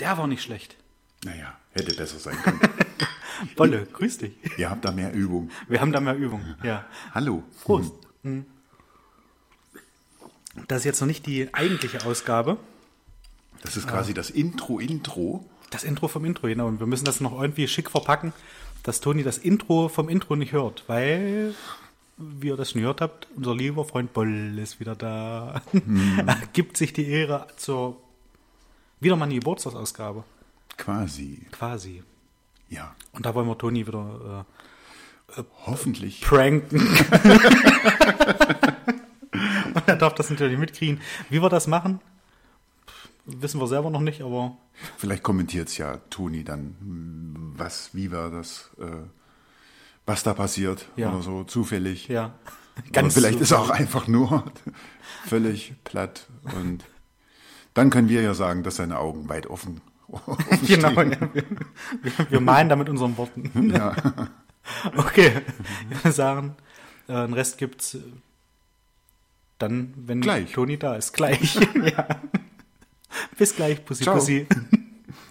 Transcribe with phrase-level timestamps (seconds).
[0.00, 0.76] Der war nicht schlecht.
[1.24, 2.60] Naja, hätte besser sein können.
[3.56, 4.32] Bolle, grüß dich.
[4.56, 5.50] Ihr habt da mehr Übung.
[5.68, 6.42] Wir haben da mehr Übung.
[6.62, 6.86] Ja.
[7.14, 7.42] Hallo.
[7.62, 7.92] Prost.
[10.68, 12.56] Das ist jetzt noch nicht die eigentliche Ausgabe.
[13.62, 15.44] Das ist quasi das Intro-Intro.
[15.70, 16.66] Das Intro vom Intro, genau.
[16.66, 18.32] Und wir müssen das noch irgendwie schick verpacken,
[18.82, 21.54] dass Toni das Intro vom Intro nicht hört, weil,
[22.16, 25.62] wie ihr das schon gehört habt, unser lieber Freund Boll ist wieder da.
[26.26, 28.02] Er gibt sich die Ehre zur
[29.00, 30.24] wieder mal eine Geburtstagsausgabe,
[30.76, 31.46] Quasi.
[31.52, 32.02] quasi.
[32.68, 32.94] Ja.
[33.12, 34.46] Und da wollen wir Toni wieder
[35.66, 36.22] Hoffentlich.
[36.22, 36.80] äh, pranken.
[39.74, 41.00] Und er darf das natürlich mitkriegen.
[41.28, 42.00] Wie wir das machen,
[43.24, 44.56] wissen wir selber noch nicht, aber
[44.96, 46.74] Vielleicht kommentiert es ja Toni dann,
[47.56, 48.86] was, wie war das, äh,
[50.06, 51.10] was da passiert Ja.
[51.12, 52.08] oder so, zufällig.
[52.08, 52.34] ja.
[52.90, 54.44] Oder vielleicht so- ist er auch einfach nur
[55.26, 56.26] völlig platt.
[56.56, 56.84] Und
[57.74, 60.36] dann können wir ja sagen, dass seine Augen weit offen, offen
[60.66, 61.12] Genau, stehen.
[61.12, 61.34] ja.
[61.34, 61.44] wir,
[62.02, 63.50] wir, wir malen da mit unseren Worten.
[63.74, 63.94] Ja.
[64.96, 65.32] Okay,
[65.90, 66.54] ich würde sagen,
[67.08, 68.00] äh, den Rest gibt's äh,
[69.58, 70.52] dann, wenn Gleich.
[70.52, 71.12] Toni da ist.
[71.12, 71.58] Gleich.
[71.82, 72.06] ja.
[73.36, 74.14] Bis gleich, Pussy Ciao.
[74.16, 74.46] Pussy.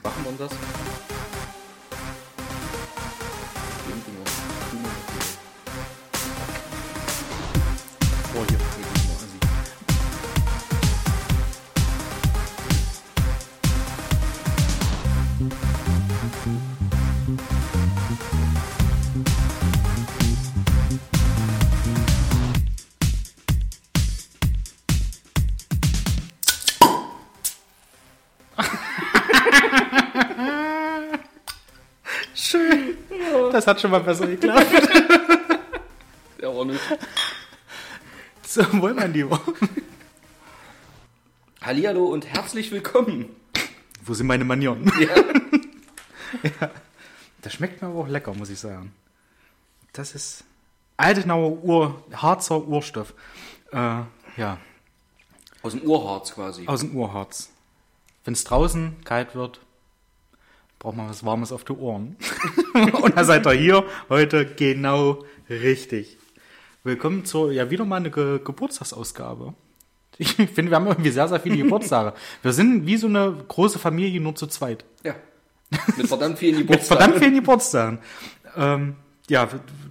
[0.03, 1.08] Machen wir das?
[33.59, 34.67] Das hat schon mal besser geklappt.
[36.41, 36.79] Ja, auch nicht.
[38.47, 39.41] So, wollen wir lieber.
[41.61, 43.35] Hallihallo und herzlich willkommen.
[44.01, 44.89] Wo sind meine Manieren?
[44.97, 45.13] Ja.
[46.61, 46.71] ja.
[47.41, 48.93] Das schmeckt mir aber auch lecker, muss ich sagen.
[49.91, 50.45] Das ist
[50.95, 53.13] Altenauer Ur, Harzer Urstoff.
[53.73, 54.03] Äh,
[54.37, 54.57] ja,
[55.63, 56.65] Aus dem Urharz quasi.
[56.65, 57.49] aus dem Urharz.
[58.23, 59.59] Wenn es draußen kalt wird,
[60.79, 62.15] braucht man was Warmes auf die Ohren.
[63.01, 66.17] Und da seid ihr hier heute genau richtig.
[66.83, 69.53] Willkommen zur, ja, wieder mal eine Ge Geburtstagsausgabe.
[70.17, 72.13] Ich finde, wir haben irgendwie sehr, sehr viele Geburtstage.
[72.41, 74.85] Wir sind wie so eine große Familie nur zu zweit.
[75.03, 75.15] Ja.
[75.97, 76.99] Mit verdammt vielen Mit Geburtstagen.
[77.01, 77.99] verdammt vielen Geburtstagen.
[78.55, 78.95] Ähm,
[79.29, 79.47] ja,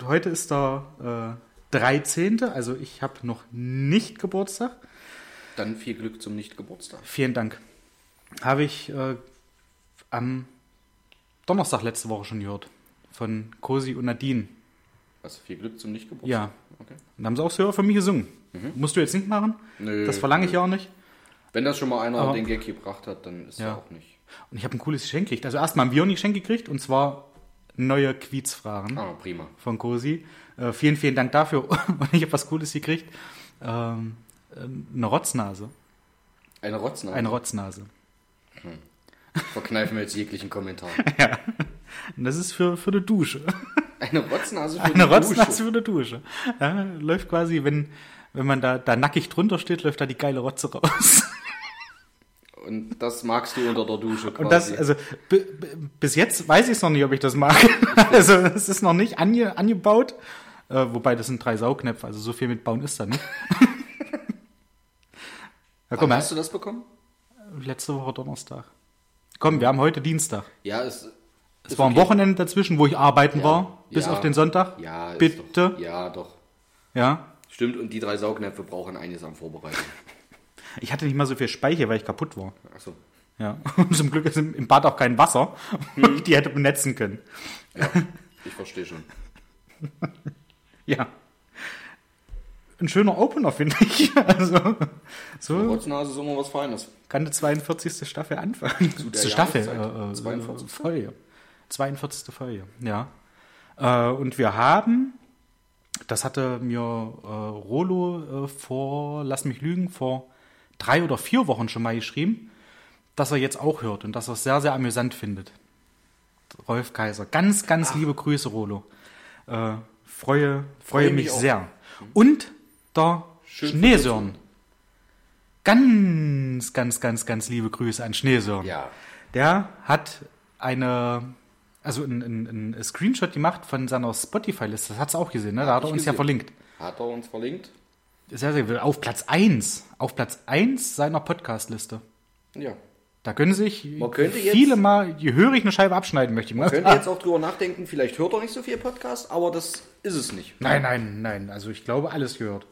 [0.07, 1.39] heute ist der
[1.73, 2.43] äh, 13.
[2.43, 4.75] Also ich habe noch nicht Geburtstag.
[5.57, 7.01] Dann viel Glück zum Nicht-Geburtstag.
[7.03, 7.61] Vielen Dank.
[8.43, 9.17] Habe ich äh,
[10.11, 10.47] am
[11.49, 12.69] Donnerstag letzte Woche schon gehört.
[13.13, 14.49] Von Cosi und Nadine.
[15.23, 16.29] Also viel Glück zum Nicht-Geburtstag.
[16.31, 16.51] Ja.
[16.79, 16.95] Okay.
[17.17, 18.29] Und haben sie auch so für mich gesungen.
[18.77, 19.55] Musst du jetzt nicht machen.
[19.79, 20.59] Nö, das verlange ich nö.
[20.59, 20.89] auch nicht.
[21.53, 23.77] Wenn das schon mal einer Aber- den Gag gebracht hat, dann ist Ja.
[23.77, 24.17] auch nicht.
[24.51, 25.45] Und ich habe ein cooles Geschenk gekriegt.
[25.47, 27.25] Also erstmal haben wir ein Geschenk gekriegt und zwar
[27.77, 28.99] neue Quiz-Fragen.
[28.99, 29.47] Ah, prima.
[29.57, 30.25] von Cosi.
[30.57, 31.69] Äh, vielen, vielen Dank dafür.
[31.89, 33.05] Und ich habe was Cooles gekriegt.
[33.63, 34.17] Ähm,
[34.55, 34.61] äh,
[34.95, 35.69] eine Rotznase.
[36.61, 37.17] Eine Rotznase.
[37.17, 37.87] Eine Rotznase.
[39.53, 40.89] Verkneifen wir jetzt jeglichen Kommentar.
[42.17, 43.41] Und das ist für, für eine Dusche.
[44.01, 45.63] Eine Rotznase für Eine die Rotznase Dusche.
[45.63, 46.23] für eine Dusche.
[46.61, 47.89] Ja, läuft quasi, wenn,
[48.33, 51.23] wenn man da, da nackig drunter steht, läuft da die geile Rotze raus.
[52.67, 54.43] Und das magst du unter der Dusche quasi.
[54.45, 54.95] Und das, also
[56.01, 57.55] bis jetzt weiß ich es noch nicht, ob ich das mag.
[58.13, 60.15] Also es ist noch nicht ange, angebaut.
[60.69, 63.21] Äh, wobei das sind drei Saugnäpfe, also so viel mit Bauen ist da nicht.
[63.61, 63.67] ja,
[65.89, 66.83] Wann komm, hast du das bekommen?
[67.61, 68.65] letzte Woche Donnerstag.
[69.39, 70.45] Komm, wir haben heute Dienstag.
[70.63, 71.09] Ja, es,
[71.65, 72.01] Es war ein okay.
[72.01, 74.13] Wochenende dazwischen, wo ich arbeiten Ja, war, bis ja.
[74.13, 74.79] auf den Sonntag.
[74.81, 75.71] Ja, Bitte.
[75.71, 76.35] Doch, ja, doch.
[76.95, 77.27] Ja.
[77.49, 79.79] Stimmt, und die drei Saugnäpfe brauchen einiges an Vorbereitung.
[80.81, 82.53] Ich hatte nicht mal so viel Speicher, weil ich kaputt war.
[82.73, 82.93] Achso.
[83.39, 83.57] Ja.
[83.77, 85.57] Und zum Glück ist im Bad auch kein Wasser,
[85.95, 86.17] Hm.
[86.17, 87.19] ich die hätte benetzen können.
[87.75, 87.89] Ja,
[88.45, 89.03] ich verstehe schon.
[90.87, 91.09] Ja.
[92.81, 94.13] Ein schöner Opener, finde ich.
[94.27, 94.77] Also,
[95.41, 96.89] so Rotznase ist immer was Feines.
[97.09, 98.09] kann die 42.
[98.09, 98.97] Staffel anfangen.
[98.97, 99.67] Zu der Staffel.
[99.67, 100.69] Äh, äh, 42..
[100.69, 101.13] Folge.
[101.71, 102.33] 42.
[102.33, 103.09] Folge, ja.
[103.77, 105.15] Äh, und wir haben,
[106.07, 110.27] das hatte mir äh, Rolo äh, vor, lass mich lügen, vor
[110.79, 112.51] drei oder vier Wochen schon mal geschrieben,
[113.17, 115.53] dass er jetzt auch hört und dass er es sehr, sehr amüsant findet.
[116.69, 117.27] Rolf Kaiser.
[117.27, 118.85] Ganz, ganz liebe Grüße, Rolo.
[119.47, 121.69] Äh, freue, freue Freue mich mich sehr.
[122.15, 122.53] Und
[122.99, 124.35] der Schön Schneesörn.
[125.65, 128.65] Ganz, ganz, ganz, ganz liebe Grüße an Schneesörn.
[128.65, 128.89] Ja.
[129.35, 130.17] Der hat
[130.59, 131.23] eine,
[131.83, 134.95] also ein, ein, ein Screenshot gemacht von seiner Spotify-Liste.
[134.95, 135.67] Das hat es auch gesehen, ne?
[135.67, 136.17] Da hat er ich uns ja gesehen.
[136.17, 136.53] verlinkt.
[136.79, 137.71] Hat er uns verlinkt?
[138.31, 139.85] Sehr, sehr, auf Platz 1.
[139.99, 142.01] Auf Platz 1 seiner Podcast-Liste.
[142.55, 142.73] Ja.
[143.23, 146.71] Da können sich könnte jetzt- viele mal gehörig eine Scheibe abschneiden, möchte ich mal Man
[146.71, 146.97] könnte sagen.
[146.99, 150.33] jetzt auch drüber nachdenken, vielleicht hört er nicht so viel Podcast, aber das ist es
[150.33, 150.55] nicht.
[150.61, 151.51] Nein, nein, nein.
[151.51, 152.65] Also ich glaube, alles gehört.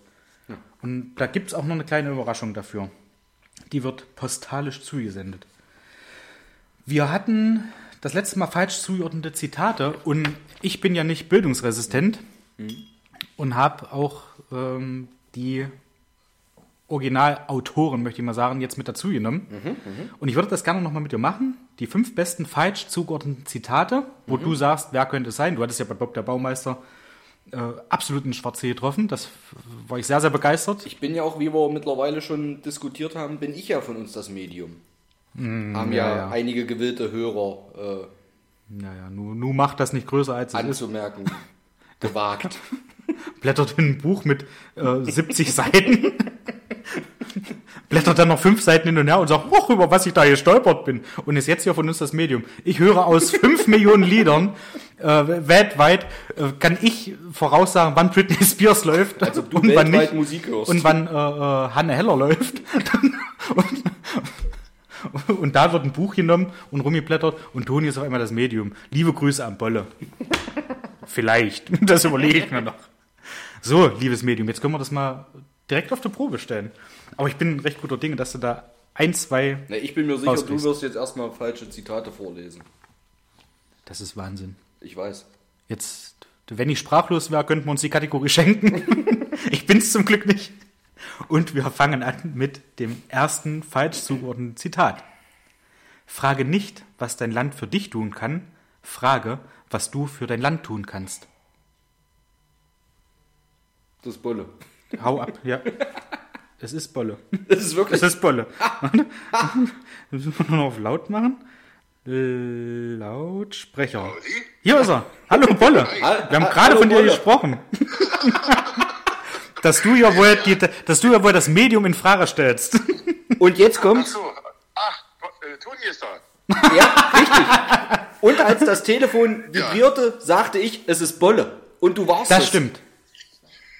[0.82, 2.90] Und da gibt es auch noch eine kleine Überraschung dafür.
[3.72, 5.46] Die wird postalisch zugesendet.
[6.84, 7.64] Wir hatten
[8.00, 10.28] das letzte Mal falsch zugeordnete Zitate und
[10.62, 12.20] ich bin ja nicht bildungsresistent
[13.36, 14.22] und habe auch
[14.52, 15.66] ähm, die
[16.88, 19.48] Originalautoren, möchte ich mal sagen, jetzt mit dazu genommen.
[20.20, 21.56] Und ich würde das gerne nochmal mit dir machen.
[21.80, 25.56] Die fünf besten falsch zugeordneten Zitate, wo du sagst, wer könnte es sein.
[25.56, 26.80] Du hattest ja bei Bob der Baumeister
[27.52, 27.58] äh,
[27.88, 29.08] absolut einen Schwarze getroffen.
[29.08, 29.28] Das
[29.88, 30.84] war ich sehr, sehr begeistert.
[30.86, 34.12] Ich bin ja auch, wie wir mittlerweile schon diskutiert haben, bin ich ja von uns
[34.12, 34.76] das Medium.
[35.36, 38.08] haben ja, ja, einige gewillte Hörer
[38.68, 40.68] Naja, nu, nu macht das nicht größer als äh, es ist.
[40.82, 41.24] anzumerken.
[42.00, 42.58] gewagt.
[43.40, 44.44] Blättert in ein Buch mit
[44.74, 46.12] äh, 70 Seiten.
[47.88, 50.24] Blättert dann noch fünf Seiten hin und her und sagt, och, über was ich da
[50.24, 51.02] gestolpert bin.
[51.24, 52.44] Und ist jetzt hier von uns das Medium.
[52.64, 54.54] Ich höre aus fünf Millionen Liedern
[54.98, 56.06] äh, weltweit,
[56.36, 60.12] äh, kann ich voraussagen, wann Britney Spears läuft Also du und wann nicht.
[60.12, 60.70] Musik hörst.
[60.70, 62.62] Und wann äh, äh, Hanne Heller läuft.
[63.54, 63.82] und,
[65.28, 68.72] und da wird ein Buch genommen und rumgeblättert und Toni ist auf einmal das Medium.
[68.90, 69.86] Liebe Grüße an Bolle.
[71.06, 71.70] Vielleicht.
[71.86, 72.74] Das überlege ich mir noch.
[73.62, 75.26] So, liebes Medium, jetzt können wir das mal
[75.70, 76.70] direkt auf die Probe stellen.
[77.16, 79.58] Aber ich bin recht guter Dinge, dass du da ein, zwei.
[79.68, 80.64] Na, ich bin mir sicher, du Rauskriegst.
[80.64, 82.62] wirst jetzt erstmal falsche Zitate vorlesen.
[83.84, 84.56] Das ist Wahnsinn.
[84.80, 85.26] Ich weiß.
[85.68, 86.16] Jetzt,
[86.48, 89.28] wenn ich sprachlos wäre, könnten wir uns die Kategorie schenken.
[89.50, 90.52] ich bin's zum Glück nicht.
[91.28, 95.04] Und wir fangen an mit dem ersten falsch zugeordneten Zitat.
[96.06, 98.46] Frage nicht, was dein Land für dich tun kann.
[98.82, 101.26] Frage, was du für dein Land tun kannst.
[104.02, 104.46] Das ist Bulle.
[105.02, 105.60] Hau ab, ja.
[106.60, 107.18] Es ist Bolle.
[107.48, 108.02] Das ist wirklich.
[108.02, 108.46] Es ist Bolle.
[110.10, 111.36] Müssen wir nur noch auf laut machen?
[112.98, 114.12] Lautsprecher.
[114.62, 115.04] Hier ist er.
[115.28, 115.86] Hallo Bolle.
[115.92, 117.08] Wir haben ha- gerade von dir Bolle.
[117.10, 117.58] gesprochen.
[119.62, 122.78] dass du ja wohl die, dass du ja wohl das Medium in Frage stellst.
[123.40, 124.14] Und jetzt kommt's.
[124.14, 124.32] Achso,
[124.74, 125.02] ach,
[125.42, 126.06] äh, Toni ist da.
[126.76, 127.44] Ja, richtig.
[128.20, 131.60] Und als das Telefon vibrierte, sagte ich, es ist Bolle.
[131.80, 132.48] Und du warst Das es.
[132.48, 132.78] stimmt.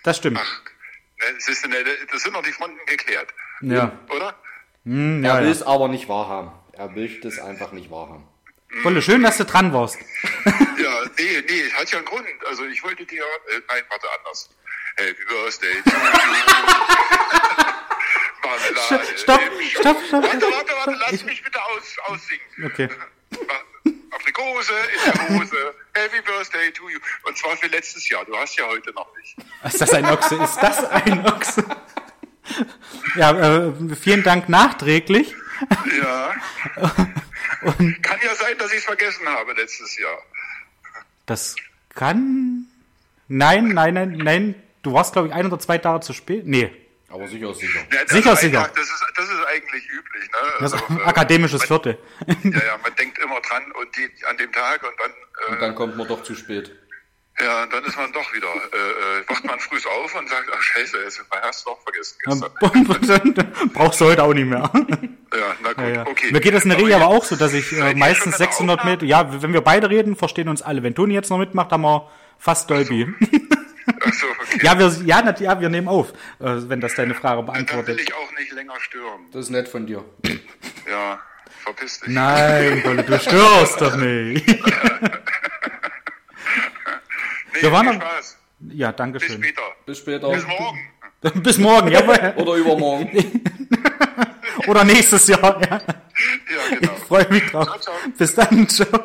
[0.03, 0.41] Das stimmt.
[1.19, 3.29] Ne, Das, ist, ne, das sind noch die Fronten geklärt,
[3.61, 3.93] Ja.
[4.11, 4.35] oder?
[4.85, 5.53] Hm, Er ja, will ja.
[5.53, 6.51] es aber nicht wahrhaben.
[6.73, 8.27] Er will es einfach nicht wahrhaben.
[8.83, 9.99] Bolle, schön, dass du dran warst.
[10.79, 12.27] Ja, nee, nee, hat ja einen Grund.
[12.47, 14.51] Also ich wollte dir, äh, nein, warte, anders.
[14.97, 15.91] Happy Birthday to.
[18.43, 20.23] Marmelade Stopp, stopp, stopp.
[20.23, 22.45] Warte, warte, warte, lass mich bitte aus, aussingen.
[22.65, 22.89] Okay.
[24.17, 25.75] Aprikose in der Hose.
[25.95, 26.99] Happy Birthday to you.
[27.25, 28.25] Und zwar für letztes Jahr.
[28.25, 29.37] Du hast ja heute noch nicht.
[29.65, 30.37] Ist das ein Ochse?
[30.37, 31.65] Ist das ein Ochse?
[33.17, 35.35] Ja, äh, vielen Dank nachträglich.
[36.01, 36.35] Ja.
[38.03, 40.19] Kann ja sein, dass ich es vergessen habe letztes Jahr.
[41.27, 41.57] Das
[41.95, 42.67] kann.
[43.29, 44.55] Nein, nein, nein, nein.
[44.83, 46.47] Du warst, glaube ich, ein oder zwei Tage zu spät.
[46.47, 46.71] Nee.
[47.09, 47.81] Aber sicher ist sicher.
[47.93, 48.71] Ja, Sicher, ist sicher.
[48.75, 50.25] Das ist, das ist eigentlich üblich.
[50.25, 50.39] Ne?
[50.61, 51.99] Das Also, ist äh, akademisches Viertel.
[52.43, 55.61] Ja, ja, man denkt immer dran und die, an dem Tag und dann, äh, Und
[55.63, 56.73] dann kommt man doch zu spät.
[57.41, 60.61] ja, dann ist man doch wieder, äh, äh, wacht man früh auf und sagt, ach
[60.63, 63.71] scheiße, jetzt hast du doch vergessen gestern.
[63.73, 64.69] Brauchst du heute auch nicht mehr.
[65.33, 66.07] Ja, na gut, Ja, ja.
[66.07, 66.33] okay.
[66.33, 68.47] Mir geht das in der Regel aber auch so, dass ich äh, meistens schon in
[68.47, 68.91] der 600 Aufnahme?
[68.97, 69.07] Meter.
[69.07, 70.83] Ja, wenn wir beide reden, verstehen uns alle.
[70.83, 73.07] Wenn Toni jetzt noch mitmacht, haben wir fast Dolby.
[73.09, 73.56] Ach
[74.13, 74.61] so, okay.
[74.63, 76.11] Ja, wir, ja, nat- ja, wir nehmen auf,
[76.41, 78.01] äh, wenn das deine Frage dann will beantwortet.
[78.01, 79.27] ich auch nicht länger stören.
[79.33, 80.05] Das ist nett von dir.
[80.91, 81.19] Ja,
[81.65, 82.13] verpiss dich.
[82.15, 84.47] Nein, Bolle, du störst doch nicht.
[84.47, 84.61] nee,
[87.63, 88.39] wir waren Spaß.
[88.71, 89.43] Ja, Bis danke schön.
[89.43, 89.63] später.
[89.85, 90.31] Bis später.
[90.31, 90.79] Bis morgen.
[91.43, 92.35] Bis morgen, jawohl.
[92.37, 93.09] Oder übermorgen.
[94.69, 95.61] Oder nächstes Jahr.
[95.63, 95.79] Ja.
[95.79, 96.95] Ja, genau.
[97.07, 97.67] Freue mich drauf.
[97.67, 97.95] Ciao, ciao.
[98.17, 99.01] Bis dann, ciao.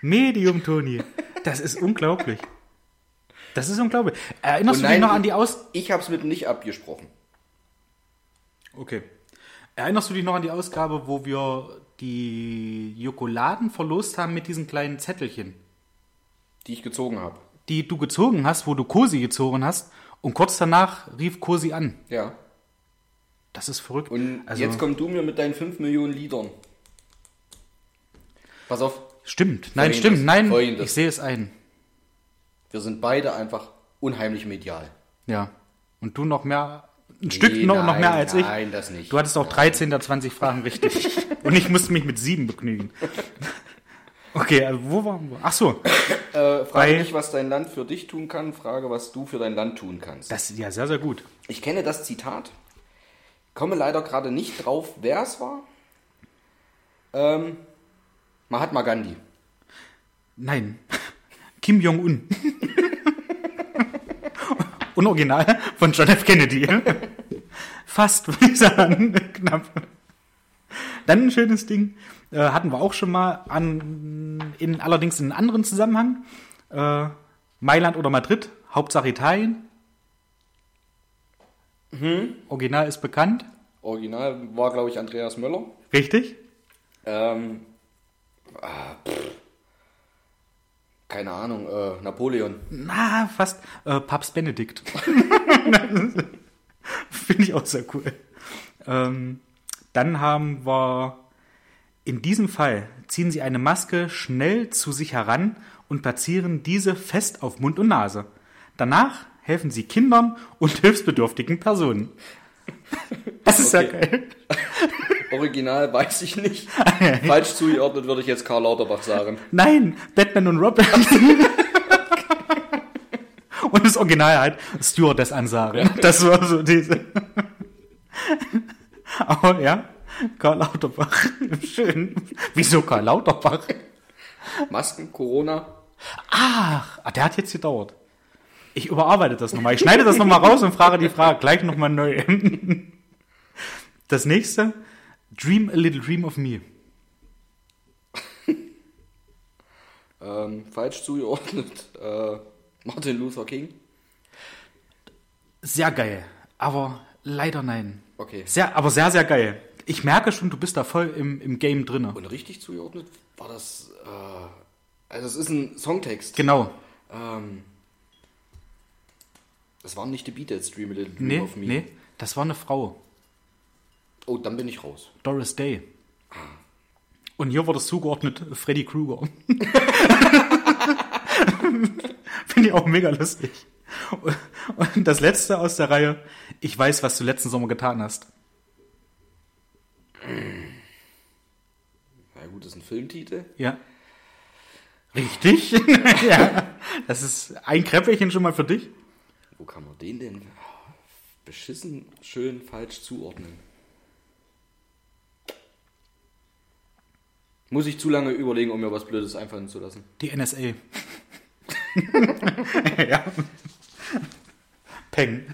[0.00, 1.02] Medium, Toni.
[1.44, 2.38] Das ist unglaublich.
[3.54, 4.16] Das ist unglaublich.
[4.42, 5.66] Erinnerst Und du dich nein, noch an die Aus...
[5.72, 7.06] Ich hab's mit nicht abgesprochen.
[8.76, 9.02] Okay.
[9.76, 14.66] Erinnerst du dich noch an die Ausgabe, wo wir die Jokoladen verlost haben mit diesen
[14.66, 15.54] kleinen Zettelchen,
[16.66, 17.38] Die ich gezogen habe.
[17.68, 19.90] die du gezogen hast, wo du Cosi gezogen hast
[20.20, 21.98] und kurz danach rief Cosi an.
[22.08, 22.32] Ja.
[23.52, 24.10] Das ist verrückt.
[24.10, 26.50] Und also, jetzt komm du mir mit deinen 5 Millionen Liedern.
[28.68, 30.84] Pass auf, Stimmt, nein, Folgendes, stimmt, nein, Folgendes.
[30.86, 31.50] ich sehe es ein.
[32.70, 33.68] Wir sind beide einfach
[34.00, 34.90] unheimlich medial.
[35.26, 35.50] Ja.
[36.00, 36.84] Und du noch mehr,
[37.22, 38.42] ein Stück Nee, noch, noch nein, mehr als ich.
[38.44, 39.12] Nein, das nicht.
[39.12, 41.08] Du hattest auch 13 der 20 Fragen richtig.
[41.44, 42.90] Und ich musste mich mit sieben begnügen.
[44.34, 45.38] Okay, also wo waren wir?
[45.42, 45.80] Ach so,
[46.32, 49.38] Äh, frage Bei- nicht, was dein Land für dich tun kann, frage, was du für
[49.38, 50.30] dein Land tun kannst.
[50.30, 51.24] das ist ja sehr, sehr gut.
[51.48, 52.50] Ich kenne das Zitat,
[53.54, 55.62] komme leider gerade nicht drauf, wer es war.
[57.14, 57.56] Ähm,
[58.50, 59.16] Mahatma Gandhi.
[60.36, 60.78] Nein.
[61.68, 62.26] Kim Jong-un.
[64.94, 66.24] Und Original von John F.
[66.24, 66.66] Kennedy.
[67.84, 69.12] Fast, würde ich sagen.
[69.34, 69.66] Knapp.
[71.04, 71.94] Dann ein schönes Ding.
[72.30, 76.24] Äh, hatten wir auch schon mal an, in, allerdings in einem anderen Zusammenhang.
[76.70, 77.08] Äh,
[77.60, 79.68] Mailand oder Madrid, Hauptsache Italien.
[82.48, 83.44] Original ist bekannt.
[83.82, 85.66] Original war, glaube ich, Andreas Möller.
[85.92, 86.34] Richtig?
[87.04, 87.60] Ähm,
[88.62, 89.47] ah, pff.
[91.08, 92.56] Keine Ahnung, äh, Napoleon.
[92.70, 94.82] Na, fast äh, Papst Benedikt.
[97.10, 98.04] Finde ich auch sehr cool.
[98.86, 99.40] Ähm,
[99.92, 101.18] dann haben wir
[102.04, 105.56] in diesem Fall ziehen Sie eine Maske schnell zu sich heran
[105.88, 108.26] und platzieren diese fest auf Mund und Nase.
[108.76, 112.10] Danach helfen Sie Kindern und hilfsbedürftigen Personen.
[113.44, 114.08] Das ist ja Okay.
[114.10, 114.28] geil.
[115.32, 116.68] Original weiß ich nicht.
[117.26, 119.38] Falsch zugeordnet würde ich jetzt Karl Lauterbach sagen.
[119.50, 120.86] Nein, Batman und Robin.
[123.70, 125.90] und das Original halt Stewardess-Ansage.
[126.00, 127.04] Das war so diese.
[129.26, 129.84] Aber ja,
[130.38, 131.26] Karl Lauterbach.
[131.64, 132.14] Schön.
[132.54, 133.66] Wieso Karl Lauterbach?
[134.70, 135.66] Masken, Corona.
[136.30, 137.94] Ach, ah, der hat jetzt gedauert.
[138.74, 139.74] Ich überarbeite das nochmal.
[139.74, 142.22] Ich schneide das nochmal raus und frage die Frage gleich nochmal neu.
[144.06, 144.72] Das nächste,
[145.38, 146.60] Dream a little dream of me.
[150.20, 151.86] Ähm, falsch zugeordnet.
[152.00, 152.38] Äh,
[152.84, 153.72] Martin Luther King.
[155.62, 156.24] Sehr geil,
[156.58, 158.02] aber leider nein.
[158.16, 158.42] Okay.
[158.44, 159.62] Sehr, aber sehr, sehr geil.
[159.86, 162.12] Ich merke schon, du bist da voll im, im Game drinne.
[162.12, 163.92] Und richtig zugeordnet war das.
[164.04, 166.34] Äh, also, es ist ein Songtext.
[166.34, 166.72] Genau.
[167.12, 167.62] Ähm,
[169.82, 171.66] das waren nicht die Beatles, Dream a Little Dream Nee, of Me.
[171.66, 171.84] nee,
[172.18, 173.00] das war eine Frau.
[174.28, 175.10] Oh, dann bin ich raus.
[175.22, 175.82] Doris Day.
[177.38, 179.26] Und hier wurde es zugeordnet Freddy Krueger.
[182.46, 183.50] Finde ich auch mega lustig.
[184.94, 186.22] Und das letzte aus der Reihe,
[186.60, 188.26] ich weiß, was du letzten Sommer getan hast.
[192.34, 193.46] Ja, gut, das ist ein Filmtitel.
[193.56, 193.78] Ja.
[195.14, 195.70] Richtig.
[196.28, 196.76] ja.
[197.06, 198.90] Das ist ein Kräppchen schon mal für dich.
[199.56, 200.42] Wo kann man den denn
[201.46, 203.67] beschissen schön falsch zuordnen?
[207.70, 210.02] Muss ich zu lange überlegen, um mir was Blödes einfallen zu lassen.
[210.20, 210.58] Die NSA.
[213.08, 213.24] ja.
[215.10, 215.44] Peng.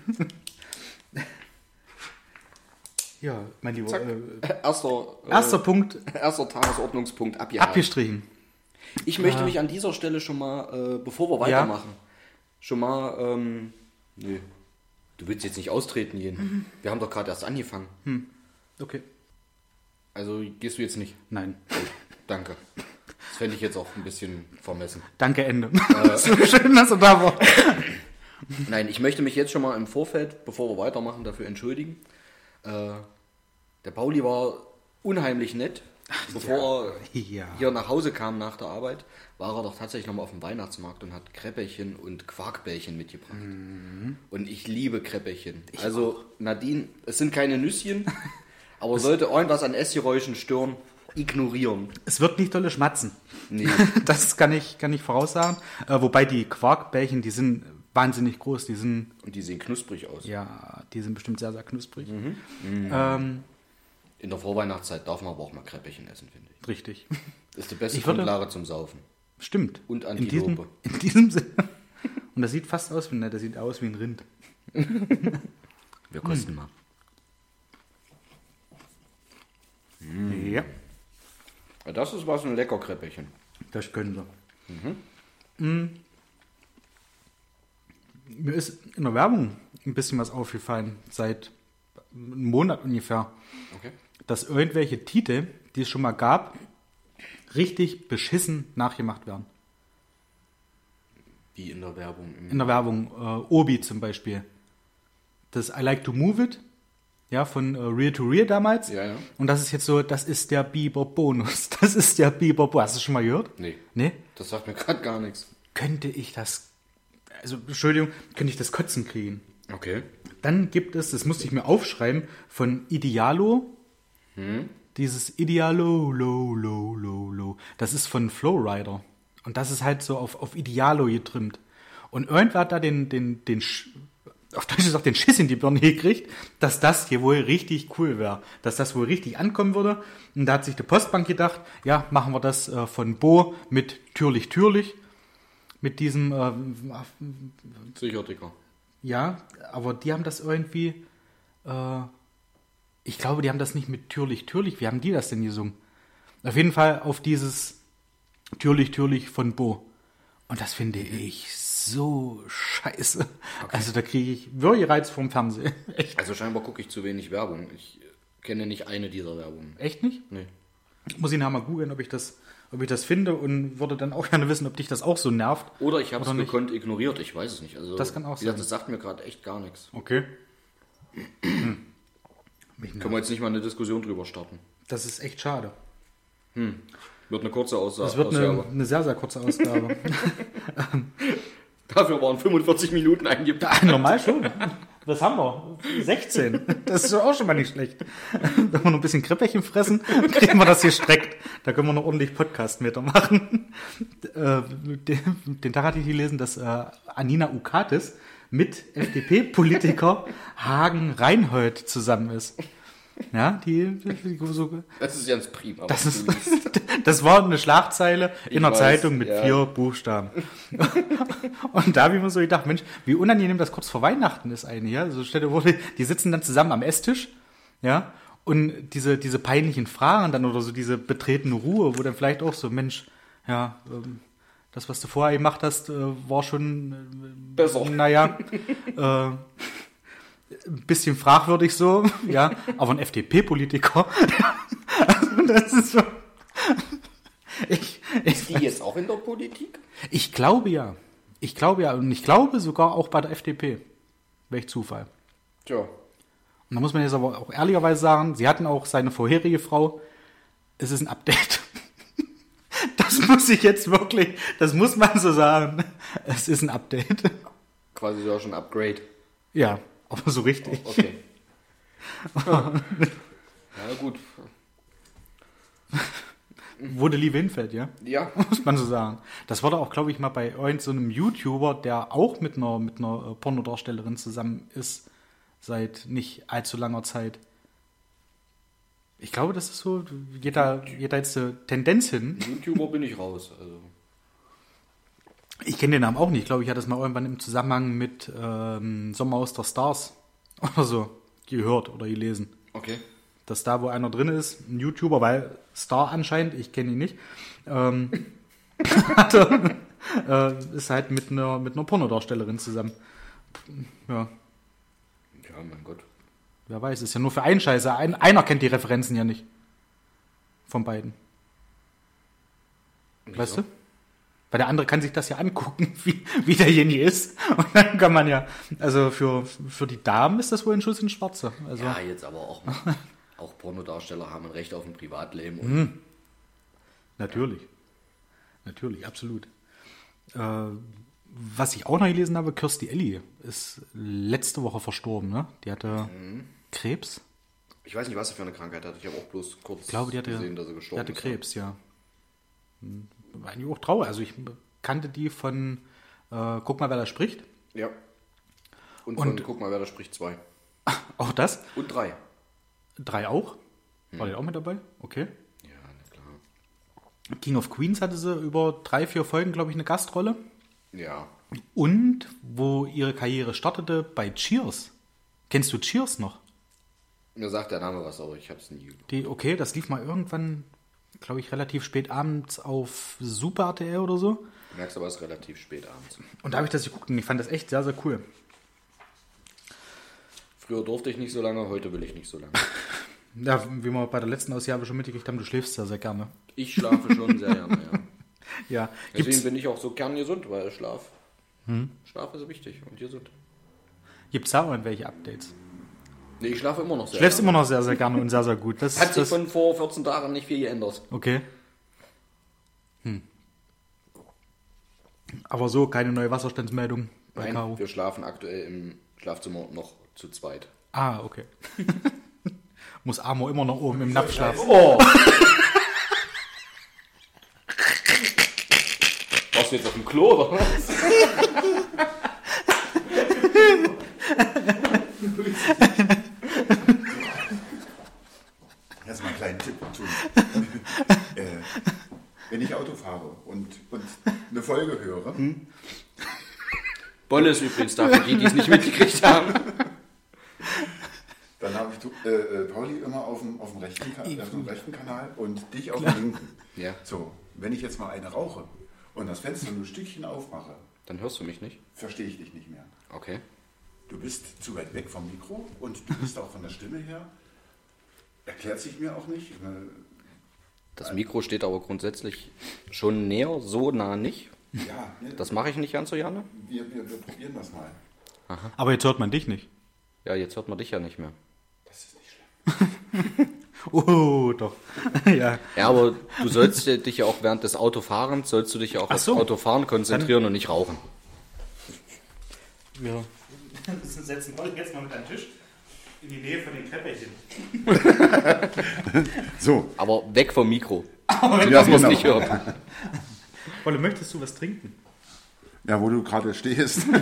[3.21, 3.89] Ja, mein Lieber.
[3.89, 4.03] Zack.
[4.03, 7.71] Äh, Erster, äh, erster Punkt erster Tagesordnungspunkt abgehakt.
[7.71, 8.23] abgestrichen.
[9.07, 11.89] Ich möchte mich an dieser Stelle schon mal, äh, bevor wir weitermachen,
[12.61, 13.73] schon mal, ähm,
[14.17, 14.39] nö,
[15.17, 16.67] du willst jetzt nicht austreten gehen.
[16.83, 17.89] Wir haben doch gerade erst angefangen.
[18.79, 19.03] Okay.
[20.13, 21.15] Also gehst du jetzt nicht.
[21.31, 21.57] Nein.
[22.27, 22.57] Danke.
[22.77, 25.03] Das fände ich jetzt auch ein bisschen vermessen.
[25.19, 25.71] Danke, Ende.
[26.17, 27.39] so schön, dass du da warst.
[28.69, 32.01] Nein, ich möchte mich jetzt schon mal im Vorfeld, bevor wir weitermachen, dafür entschuldigen.
[32.63, 32.91] Äh,
[33.85, 34.55] der Pauli war
[35.03, 35.83] unheimlich nett.
[36.35, 37.47] Bevor er Ja.
[37.59, 39.07] hier nach Hause kam nach der Arbeit,
[39.39, 43.39] war er doch tatsächlich nochmal auf dem Weihnachtsmarkt und hat Kräpperchen und Quarkbällchen mitgebracht.
[44.31, 45.63] Und ich liebe Kräpperchen.
[45.83, 48.05] also Nadine, es sind keine Nüsschen,
[48.81, 50.77] aber sollte irgendwas an Essgeräuschen stören,
[51.17, 51.89] ignorieren.
[52.05, 53.13] Es wird nicht dolle schmatzen.
[53.51, 53.69] Nee.
[54.05, 55.57] Das kann ich, kann ich voraussagen.
[55.87, 58.67] Äh, wobei die Quarkbällchen, die sind wahnsinnig groß.
[58.67, 60.27] Die sind, Und die sehen knusprig aus.
[60.27, 62.09] ja, die sind bestimmt sehr, sehr knusprig.
[62.09, 62.37] Mhm.
[62.91, 63.45] Ähm,
[64.19, 66.69] In der Vorweihnachtszeit darf man aber auch mal Kräpperchen essen, finde ich.
[66.69, 67.07] richtig.
[67.55, 68.99] Das ist die beste würde- Grundlage zum Saufen.
[69.39, 69.81] Stimmt.
[69.89, 70.69] Und in diesem, Antilope.
[70.83, 71.47] in diesem Sinne.
[72.35, 74.25] Und das sieht fast aus wie, ne, das sieht aus wie ein Rind.
[74.73, 76.55] Wir kosten Hm.
[76.57, 76.69] mal.
[80.51, 80.65] Ja.
[81.84, 83.29] Ja, das ist was, ein lecker Kräpperchen.
[83.73, 84.27] Das können
[85.59, 85.65] sie.
[85.65, 85.91] Mm.
[88.27, 91.51] Mir ist in der Werbung ein bisschen was aufgefallen, seit
[92.15, 93.31] einem Monat ungefähr,
[93.77, 93.93] Okay.
[94.27, 96.59] dass irgendwelche Titel, die es schon mal gab,
[97.55, 99.47] richtig beschissen nachgemacht werden.
[101.55, 102.35] Wie in der Werbung.
[102.51, 104.45] In der Werbung, äh, Obi zum Beispiel.
[105.53, 106.59] Das I Like to Move It,
[107.31, 108.91] ja, von äh, Real to Real damals.
[108.91, 109.17] Ja, ja.
[109.39, 111.71] Und das ist jetzt so, das ist der Bieber-Bonus.
[111.81, 112.83] Das ist der Bieber-Bonus.
[112.91, 113.59] Hast du schon mal gehört?
[113.59, 114.13] Nee, Nee?
[114.37, 115.49] das sagt mir gerade gar nichts.
[115.75, 116.71] könnte ich das,
[117.43, 119.41] also Entschuldigung, könnte ich das Kotzen kriegen.
[119.73, 120.03] Okay.
[120.43, 123.67] Dann gibt es, das musste ich mir aufschreiben, von Idealo,
[124.97, 127.57] dieses Idealo, low, low, low, low.
[127.79, 129.03] Das ist von Flowrider.
[129.45, 131.59] Und das ist halt so auf, auf Idealo getrimmt.
[132.11, 133.89] Und irgendwer hat da den, den, den, Sch-
[134.57, 136.31] auf Deutsch gesagt, den Schiss in die Birne gekriegt,
[136.61, 138.43] dass das hier wohl richtig cool wäre.
[138.63, 140.03] Dass das wohl richtig ankommen würde.
[140.35, 144.01] Und da hat sich die Postbank gedacht, ja, machen wir das äh, von Bo mit
[144.15, 144.95] Türlich Türlich.
[145.81, 146.53] Mit diesem, äh,
[147.95, 148.53] Sicher, Dicker.
[149.03, 149.43] ja,
[149.73, 150.95] aber die haben das irgendwie,
[151.67, 152.01] äh,
[153.05, 154.81] ich glaube, die haben das nicht mit Türlich Türlich.
[154.81, 155.75] Wie haben die das denn gesungen?
[156.43, 157.81] Auf jeden Fall auf dieses
[158.59, 159.85] Türlich Türlich von Bo.
[160.49, 161.51] Und das finde ich
[161.87, 163.27] so scheiße.
[163.71, 165.73] Also da kriege ich wirklich Reiz vom Fernsehen.
[165.97, 167.69] Echt, Also scheinbar gucke ich zu wenig Werbung.
[167.75, 168.01] Ich
[168.43, 169.77] kenne nicht eine dieser Werbungen.
[169.79, 170.21] echt nicht?
[170.31, 170.47] Nee.
[171.19, 172.39] Muss ich nachher mal googeln, ob ich das,
[172.73, 175.31] ob ich das finde und würde dann auch gerne wissen, ob dich das auch so
[175.31, 175.67] nervt.
[175.81, 177.77] Oder ich habe es gekonnt ignoriert, ich weiß es nicht.
[177.77, 178.55] Also, Das kann auch sein.
[178.57, 179.89] Das sagt mir gerade echt gar nichts.
[179.93, 180.25] Okay.
[183.01, 184.59] Können wir jetzt nicht mal eine Diskussion drüber starten.
[184.89, 185.71] Das ist echt schade.
[186.55, 188.07] Wird eine kurze Aussage.
[188.09, 189.97] Das wird eine, eine sehr, sehr kurze Ausgabe.
[191.89, 193.83] Dafür waren 45 Minuten eingeplant.
[193.85, 194.49] Normal schon.
[195.07, 195.79] Was haben wir?
[196.03, 196.65] 16.
[196.87, 197.99] Das ist doch auch schon mal nicht schlecht.
[198.57, 201.37] Wenn wir noch ein bisschen Krippchen fressen, kriegen wir das hier streckt.
[201.65, 203.73] Da können wir noch ordentlich Podcast-Meter machen.
[204.35, 208.17] Äh, den, den Tag hatte ich gelesen, dass äh, Anina Ukatis
[208.51, 210.25] mit FDP-Politiker
[210.57, 212.59] Hagen Reinhold zusammen ist.
[213.33, 215.87] Ja, die, die so, Das ist ganz prima.
[215.87, 216.25] das, ist,
[217.05, 219.43] das war eine Schlagzeile in der weiß, Zeitung mit ja.
[219.43, 220.31] vier Buchstaben.
[221.73, 224.65] Und da habe ich mir so gedacht, Mensch, wie unangenehm das kurz vor Weihnachten ist
[224.65, 224.95] eigentlich.
[224.95, 225.03] Ja?
[225.03, 227.29] Also vor, die- die sitzen dann zusammen am Esstisch,
[227.83, 228.13] ja,
[228.45, 232.53] und diese, diese peinlichen Fragen dann oder so diese betretene Ruhe, wo dann vielleicht auch
[232.55, 233.07] so, Mensch,
[233.47, 234.21] ja, ähm,
[234.73, 235.95] das, was du vorher gemacht hast, äh,
[236.29, 236.97] war schon, äh,
[237.57, 237.89] Besser.
[237.89, 238.37] naja,
[238.97, 239.31] äh,
[240.67, 244.07] ein bisschen fragwürdig so, ja, aber ein FDP-Politiker,
[245.07, 246.03] also das ist so.
[247.69, 249.79] Ich, ich, Die jetzt auch in der Politik?
[250.11, 250.97] ich glaube ja.
[251.41, 251.93] Ich glaube ja.
[251.93, 253.79] Und ich glaube sogar auch bei der FDP.
[254.49, 255.07] Welch Zufall.
[255.65, 255.77] Tja.
[255.77, 255.89] Und
[256.71, 260.01] da muss man jetzt aber auch ehrlicherweise sagen, sie hatten auch seine vorherige Frau.
[260.79, 261.61] Es ist ein Update.
[262.97, 265.85] Das muss ich jetzt wirklich, das muss man so sagen.
[266.27, 267.23] Es ist ein Update.
[267.95, 269.01] Quasi sogar schon Upgrade.
[269.53, 269.79] Ja,
[270.19, 270.81] aber so richtig.
[270.85, 271.15] Okay.
[272.47, 272.83] ja,
[274.01, 274.19] gut.
[276.81, 277.89] Wo der Liebe hinfällt, ja?
[278.05, 278.33] Ja.
[278.51, 279.19] Muss man so sagen.
[279.47, 282.79] Das wurde auch, glaube ich, mal bei irgend so einem YouTuber, der auch mit einer,
[282.79, 285.11] mit einer äh, Pornodarstellerin zusammen ist,
[285.61, 287.39] seit nicht allzu langer Zeit.
[289.19, 290.05] Ich glaube, das ist so,
[290.41, 292.39] geht da, geht da jetzt eine Tendenz hin.
[292.47, 293.53] YouTuber bin ich raus.
[293.59, 293.81] Also.
[295.65, 296.41] Ich kenne den Namen auch nicht.
[296.41, 300.15] Ich glaube, ich hatte es mal irgendwann im Zusammenhang mit ähm, Sommer aus der Stars
[300.61, 301.11] oder so
[301.47, 302.49] gehört oder gelesen.
[302.73, 302.99] Okay.
[303.47, 307.17] Dass da, wo einer drin ist, ein YouTuber, weil Star anscheinend, ich kenne ihn nicht,
[307.67, 308.11] ähm,
[309.17, 309.77] hatte,
[310.29, 312.93] äh, ist halt mit einer, mit einer Pornodarstellerin zusammen.
[314.09, 314.29] Ja,
[315.45, 315.99] Ja, mein Gott.
[316.69, 317.95] wer weiß, ist ja nur für einen Scheiße.
[317.95, 319.45] Ein, einer kennt die Referenzen ja nicht.
[320.67, 321.13] Von beiden.
[323.27, 323.65] Weißt du?
[324.55, 327.37] Weil der andere kann sich das ja angucken, wie, wie derjenige ist.
[327.57, 328.47] Und dann kann man ja,
[328.79, 331.53] also für, für die Damen ist das wohl ein Schuss ins Schwarze.
[331.69, 332.63] Also, Ja, jetzt aber auch.
[333.37, 335.59] auch Pornodarsteller haben ein Recht auf ein Privatleben.
[335.59, 335.99] Und Hm.
[337.19, 337.63] Natürlich.
[338.65, 339.49] Natürlich, absolut.
[340.35, 345.49] Äh, was ich auch noch gelesen habe, Kirstie Elli ist letzte Woche verstorben, ne?
[345.65, 346.09] Die hatte
[346.71, 347.21] Krebs.
[347.83, 348.95] Ich weiß nicht, was er für eine Krankheit hat.
[348.99, 351.13] Ich habe auch bloß kurz Ich glaube, die hatte, gesehen, dass er die gestorben hatte
[351.13, 351.19] ist.
[351.19, 351.75] Krebs, ja.
[352.83, 354.09] Hm, War eigentlich auch traurig.
[354.09, 354.35] Also ich
[354.83, 355.79] kannte die von
[356.31, 357.43] äh, Guck mal, wer da spricht.
[357.75, 357.89] Ja.
[359.05, 360.37] Und, Und- von, guck mal, wer da spricht, zwei.
[361.19, 361.63] Auch das.
[361.77, 362.15] Und drei.
[362.99, 363.57] Drei auch.
[364.13, 364.77] War die auch mit dabei?
[365.01, 365.27] Okay.
[365.65, 367.39] Ja, na klar.
[367.41, 370.37] King of Queens hatte sie über drei, vier Folgen, glaube ich, eine Gastrolle.
[370.93, 371.27] Ja.
[371.75, 374.93] Und wo ihre Karriere startete, bei Cheers.
[375.51, 376.39] Kennst du Cheers noch?
[377.35, 378.89] Mir sagt der Name was, aber ich habe es nie.
[379.11, 380.63] Die, okay, das lief mal irgendwann,
[381.25, 384.45] glaube ich, relativ spät abends auf Super RTL oder so.
[384.73, 386.19] Du merkst aber, es ist relativ spät abends.
[386.43, 388.23] Und da habe ich das geguckt und ich fand das echt sehr, sehr cool.
[390.59, 392.53] Früher durfte ich nicht so lange, heute will ich nicht so lange.
[393.37, 396.29] Ja, wie wir bei der letzten Ausgabe schon mitgekriegt haben, du schläfst sehr, sehr gerne.
[396.55, 397.99] Ich schlafe schon sehr gerne, ja.
[398.69, 401.09] Ja, Deswegen gibt's, bin ich auch so kerngesund, weil Schlaf.
[401.67, 401.91] Hm?
[402.05, 403.29] Schlaf ist wichtig und gesund.
[404.31, 405.53] gibt's da irgendwelche Updates?
[406.41, 407.51] Nee, ich schlafe immer noch sehr Schläfst gerne.
[407.51, 408.83] immer noch sehr, sehr gerne und sehr, sehr gut.
[408.83, 411.03] Das, Hat sich das, von vor 14 Tagen nicht viel geändert.
[411.11, 411.41] Okay.
[413.03, 413.23] Hm.
[415.49, 420.69] Aber so, keine neue Wasserstandsmeldung bei Nein, wir schlafen aktuell im Schlafzimmer noch zu zweit.
[420.93, 421.45] Ah, okay.
[423.05, 424.61] Muss Amor immer noch oben im Napf schlafen.
[424.69, 424.99] Oh!
[429.55, 430.89] Warst du jetzt auf dem Klo oder was?
[439.07, 440.09] Jetzt mal einen kleinen Tipp tun.
[441.37, 441.45] äh,
[442.55, 444.05] wenn ich Auto fahre und, und
[444.53, 445.35] eine Folge höre,
[447.29, 449.53] Bolle ist übrigens da, für die, die es nicht mitgekriegt haben.
[451.59, 454.93] dann habe ich äh, äh, Pauli immer auf dem, auf, dem rechten, auf dem rechten
[454.93, 456.49] Kanal und dich auf dem linken.
[456.77, 456.95] Ja.
[457.03, 458.63] So, wenn ich jetzt mal eine rauche
[459.17, 461.81] und das Fenster nur ein Stückchen aufmache, Dann hörst du mich nicht.
[461.97, 462.85] verstehe ich dich nicht mehr.
[463.11, 463.41] Okay.
[464.09, 467.27] Du bist zu weit weg vom Mikro und du bist auch von der Stimme her.
[468.47, 469.51] Erklärt sich mir auch nicht.
[470.97, 472.51] Das Mikro steht aber grundsätzlich
[472.91, 474.49] schon näher, so nah nicht.
[474.73, 476.45] Ja, ne, Das mache ich nicht ganz so gerne.
[476.69, 477.91] wir, wir, wir probieren das mal.
[478.77, 479.69] Aber jetzt hört man dich nicht.
[480.25, 481.31] Ja, jetzt hört man dich ja nicht mehr.
[481.85, 483.49] Das ist nicht schlimm.
[483.93, 484.75] Oh, doch.
[485.27, 485.59] ja.
[485.77, 489.01] Ja, aber du sollst ja dich ja auch während des Autofahrens, sollst du dich ja
[489.01, 489.39] auch Ach aufs so.
[489.39, 490.97] Autofahren konzentrieren und nicht rauchen.
[492.99, 493.23] Wir
[494.03, 495.49] setzen Olli jetzt mal mit einem Tisch
[496.25, 497.31] in die Nähe von den Krepperchen.
[499.59, 501.05] So, Aber weg vom Mikro.
[501.31, 502.09] ja, dass man es genau.
[502.09, 502.51] nicht hört.
[503.85, 504.95] Wolle, möchtest du was trinken?
[505.85, 507.07] Ja, wo du gerade stehst.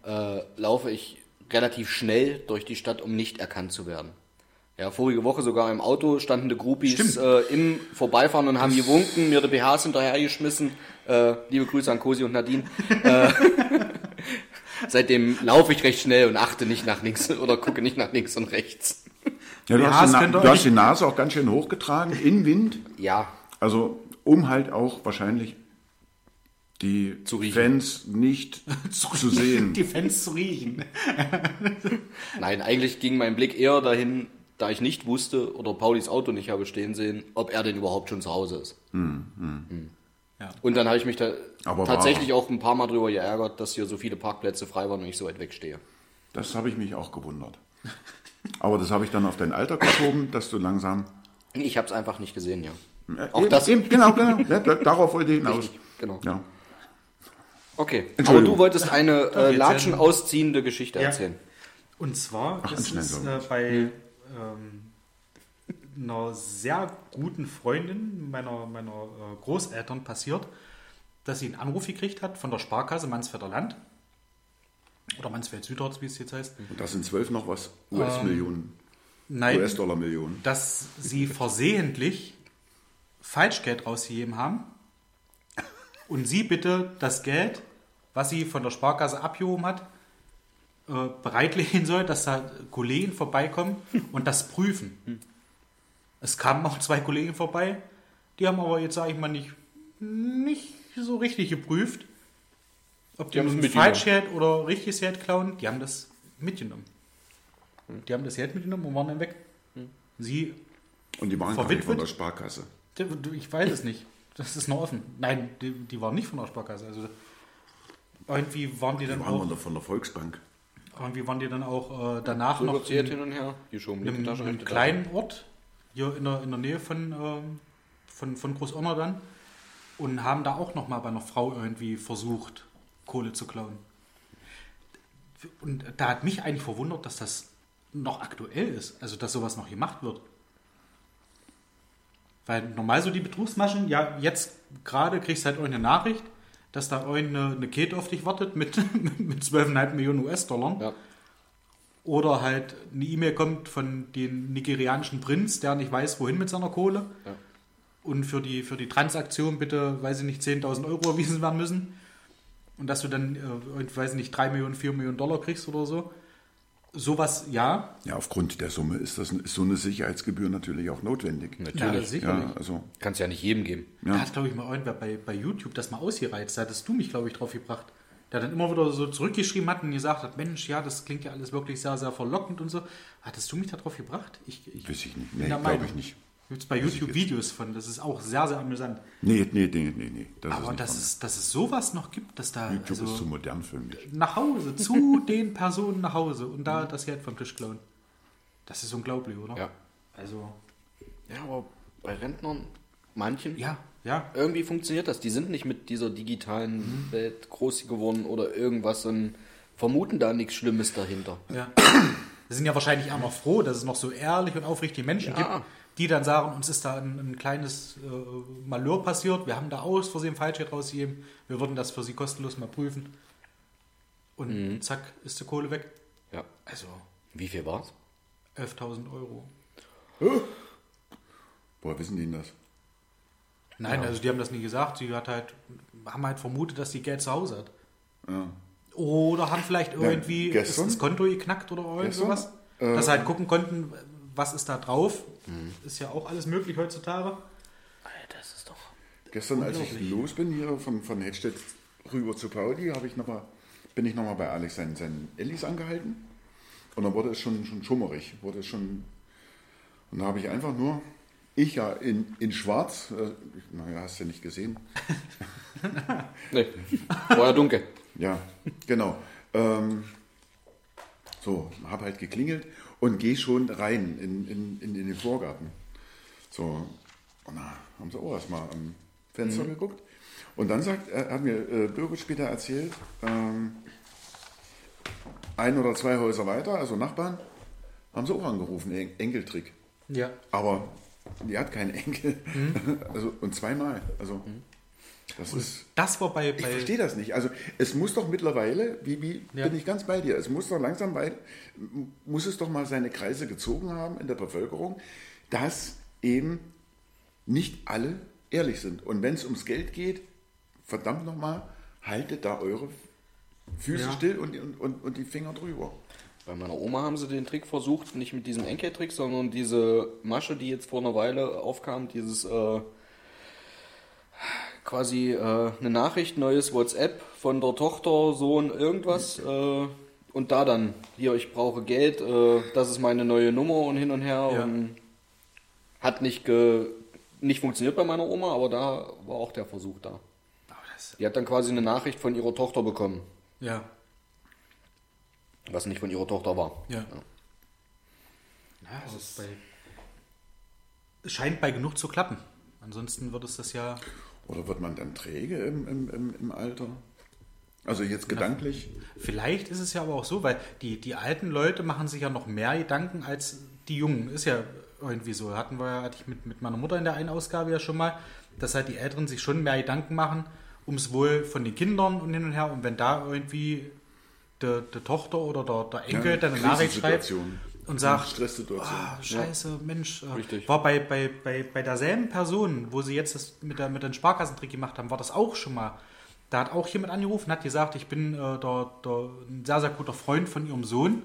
[0.04, 1.22] äh, laufe ich
[1.52, 4.10] relativ schnell durch die Stadt, um nicht erkannt zu werden.
[4.80, 9.30] Ja, vorige Woche sogar im Auto standen die Groupies äh, im Vorbeifahren und haben gewunken,
[9.30, 10.72] mir die BHs hinterhergeschmissen.
[11.06, 12.64] Äh, liebe Grüße an Cosi und Nadine.
[13.04, 13.30] Äh,
[14.88, 18.38] seitdem laufe ich recht schnell und achte nicht nach links oder gucke nicht nach links
[18.38, 19.04] und rechts.
[19.68, 22.80] Ja, du, hast, Na- du hast die Nase auch ganz schön hochgetragen, in Wind.
[22.98, 23.28] Ja,
[23.60, 25.58] Also um halt auch wahrscheinlich
[26.82, 27.42] die Zu.
[27.42, 28.62] Fans nicht
[28.92, 29.74] zu sehen.
[29.74, 30.86] Die Fans zu riechen.
[32.40, 34.28] Nein, eigentlich ging mein Blick eher dahin,
[34.60, 38.10] da ich nicht wusste oder Paulis Auto nicht habe stehen sehen, ob er denn überhaupt
[38.10, 38.78] schon zu Hause ist.
[38.92, 39.90] Hm.
[40.40, 40.50] Ja.
[40.62, 41.32] Und dann habe ich mich da
[41.66, 45.02] Aber tatsächlich auch ein paar Mal drüber geärgert, dass hier so viele Parkplätze frei waren
[45.02, 45.80] und ich so weit wegstehe.
[46.34, 47.58] Das habe ich mich auch gewundert.
[48.60, 51.06] Aber das habe ich dann auf dein Alter geschoben, dass du langsam.
[51.54, 52.72] Ich habe es einfach nicht gesehen, ja.
[53.18, 54.38] Äh, Auch eben, das- Eben, genau, genau.
[54.48, 55.58] Ja, da- darauf wollte ich hinaus.
[55.58, 56.20] Richtig, genau.
[56.24, 56.40] Ja.
[57.76, 61.06] Okay, aber du wolltest eine äh, Latschen ausziehende Geschichte Ja.
[61.06, 61.36] erzählen.
[61.98, 63.90] Und zwar Ach, ist schnell es äh, bei
[64.38, 64.92] ähm,
[65.98, 70.48] einer sehr guten Freundin meiner, meiner äh, Großeltern passiert,
[71.26, 73.76] dass sie einen Anruf gekriegt hat von der Sparkasse Mansfelder Land
[75.18, 76.56] oder Mansfeld Südorts, wie es jetzt heißt.
[76.70, 78.74] Und das sind zwölf noch was US-Millionen,
[79.28, 80.42] Nein, US-Dollar-Millionen.
[80.44, 82.36] dass sie versehentlich
[83.22, 84.64] Falschgeld rausgegeben haben
[86.08, 87.62] und sie bitte das Geld,
[88.14, 89.88] was sie von der Sparkasse abgehoben hat,
[90.90, 93.78] äh, bereitlegen soll, dass da Kollegen vorbeikommen
[94.12, 94.98] und das prüfen.
[96.22, 97.78] Es kamen auch zwei Kollegen vorbei,
[98.40, 99.52] die haben aber jetzt, sage ich mal, nicht,
[100.00, 102.06] nicht so richtig geprüft,
[103.18, 103.86] ob die, Die nun mitgenommen.
[103.86, 105.58] Falschgeld oder richtiges Geld klauen.
[105.58, 106.08] Die haben das
[106.40, 106.84] mitgenommen.
[108.08, 109.36] Die haben das Geld mitgenommen und waren dann weg.
[110.18, 110.54] Sie
[111.20, 112.02] Und die waren gar nicht von Verwitwet?
[112.02, 112.64] der Sparkasse.
[113.34, 114.06] Ich weiß es nicht.
[114.36, 115.02] Das ist noch offen.
[115.18, 116.86] Nein, die, die waren nicht von der Sparkasse.
[116.88, 117.10] Also
[118.28, 120.32] irgendwie waren die Die dann waren auch, von der, von
[121.00, 121.16] Volksbank.
[121.16, 124.26] irgendwie waren die dann auch äh, danach noch in, hin und her, geschoben, in einem,
[124.26, 125.46] Tasche, kleinen Ort
[125.94, 127.60] hier in der, in der Nähe von, ähm,
[128.08, 129.22] von, von Großonner dann
[129.98, 132.66] und haben da auch noch mal bei einer Frau irgendwie versucht,
[133.06, 133.78] Kohle zu klauen.
[135.62, 137.50] Und da hat mich eigentlich verwundert, dass das
[137.94, 140.22] noch aktuell ist, also dass sowas noch gemacht wird.
[142.46, 146.24] Weil normal so die Betrugsmaschen, ja, jetzt gerade kriegst du halt eine Nachricht,
[146.72, 148.78] dass da eine, eine Kette auf dich wartet mit,
[149.20, 150.78] mit 12,5 Millionen US-Dollar.
[150.80, 150.94] Ja.
[152.04, 156.70] Oder halt eine E-Mail kommt von dem nigerianischen Prinz, der nicht weiß, wohin mit seiner
[156.70, 157.06] Kohle.
[157.26, 157.36] Ja.
[158.04, 161.94] Und für die, für die Transaktion bitte, weiß ich nicht, 10.000 Euro erwiesen werden müssen.
[162.78, 165.86] Und dass du dann, äh, ich weiß nicht, 3 Millionen, 4 Millionen Dollar kriegst oder
[165.86, 166.12] so.
[166.94, 167.96] Sowas, ja.
[168.04, 171.60] Ja, aufgrund der Summe ist, das, ist so eine Sicherheitsgebühr natürlich auch notwendig.
[171.60, 171.94] Natürlich.
[171.94, 172.50] Ja, sicherlich.
[172.50, 173.86] Ja, also, Kann es ja nicht jedem geben.
[174.02, 176.58] Da hat, glaube ich, mal irgendwer bei, bei YouTube das mal ausgereizt.
[176.58, 177.86] Da hattest du mich, glaube ich, drauf gebracht.
[178.32, 181.32] Der dann immer wieder so zurückgeschrieben hat und gesagt hat, Mensch, ja, das klingt ja
[181.32, 182.82] alles wirklich sehr, sehr verlockend und so.
[183.22, 184.40] Hattest du mich da drauf gebracht?
[184.46, 185.34] Ich, ich weiß ich nicht.
[185.34, 186.16] Nee, glaube ich nicht.
[186.50, 189.00] Gibt es bei YouTube Videos von, das ist auch sehr, sehr amüsant.
[189.22, 190.28] Nee, nee, nee, nee, nee.
[190.42, 193.06] Das Aber ist dass von- es, dass es sowas noch gibt, dass da YouTube also
[193.06, 193.98] ist zu modern für mich.
[194.12, 197.78] nach Hause, zu den Personen nach Hause und da das Geld vom Tisch klauen.
[198.66, 199.56] Das ist unglaublich, oder?
[199.58, 199.70] Ja.
[200.18, 200.52] Also,
[201.30, 201.66] Ja, aber
[202.02, 202.66] bei Rentnern,
[203.14, 204.30] manchen, ja, ja.
[204.34, 205.20] irgendwie funktioniert das.
[205.20, 209.36] Die sind nicht mit dieser digitalen Welt groß geworden oder irgendwas und
[209.78, 211.38] vermuten da nichts Schlimmes dahinter.
[211.54, 211.68] Ja.
[212.48, 215.34] Wir sind ja wahrscheinlich auch noch froh, dass es noch so ehrlich und aufrichtige Menschen
[215.38, 215.58] Ja.
[215.58, 215.66] gibt,
[216.00, 219.82] die dann sagen, uns ist da ein, ein kleines äh, Malheur passiert, wir haben da
[219.82, 223.14] aus Versehen Falschgeld rausgegeben, wir würden das für sie kostenlos mal prüfen.
[224.38, 225.86] Und zack, ist die Kohle weg.
[226.32, 226.44] Ja.
[226.66, 226.88] Also
[227.34, 227.92] Wie viel war's?
[228.58, 229.44] 11.000 Euro.
[231.82, 232.48] Woher wissen die denn das?
[233.78, 234.98] Nein, also die haben das nie gesagt.
[234.98, 235.54] Sie hat halt,
[236.06, 237.72] haben halt vermutet, dass die Geld zu Hause hat.
[238.96, 242.50] Oder haben vielleicht irgendwie ist gestern- das Konto geknackt oder irgend Gestern, sowas.
[242.80, 243.94] äh, dass sie halt gucken konnten,
[244.36, 245.24] was ist da drauf.
[245.86, 247.38] Ist ja auch alles möglich heutzutage.
[248.30, 248.78] Das ist doch.
[249.32, 251.56] Gestern, als ich los bin hier von, von Hedstedt
[252.12, 253.44] rüber zu Pauli, habe ich noch mal,
[253.96, 256.16] bin ich nochmal bei Alex seinen, seinen Ellis angehalten.
[256.96, 258.34] Und dann wurde es schon, schon schummerig.
[258.42, 259.04] Wurde es schon,
[260.12, 261.02] und da habe ich einfach nur,
[261.56, 263.32] ich ja in, in schwarz, äh,
[263.72, 264.78] naja, hast du ja nicht gesehen.
[266.52, 266.66] Nee,
[267.30, 267.84] war ja dunkel.
[268.16, 268.38] Ja,
[268.86, 269.18] genau.
[269.54, 270.04] Ähm,
[271.50, 272.68] so, habe halt geklingelt
[273.00, 275.72] und gehe schon rein in, in, in, in den Vorgarten.
[276.52, 276.86] So,
[277.46, 278.94] und da haben sie auch erstmal am
[279.34, 280.02] Fenster geguckt.
[280.56, 282.94] Und dann sagt, er hat mir äh, Birgit später erzählt,
[283.24, 283.72] ähm,
[285.58, 287.38] ein oder zwei Häuser weiter, also Nachbarn,
[288.14, 289.74] haben sie auch angerufen, En Enkeltrick.
[290.08, 290.30] Ja.
[290.52, 290.88] Aber
[291.48, 292.38] die hat keinen Enkel.
[293.14, 294.02] Also, und zweimal.
[294.20, 294.42] Also,
[295.38, 295.86] das ist.
[295.96, 297.34] Das war bei, Ich bei verstehe das nicht.
[297.36, 299.68] Also es muss doch mittlerweile, wie, wie Ja.
[299.68, 301.32] bin ich ganz bei dir, es muss doch langsam bei,
[302.26, 305.00] muss es doch mal seine Kreise gezogen haben in der Bevölkerung,
[305.50, 306.60] dass eben
[307.46, 308.20] nicht alle
[308.52, 309.06] ehrlich sind.
[309.06, 310.22] Und wenn es ums Geld geht,
[310.86, 311.62] verdammt nochmal,
[312.02, 312.90] haltet da eure
[313.78, 314.12] Füße Ja.
[314.14, 315.92] still und, und, und, und die Finger drüber.
[316.46, 320.56] Bei meiner Oma haben sie den Trick versucht, nicht mit diesem Enkeltrick, sondern diese Masche,
[320.56, 322.82] die jetzt vor einer Weile aufkam, dieses äh,
[324.90, 329.38] quasi äh, eine Nachricht, neues WhatsApp von der Tochter, Sohn, irgendwas.
[329.38, 329.88] Äh,
[330.34, 334.10] und da dann, hier, ich brauche Geld, äh, das ist meine neue Nummer und hin
[334.10, 334.50] und her.
[334.52, 334.64] Ja.
[334.64, 334.96] Und
[336.00, 336.88] hat nicht, ge
[337.40, 340.20] nicht funktioniert bei meiner Oma, aber da war auch der Versuch da.
[341.20, 343.22] Die hat dann quasi eine Nachricht von ihrer Tochter bekommen,
[343.60, 343.84] ja.
[345.72, 346.84] was nicht von ihrer Tochter war.
[346.90, 347.06] Ja.
[348.82, 349.04] Ja,
[349.38, 349.46] bei,
[351.24, 352.38] es scheint bei genug zu klappen.
[352.82, 353.96] Ansonsten wird es das ja.
[354.50, 356.88] Oder wird man dann träge im, im, im, im Alter?
[357.86, 358.90] Also jetzt gedanklich.
[359.18, 362.30] Vielleicht ist es ja aber auch so, weil die, die alten Leute machen sich ja
[362.30, 364.30] noch mehr Gedanken als die Jungen.
[364.30, 364.64] Ist ja
[365.00, 365.56] irgendwie so.
[365.56, 367.96] Hatten wir ja, hatte ich mit, mit meiner Mutter in der einen Ausgabe ja schon
[367.96, 368.18] mal,
[368.58, 370.46] dass halt die Älteren sich schon mehr Gedanken machen
[370.88, 372.72] ums Wohl von den Kindern und hin und her.
[372.72, 373.92] Und wenn da irgendwie
[374.62, 377.32] der, der Tochter oder der, der Enkel Ja, dann eine Nachricht schreibt.
[377.90, 378.96] Und sagt, Stresssituation.
[379.00, 380.24] Ah, scheiße, Mensch.
[380.24, 380.70] Äh, Richtig.
[380.70, 384.14] War bei, bei, bei, bei derselben Person, wo sie jetzt das mit, der, mit dem
[384.14, 385.98] Sparkassentrick gemacht haben, war das auch schon mal.
[386.50, 389.90] Da hat auch jemand angerufen, hat gesagt, ich bin äh, der, der, ein sehr, sehr
[389.92, 391.24] guter Freund von ihrem Sohn.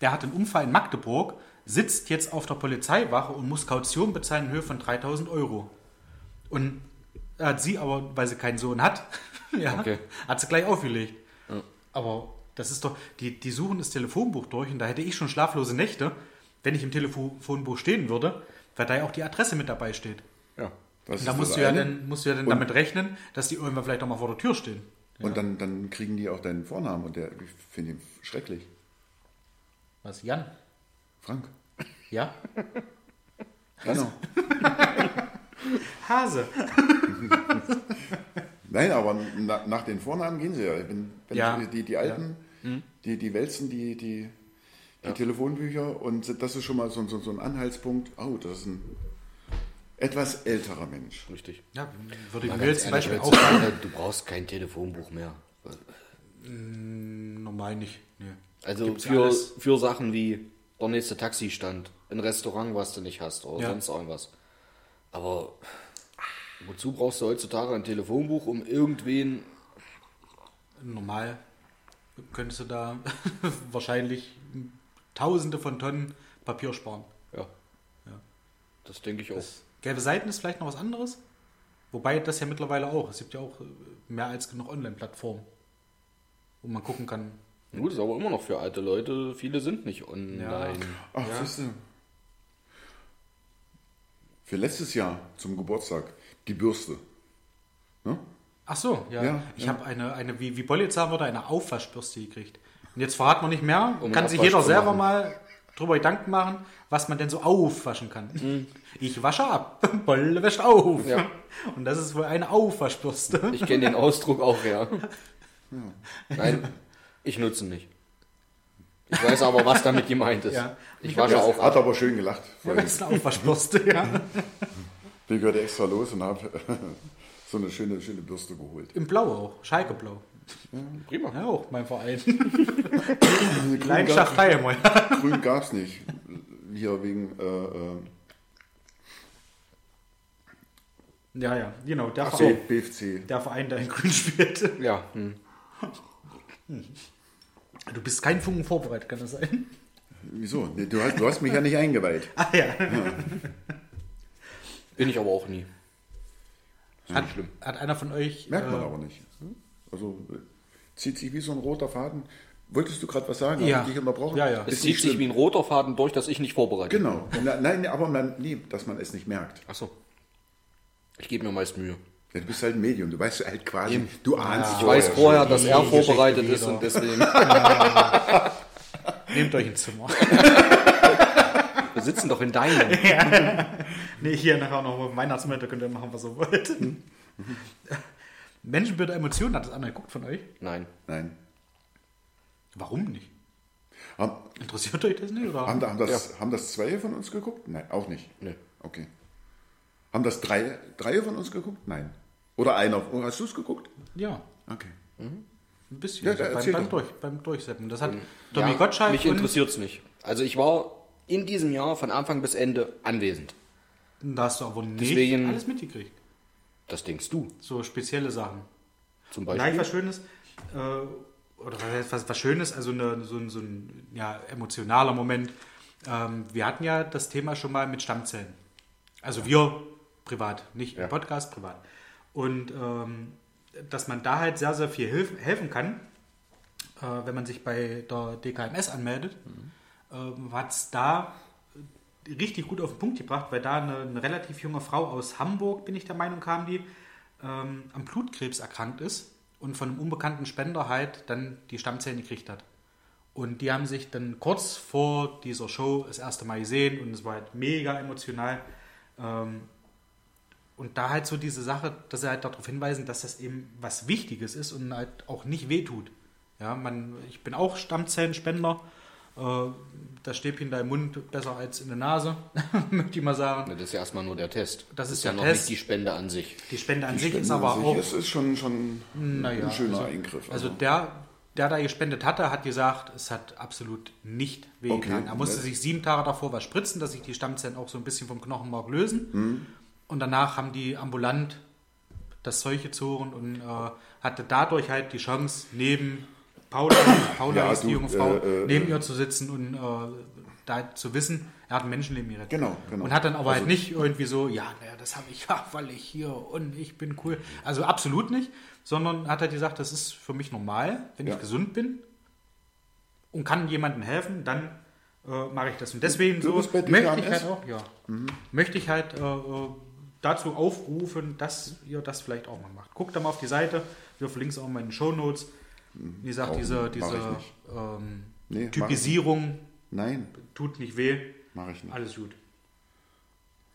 [0.00, 1.34] Der hat einen Unfall in Magdeburg,
[1.66, 5.68] sitzt jetzt auf der Polizeiwache und muss Kaution bezahlen in Höhe von 3000 Euro.
[6.48, 6.80] Und
[7.38, 9.02] hat sie aber, weil sie keinen Sohn hat,
[9.58, 9.98] ja, Okay.
[10.28, 11.14] hat sie gleich aufgelegt.
[11.92, 15.28] Aber das ist doch, die, die suchen das Telefonbuch durch und da hätte ich schon
[15.28, 16.12] schlaflose Nächte,
[16.62, 18.42] wenn ich im Telefonbuch stehen würde,
[18.76, 20.22] weil da ja auch die Adresse mit dabei steht.
[20.56, 20.70] Ja.
[21.06, 22.72] Das Und da ist musst das du, ja dann, musst du ja dann Und- damit
[22.74, 24.82] rechnen, dass die irgendwann vielleicht auch mal vor der Tür stehen.
[25.18, 28.66] Und dann, dann kriegen die auch deinen Vornamen und der, ich finde ihn schrecklich.
[30.02, 30.44] Was, Jan?
[31.20, 31.44] Frank.
[32.10, 32.34] Ja?
[33.84, 34.12] Genau.
[36.08, 36.46] Hase.
[38.72, 40.76] Nein, aber na, nach den Vornamen gehen sie ja.
[40.88, 41.58] Wenn, wenn Ja.
[41.58, 42.36] Die, die, die Alten,
[43.04, 44.28] die, die wälzen die, die,
[45.04, 48.10] die Telefonbücher und das ist schon mal so, so, so ein Anhaltspunkt.
[48.16, 48.80] Oh, das ist ein
[49.98, 51.26] etwas älterer Mensch.
[51.30, 51.62] Richtig.
[51.74, 51.92] Ja,
[52.32, 55.34] würde ich mir jetzt zum Beispiel auch heutzutage, du brauchst kein Telefonbuch mehr.
[56.44, 57.98] normal nicht.
[58.18, 58.26] Nee.
[58.64, 59.52] Also Gibt's für, alles.
[59.58, 60.46] für Sachen wie
[60.80, 63.68] der nächste Taxistand, ein Restaurant, was du nicht hast oder Ja.
[63.70, 64.30] sonst irgendwas.
[65.12, 65.52] Aber
[66.66, 69.42] wozu brauchst du heutzutage ein Telefonbuch, um irgendwen...
[70.82, 71.38] Normal
[72.32, 72.98] könntest du da
[73.72, 74.36] wahrscheinlich
[75.14, 77.04] tausende von Tonnen Papier sparen.
[77.32, 77.46] Ja.
[78.06, 78.20] Ja.
[78.84, 79.42] Das denke ich auch.
[79.80, 81.18] Gelbe Seiten ist vielleicht noch was anderes.
[81.92, 83.10] Wobei das ja mittlerweile auch.
[83.10, 83.64] Es gibt ja auch äh,
[84.08, 85.44] mehr als genug Online-Plattformen,
[86.62, 87.32] wo man gucken kann.
[87.72, 89.34] Gut, ist aber immer noch für alte Leute.
[89.34, 90.78] Viele sind nicht online.
[91.14, 91.70] Ach, siehst du.
[94.44, 96.12] Für letztes Jahr zum Geburtstag
[96.48, 96.96] die Bürste.
[98.04, 98.18] Ne?
[98.66, 99.22] Ach so, ja.
[99.22, 99.70] Ja, ich ja.
[99.70, 102.58] habe eine, eine, wie, wie Bolli jetzt sagen würde, eine Aufwaschbürste gekriegt.
[102.94, 103.96] Und jetzt verraten wir nicht mehr.
[104.00, 104.98] Um kann sich jeder selber machen.
[104.98, 105.40] mal
[105.76, 106.58] drüber Gedanken machen,
[106.90, 108.28] was man denn so aufwaschen kann.
[108.34, 108.66] Mhm.
[109.00, 109.88] Ich wasche ab.
[110.06, 111.06] Bolle wäscht auf.
[111.06, 111.26] Ja.
[111.76, 113.50] Und das ist wohl eine Aufwaschbürste.
[113.52, 114.86] Ich kenne den Ausdruck auch, ja.
[116.28, 116.68] Nein,
[117.24, 117.88] ich nutze ihn nicht.
[119.08, 120.54] Ich weiß aber, was damit gemeint ist.
[120.54, 120.76] Ja.
[121.00, 121.84] Ich wasche auch Hat ab.
[121.84, 122.42] aber schön gelacht.
[122.64, 124.06] Ja, das ist eine Aufwaschbürste, ja.
[125.28, 126.50] Ich gehörte extra los und habe
[127.48, 128.90] so eine schöne, schöne Bürste geholt.
[128.94, 129.64] Im Blau auch.
[129.64, 130.20] Schalke Blau.
[131.06, 131.32] Prima.
[131.34, 132.20] Ja, auch mein Verein.
[132.24, 136.00] Grün Leidenschaft Grün gab es nicht.
[136.74, 137.98] Hier wegen äh, äh,
[141.34, 142.10] Ja, ja, genau.
[142.10, 143.26] Der, Ach so, Verein, BFC.
[143.26, 144.70] der Verein, der in Grün spielt.
[144.80, 145.04] Ja.
[145.14, 145.34] Hm.
[147.92, 149.66] Du bist kein Funken vorbereitet, kann das sein?
[150.22, 150.66] Wieso?
[150.66, 152.28] Du hast, du hast mich ja nicht eingeweiht.
[152.36, 152.66] Ah ja.
[154.96, 155.64] Bin ich aber auch nie.
[157.08, 157.48] Ist Hat, nicht schlimm.
[157.60, 158.48] hat einer von euch.
[158.50, 159.20] Merkt man äh, aber nicht.
[159.90, 160.36] Also äh,
[160.96, 162.22] zieht sich wie so ein roter Faden.
[162.68, 163.66] Wolltest du gerade was sagen?
[163.66, 163.78] Ja.
[163.78, 164.36] Hab ich dich unterbrochen?
[164.38, 164.64] Ja, ja.
[164.66, 165.18] Es zieht sich schlimm.
[165.18, 167.02] wie ein roter Faden durch, dass ich nicht vorbereitet bin.
[167.02, 167.28] Genau.
[167.44, 169.60] Na, nein, aber man, nee, dass man es nicht merkt.
[169.68, 169.90] Achso.
[171.18, 171.96] Ich gebe mir meist Mühe.
[172.32, 173.10] Ja, du bist halt ein Medium.
[173.10, 177.18] Du weißt halt quasi, du ahnst Ich weiß vorher, dass er vorbereitet ist und deswegen.
[179.34, 180.08] Nehmt euch ein Zimmer.
[181.92, 182.90] Wir sitzen doch in deinem.
[184.22, 186.72] Nee, hier nachher noch Weihnachtsmärkte könnt ihr machen, was ihr wollt.
[188.62, 190.40] Menschenbilder, Emotionen, hat das einer geguckt von euch?
[190.60, 190.86] Nein.
[191.06, 191.36] Nein.
[192.74, 193.28] Warum nicht?
[194.18, 195.48] Haben, Interessiert euch das nicht?
[195.48, 195.66] Oder?
[195.66, 197.66] haben, haben, das, haben das zwei von uns geguckt?
[197.68, 198.30] Nein, auch nicht.
[198.40, 198.54] Nee.
[198.80, 199.06] Okay.
[200.12, 201.78] Haben das drei, drei von uns geguckt?
[201.86, 202.10] Nein.
[202.56, 203.02] Oder einer.
[203.22, 203.88] Hast du es geguckt?
[204.14, 204.88] Ja, Okay.
[205.18, 205.44] ein
[205.90, 206.26] bisschen.
[206.26, 206.88] Ja, so da beim, beim.
[206.88, 207.88] Durch, beim Durchsetzen.
[207.88, 208.12] Das hat
[208.54, 210.02] Tommy Ja, Gottschalk Mich interessiert es nicht.
[210.22, 210.92] Also ich war
[211.26, 213.54] in diesem Jahr von Anfang bis Ende anwesend.
[214.22, 216.12] Da hast du aber nicht Deswegen- alles mitgekriegt.
[216.88, 218.62] Das denkst du So spezielle Sachen.
[219.30, 219.78] zum Beispiel.
[219.78, 220.18] was Schönes,
[220.74, 221.76] äh, oder
[222.10, 225.52] was, was, Schönes, also eine, so, ein, so ein ja, emotionaler Moment.
[226.06, 228.52] Ähm, wir hatten ja das Thema schon mal mit Stammzellen.
[229.22, 229.82] Also wir
[230.24, 231.06] privat, nicht im Ja.
[231.08, 231.76] Podcast, privat.
[232.34, 233.32] Und ähm,
[233.88, 236.00] dass man da halt sehr, sehr viel hilf, helfen kann,
[237.00, 239.34] äh, wenn man sich bei der DKMS anmeldet,
[240.12, 241.32] ähm, hat es da
[242.28, 245.84] richtig gut auf den Punkt gebracht, weil da eine, eine relativ junge Frau aus Hamburg,
[245.84, 246.84] bin ich der Meinung, kam die,
[247.42, 252.48] ähm, am Blutkrebs erkrankt ist und von einem unbekannten Spender halt dann die Stammzellen gekriegt
[252.48, 252.64] hat.
[253.34, 257.24] Und die haben sich dann kurz vor dieser Show das erste Mal gesehen und es
[257.24, 258.60] war halt mega emotional.
[259.18, 259.62] Ähm,
[260.76, 264.08] und da halt so diese Sache, dass sie halt darauf hinweisen, dass das eben was
[264.08, 266.10] Wichtiges ist und halt auch nicht wehtut.
[266.58, 268.80] Ja, man, ich bin auch Stammzellenspender.
[269.36, 269.42] Äh,
[270.22, 272.36] das Stäbchen da im Mund besser als in der Nase,
[272.90, 273.72] möchte ich mal sagen.
[273.72, 274.86] Das ist ja erstmal nur der Test.
[274.94, 275.62] Das ist ja der noch Test.
[275.62, 276.56] nicht die Spende an sich.
[276.70, 277.96] Die Spende an sich Spende ist an aber sich auch.
[277.96, 280.50] ist, ist schon, schon Naja, ein schöner also, Eingriff.
[280.52, 281.08] Also der,
[281.56, 285.18] der da gespendet hatte, hat gesagt, es hat absolut nicht wehgetan.
[285.18, 285.28] Okay.
[285.28, 288.04] Er musste sich sieben Tage davor was spritzen, dass sich die Stammzellen auch so ein
[288.04, 289.28] bisschen vom Knochenmark lösen.
[289.32, 289.66] Mhm.
[290.06, 291.58] Und danach haben die ambulant
[292.42, 296.26] das Zeug gezogen und äh, hatte dadurch halt die Chance, neben
[296.72, 296.96] Paula,
[297.38, 300.22] Paula Ja, ist die junge Frau, äh, äh, neben ihr zu sitzen und äh,
[300.66, 302.50] da zu wissen, er hat ein Menschenleben gerettet.
[302.50, 303.04] Genau, genau.
[303.04, 305.64] Und hat dann aber halt Also- nicht irgendwie so, ja, naja, das habe ich, ja,
[305.72, 307.38] weil ich hier und ich bin cool.
[307.64, 308.50] Also absolut nicht,
[308.84, 311.34] sondern hat halt gesagt, das ist für mich normal, wenn Ja.
[311.34, 311.98] ich gesund bin
[313.32, 314.70] und kann jemandem helfen, dann
[315.26, 315.94] äh, mache ich das.
[315.94, 317.78] Und deswegen Du so möchte ich halt auch, ja,
[318.50, 319.68] möchte ich halt äh, äh,
[320.20, 322.92] dazu aufrufen, dass ihr das vielleicht auch mal macht.
[322.94, 323.82] Guckt da mal auf die Seite,
[324.18, 325.46] wir verlinken es auch mal in den Shownotes.
[325.94, 327.36] Wie gesagt, diese, mach diese
[327.74, 329.58] ähm, Nee, mach Typisierung
[329.90, 331.18] Nein, tut nicht weh,
[331.54, 331.94] mache ich nicht.
[331.94, 332.30] alles gut.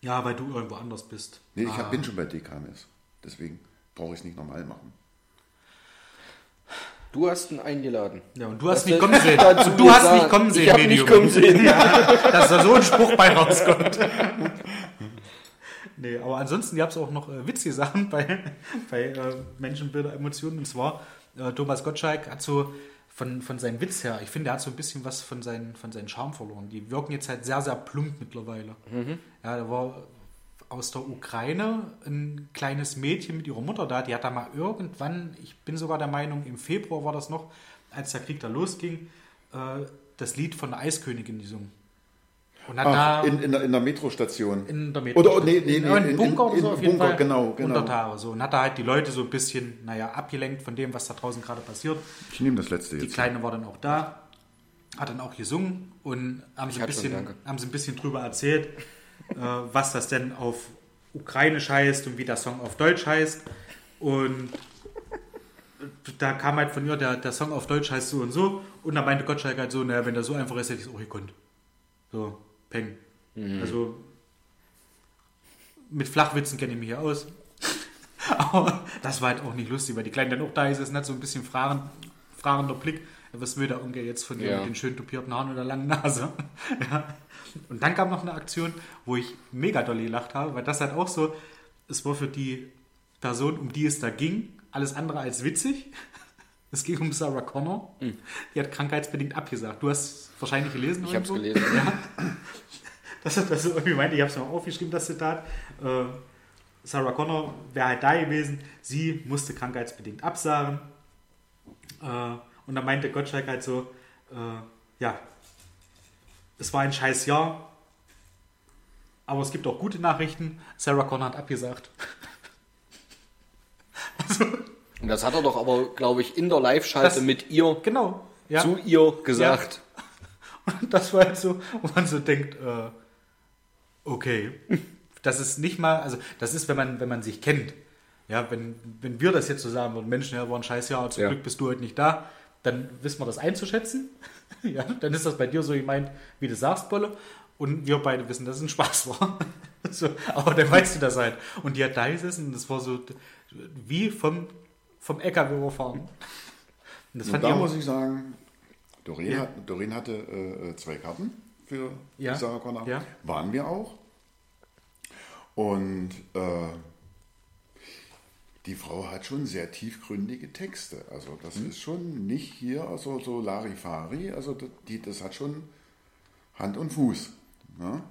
[0.02, 1.42] Ja, weil du irgendwo anders bist.
[1.56, 1.78] Nee, ich Ah.
[1.78, 2.88] hab, bin schon bei DKMS.
[3.24, 3.60] Deswegen
[3.96, 4.94] brauche ich es nicht normal machen.
[7.12, 8.22] Du hast ihn eingeladen.
[8.36, 9.40] Ja, und du hast Was nicht kommen sehen.
[9.68, 11.00] Und du hast nicht kommen sehen, Ich hab Medium.
[11.00, 11.64] nicht kommen sehen.
[12.32, 13.98] Dass da so ein Spruch bei rauskommt.
[15.98, 18.44] nee, aber ansonsten gab es auch noch äh, witzige Sachen bei,
[18.92, 20.60] bei äh, Menschenbilder, Emotionen.
[20.60, 21.02] Und zwar,
[21.38, 22.74] äh, Thomas Gottschalk hat so
[23.10, 25.76] von, von seinem Witz her, ich finde, er hat so ein bisschen was von, seinen,
[25.76, 26.70] von seinen Charme verloren.
[26.70, 28.76] Die wirken jetzt halt sehr, sehr plump mittlerweile.
[29.44, 30.04] Ja, da war
[30.70, 35.36] aus der Ukraine ein kleines Mädchen mit ihrer Mutter da, die hat da mal irgendwann,
[35.42, 37.52] ich bin sogar der Meinung, im Februar war das noch,
[37.92, 39.10] als der Krieg da losging,
[39.54, 39.86] äh,
[40.18, 41.72] das Lied von der Eiskönigin gesungen.
[42.70, 44.66] Und hat Ach, da in, in, der, in der Metrostation.
[44.68, 45.20] in der Metro.
[45.22, 47.08] Oder, nee, nee, in nee, einem in- Bunker oder in- so in auf jeden Bunker,
[47.10, 47.18] Fall.
[47.18, 47.68] genau, genau.
[47.80, 48.32] Unter Tage so.
[48.32, 51.14] Und hat da halt die Leute so ein bisschen, naja, abgelenkt von dem, was da
[51.14, 51.98] draußen gerade passiert.
[52.32, 53.14] Ich nehme das letzte Die jetzt.
[53.14, 54.22] Kleine war dann auch da,
[54.98, 57.36] hat dann auch gesungen und haben sie ein schon, bisschen, danke.
[57.46, 58.68] haben sie ein bisschen drüber erzählt,
[59.30, 59.36] äh,
[59.72, 60.66] was das denn auf
[61.14, 63.44] Ukrainisch heißt und wie der Song auf Deutsch heißt.
[64.00, 64.50] Und
[66.20, 68.62] da kam halt von ihr, der, der Song auf Deutsch heißt so und so.
[68.84, 70.94] Und da meinte Gottschalk halt so, naja, wenn der so einfach ist, hätte ich es
[70.94, 71.34] auch gekonnt.
[72.12, 72.38] So,
[72.70, 72.98] peng.
[73.62, 73.96] Also
[75.90, 77.28] mit Flachwitzen kenne ich mich ja aus.
[78.38, 80.92] Aber das war halt auch nicht lustig, weil die Kleinen dann auch da ist, ist
[80.92, 81.84] nicht so ein bisschen fragend,
[82.36, 83.02] fragender Blick.
[83.34, 84.58] Was will der Onkel jetzt von dir Ja.
[84.58, 86.32] mit den schön tupierten Haaren und der langen Nase?
[86.92, 87.16] ja.
[87.70, 88.74] Und dann kam noch eine Aktion,
[89.06, 91.36] wo ich mega doll gelacht habe, weil das halt auch so,
[91.88, 92.68] es war für die
[93.22, 95.86] Person, um die es da ging, alles andere als witzig.
[96.70, 97.96] Es ging um Sarah Connor.
[98.54, 99.82] Die hat krankheitsbedingt abgesagt.
[99.82, 101.06] Du hast wahrscheinlich gelesen.
[101.06, 101.64] Ich habe es gelesen.
[101.76, 101.94] Ja.
[103.24, 105.46] Das hat das irgendwie meinte, ich habe es mal aufgeschrieben, das Zitat.
[105.84, 106.06] Äh,
[106.86, 108.62] Sarah Connor wäre halt da gewesen.
[108.82, 110.80] Sie musste krankheitsbedingt absagen.
[112.02, 112.06] Äh,
[112.68, 113.88] und dann meinte Gottschalk halt so,
[114.32, 114.36] äh,
[115.00, 115.20] ja,
[116.58, 117.70] es war ein scheiß Jahr,
[119.26, 120.62] aber es gibt auch gute Nachrichten.
[120.78, 121.90] Sarah Connor hat abgesagt.
[125.02, 128.26] Und das hat er doch aber, glaube ich, in der Live-Schalte mit ihr Genau.
[128.50, 128.62] Ja.
[128.62, 129.82] zu ihr gesagt.
[130.82, 132.90] Und das war halt so, wo man so denkt, äh,
[134.04, 134.52] okay.
[135.22, 137.74] Das ist nicht mal, also das ist, wenn man, wenn man sich kennt.
[138.28, 141.10] Ja, wenn, wenn wir das jetzt so sagen würden, Mensch, ja, war ein scheiß Jahr,
[141.10, 141.30] zum Ja.
[141.30, 142.30] Glück bist du heute nicht da,
[142.64, 144.10] dann wissen wir das einzuschätzen.
[144.64, 147.16] ja, dann ist das bei dir so gemeint, wie du sagst, Bolle.
[147.58, 149.40] Und wir beide wissen, dass es ein Spaß war.
[149.90, 151.36] so, aber dann weißt du das halt.
[151.64, 153.00] Und die hat da gesessen und das war so
[153.88, 154.48] wie vom,
[155.00, 156.02] vom LKW überfahren.
[156.02, 156.10] Und
[157.14, 158.36] das Und fand da ich muss ich sagen,
[159.08, 159.40] Doreen, Ja.
[159.40, 161.32] hat, Doreen hatte äh, zwei Karten
[161.66, 162.34] für Ja.
[162.34, 162.88] die Sarah Connor.
[162.88, 163.02] Ja.
[163.24, 163.96] Waren wir auch.
[165.56, 166.68] Und äh,
[168.66, 171.06] die Frau hat schon sehr tiefgründige Texte.
[171.10, 171.70] Also das Mhm.
[171.70, 174.32] ist schon nicht hier so, so Larifari.
[174.32, 175.64] Also das, die, das hat schon
[176.56, 177.30] Hand und Fuß.
[177.80, 178.02] Ne?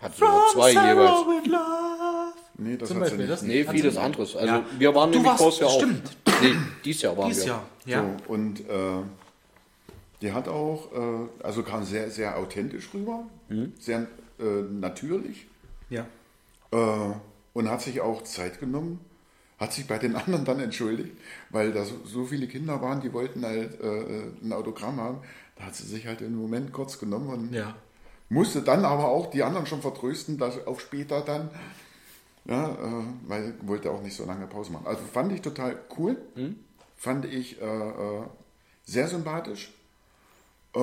[0.00, 1.26] Hat sogar zwei jeweils.
[1.26, 2.32] with love.
[2.58, 3.30] Nee, das Zum hat sie Beispiel, nicht.
[3.32, 4.36] das- Nee, vieles anderes.
[4.36, 4.64] Also Ja.
[4.78, 5.76] wir waren Du nämlich warst- vors Jahr auch.
[5.80, 6.16] stimmt.
[6.42, 7.46] Nee, dieses Jahr waren Dies wir.
[7.46, 8.16] Jahr, ja.
[8.26, 9.02] So, und äh,
[10.22, 13.72] die hat auch, äh, also kam sehr, sehr authentisch rüber, Mhm.
[13.78, 14.06] sehr
[14.38, 15.46] äh, natürlich
[15.90, 16.06] Ja.
[16.70, 17.14] äh,
[17.52, 19.00] und hat sich auch Zeit genommen,
[19.58, 21.12] hat sich bei den anderen dann entschuldigt,
[21.50, 25.18] weil da so, so viele Kinder waren, die wollten halt äh, ein Autogramm haben.
[25.56, 27.74] Da hat sie sich halt im Moment kurz genommen und Ja.
[28.28, 31.50] musste dann aber auch die anderen schon vertrösten, dass auf später dann,
[32.46, 34.86] ja, äh, weil wollte auch nicht so lange Pause machen.
[34.86, 36.16] Also fand ich total cool,
[36.96, 38.22] fand ich äh, äh,
[38.84, 39.74] sehr sympathisch.
[40.74, 40.80] Äh,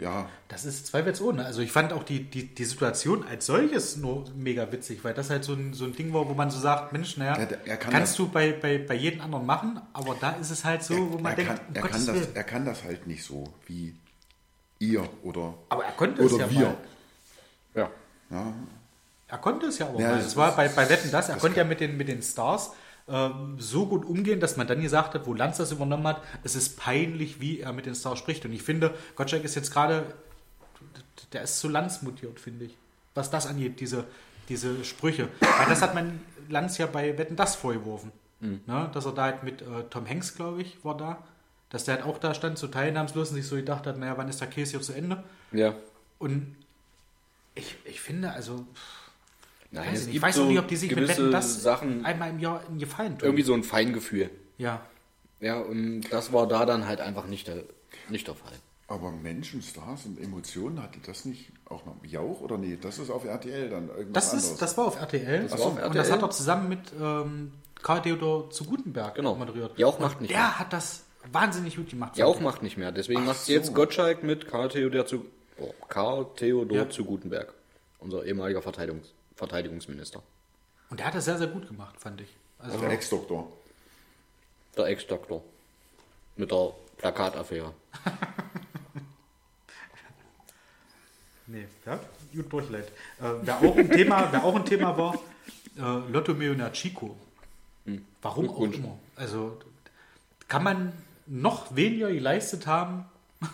[0.00, 1.44] ja, Das ist zweifelsohne.
[1.44, 5.30] Also ich fand auch die, die, die Situation als solches nur mega witzig, weil das
[5.30, 7.76] halt so ein, so ein Ding war, wo man so sagt, Mensch, naja, Ja, er
[7.78, 10.82] kann kannst das- du bei, bei, bei jedem anderen machen, aber da ist es halt
[10.82, 12.36] so, wo man er, denkt, kann, um er, Gottes kann das, Willen.
[12.36, 13.94] er kann das halt nicht so wie
[14.78, 16.60] ihr oder, Aber er konnte es oder ja wir.
[16.60, 17.90] mal.
[18.30, 18.52] Ja.
[19.28, 20.16] Er konnte es ja aber Ja, mal.
[20.18, 22.22] das Es war bei, bei Wetten das, er das konnte ja mit den, mit den
[22.22, 22.72] Stars
[23.08, 26.54] ähm, so gut umgehen, dass man dann gesagt hat, wo Lanz das übernommen hat, es
[26.54, 28.44] ist peinlich, wie er mit den Stars spricht.
[28.44, 30.14] Und ich finde, Gottschalk ist jetzt gerade,
[31.32, 32.76] der ist zu Lanz mutiert, finde ich.
[33.14, 34.04] Was das angeht, diese,
[34.48, 35.28] diese Sprüche.
[35.40, 38.12] Weil das hat man Lanz ja bei Wetten das vorgeworfen.
[38.40, 38.90] Ne?
[38.92, 41.24] Dass er da halt mit äh, Tom Hanks, glaube ich, war da.
[41.70, 44.28] Dass der halt auch da stand, so teilnahmslos und sich so gedacht hat, naja, wann
[44.28, 45.22] ist der Käse hier zu Ende?
[45.52, 45.74] Ja.
[46.18, 46.56] Und
[47.54, 48.64] ich, ich finde, also,
[49.70, 52.04] Nein, weiß es ich, weiß so auch nicht, ob die sich mit Wetten das Sachen
[52.04, 53.26] einmal im Jahr einen Gefallen tun.
[53.26, 54.30] irgendwie so ein Feingefühl.
[54.56, 54.80] Ja.
[55.40, 57.62] Ja, und das war da dann halt einfach nicht der,
[58.08, 58.52] nicht der Fall.
[58.88, 62.78] Aber Menschen, Stars und Emotionen, hatte das nicht auch noch Jauch oder nee?
[62.80, 64.50] Das ist auf RTL dann irgendwas Das, anderes.
[64.52, 65.42] ist, das war auf RTL.
[65.42, 65.94] Das war auf Und RTL.
[65.94, 67.52] das hat er zusammen mit ähm,
[67.82, 69.34] Karl Theodor zu Gutenberg Genau.
[69.34, 69.78] moderiert.
[69.78, 70.58] Jauch Und macht nicht Der mehr.
[70.58, 72.16] hat das wahnsinnig gut gemacht.
[72.16, 72.90] Ja, auch fand macht nicht mehr.
[72.90, 73.52] Deswegen Ach macht so.
[73.52, 75.26] jetzt Gottschalk mit Karl Theodor zu,
[75.60, 76.88] oh, Karl Theodor Ja.
[76.90, 77.52] zu Gutenberg.
[77.98, 80.22] Unser ehemaliger Verteidigungs, Verteidigungsminister.
[80.90, 82.28] Und der hat das sehr, sehr gut gemacht, fand ich.
[82.58, 83.50] Also, der Ex-Doktor.
[84.76, 85.42] Der Ex-Doktor.
[86.36, 87.72] Mit der Plakataffäre.
[91.46, 92.00] nee, ja,
[92.34, 92.90] gut durchleitet.
[93.20, 95.14] Äh, wer, auch ein Thema, wer auch ein Thema war,
[95.76, 97.16] äh, Lotto Millionär Chico.
[98.20, 98.98] Warum auch immer.
[99.16, 99.56] Also
[100.48, 100.92] kann man
[101.26, 103.04] noch weniger geleistet haben,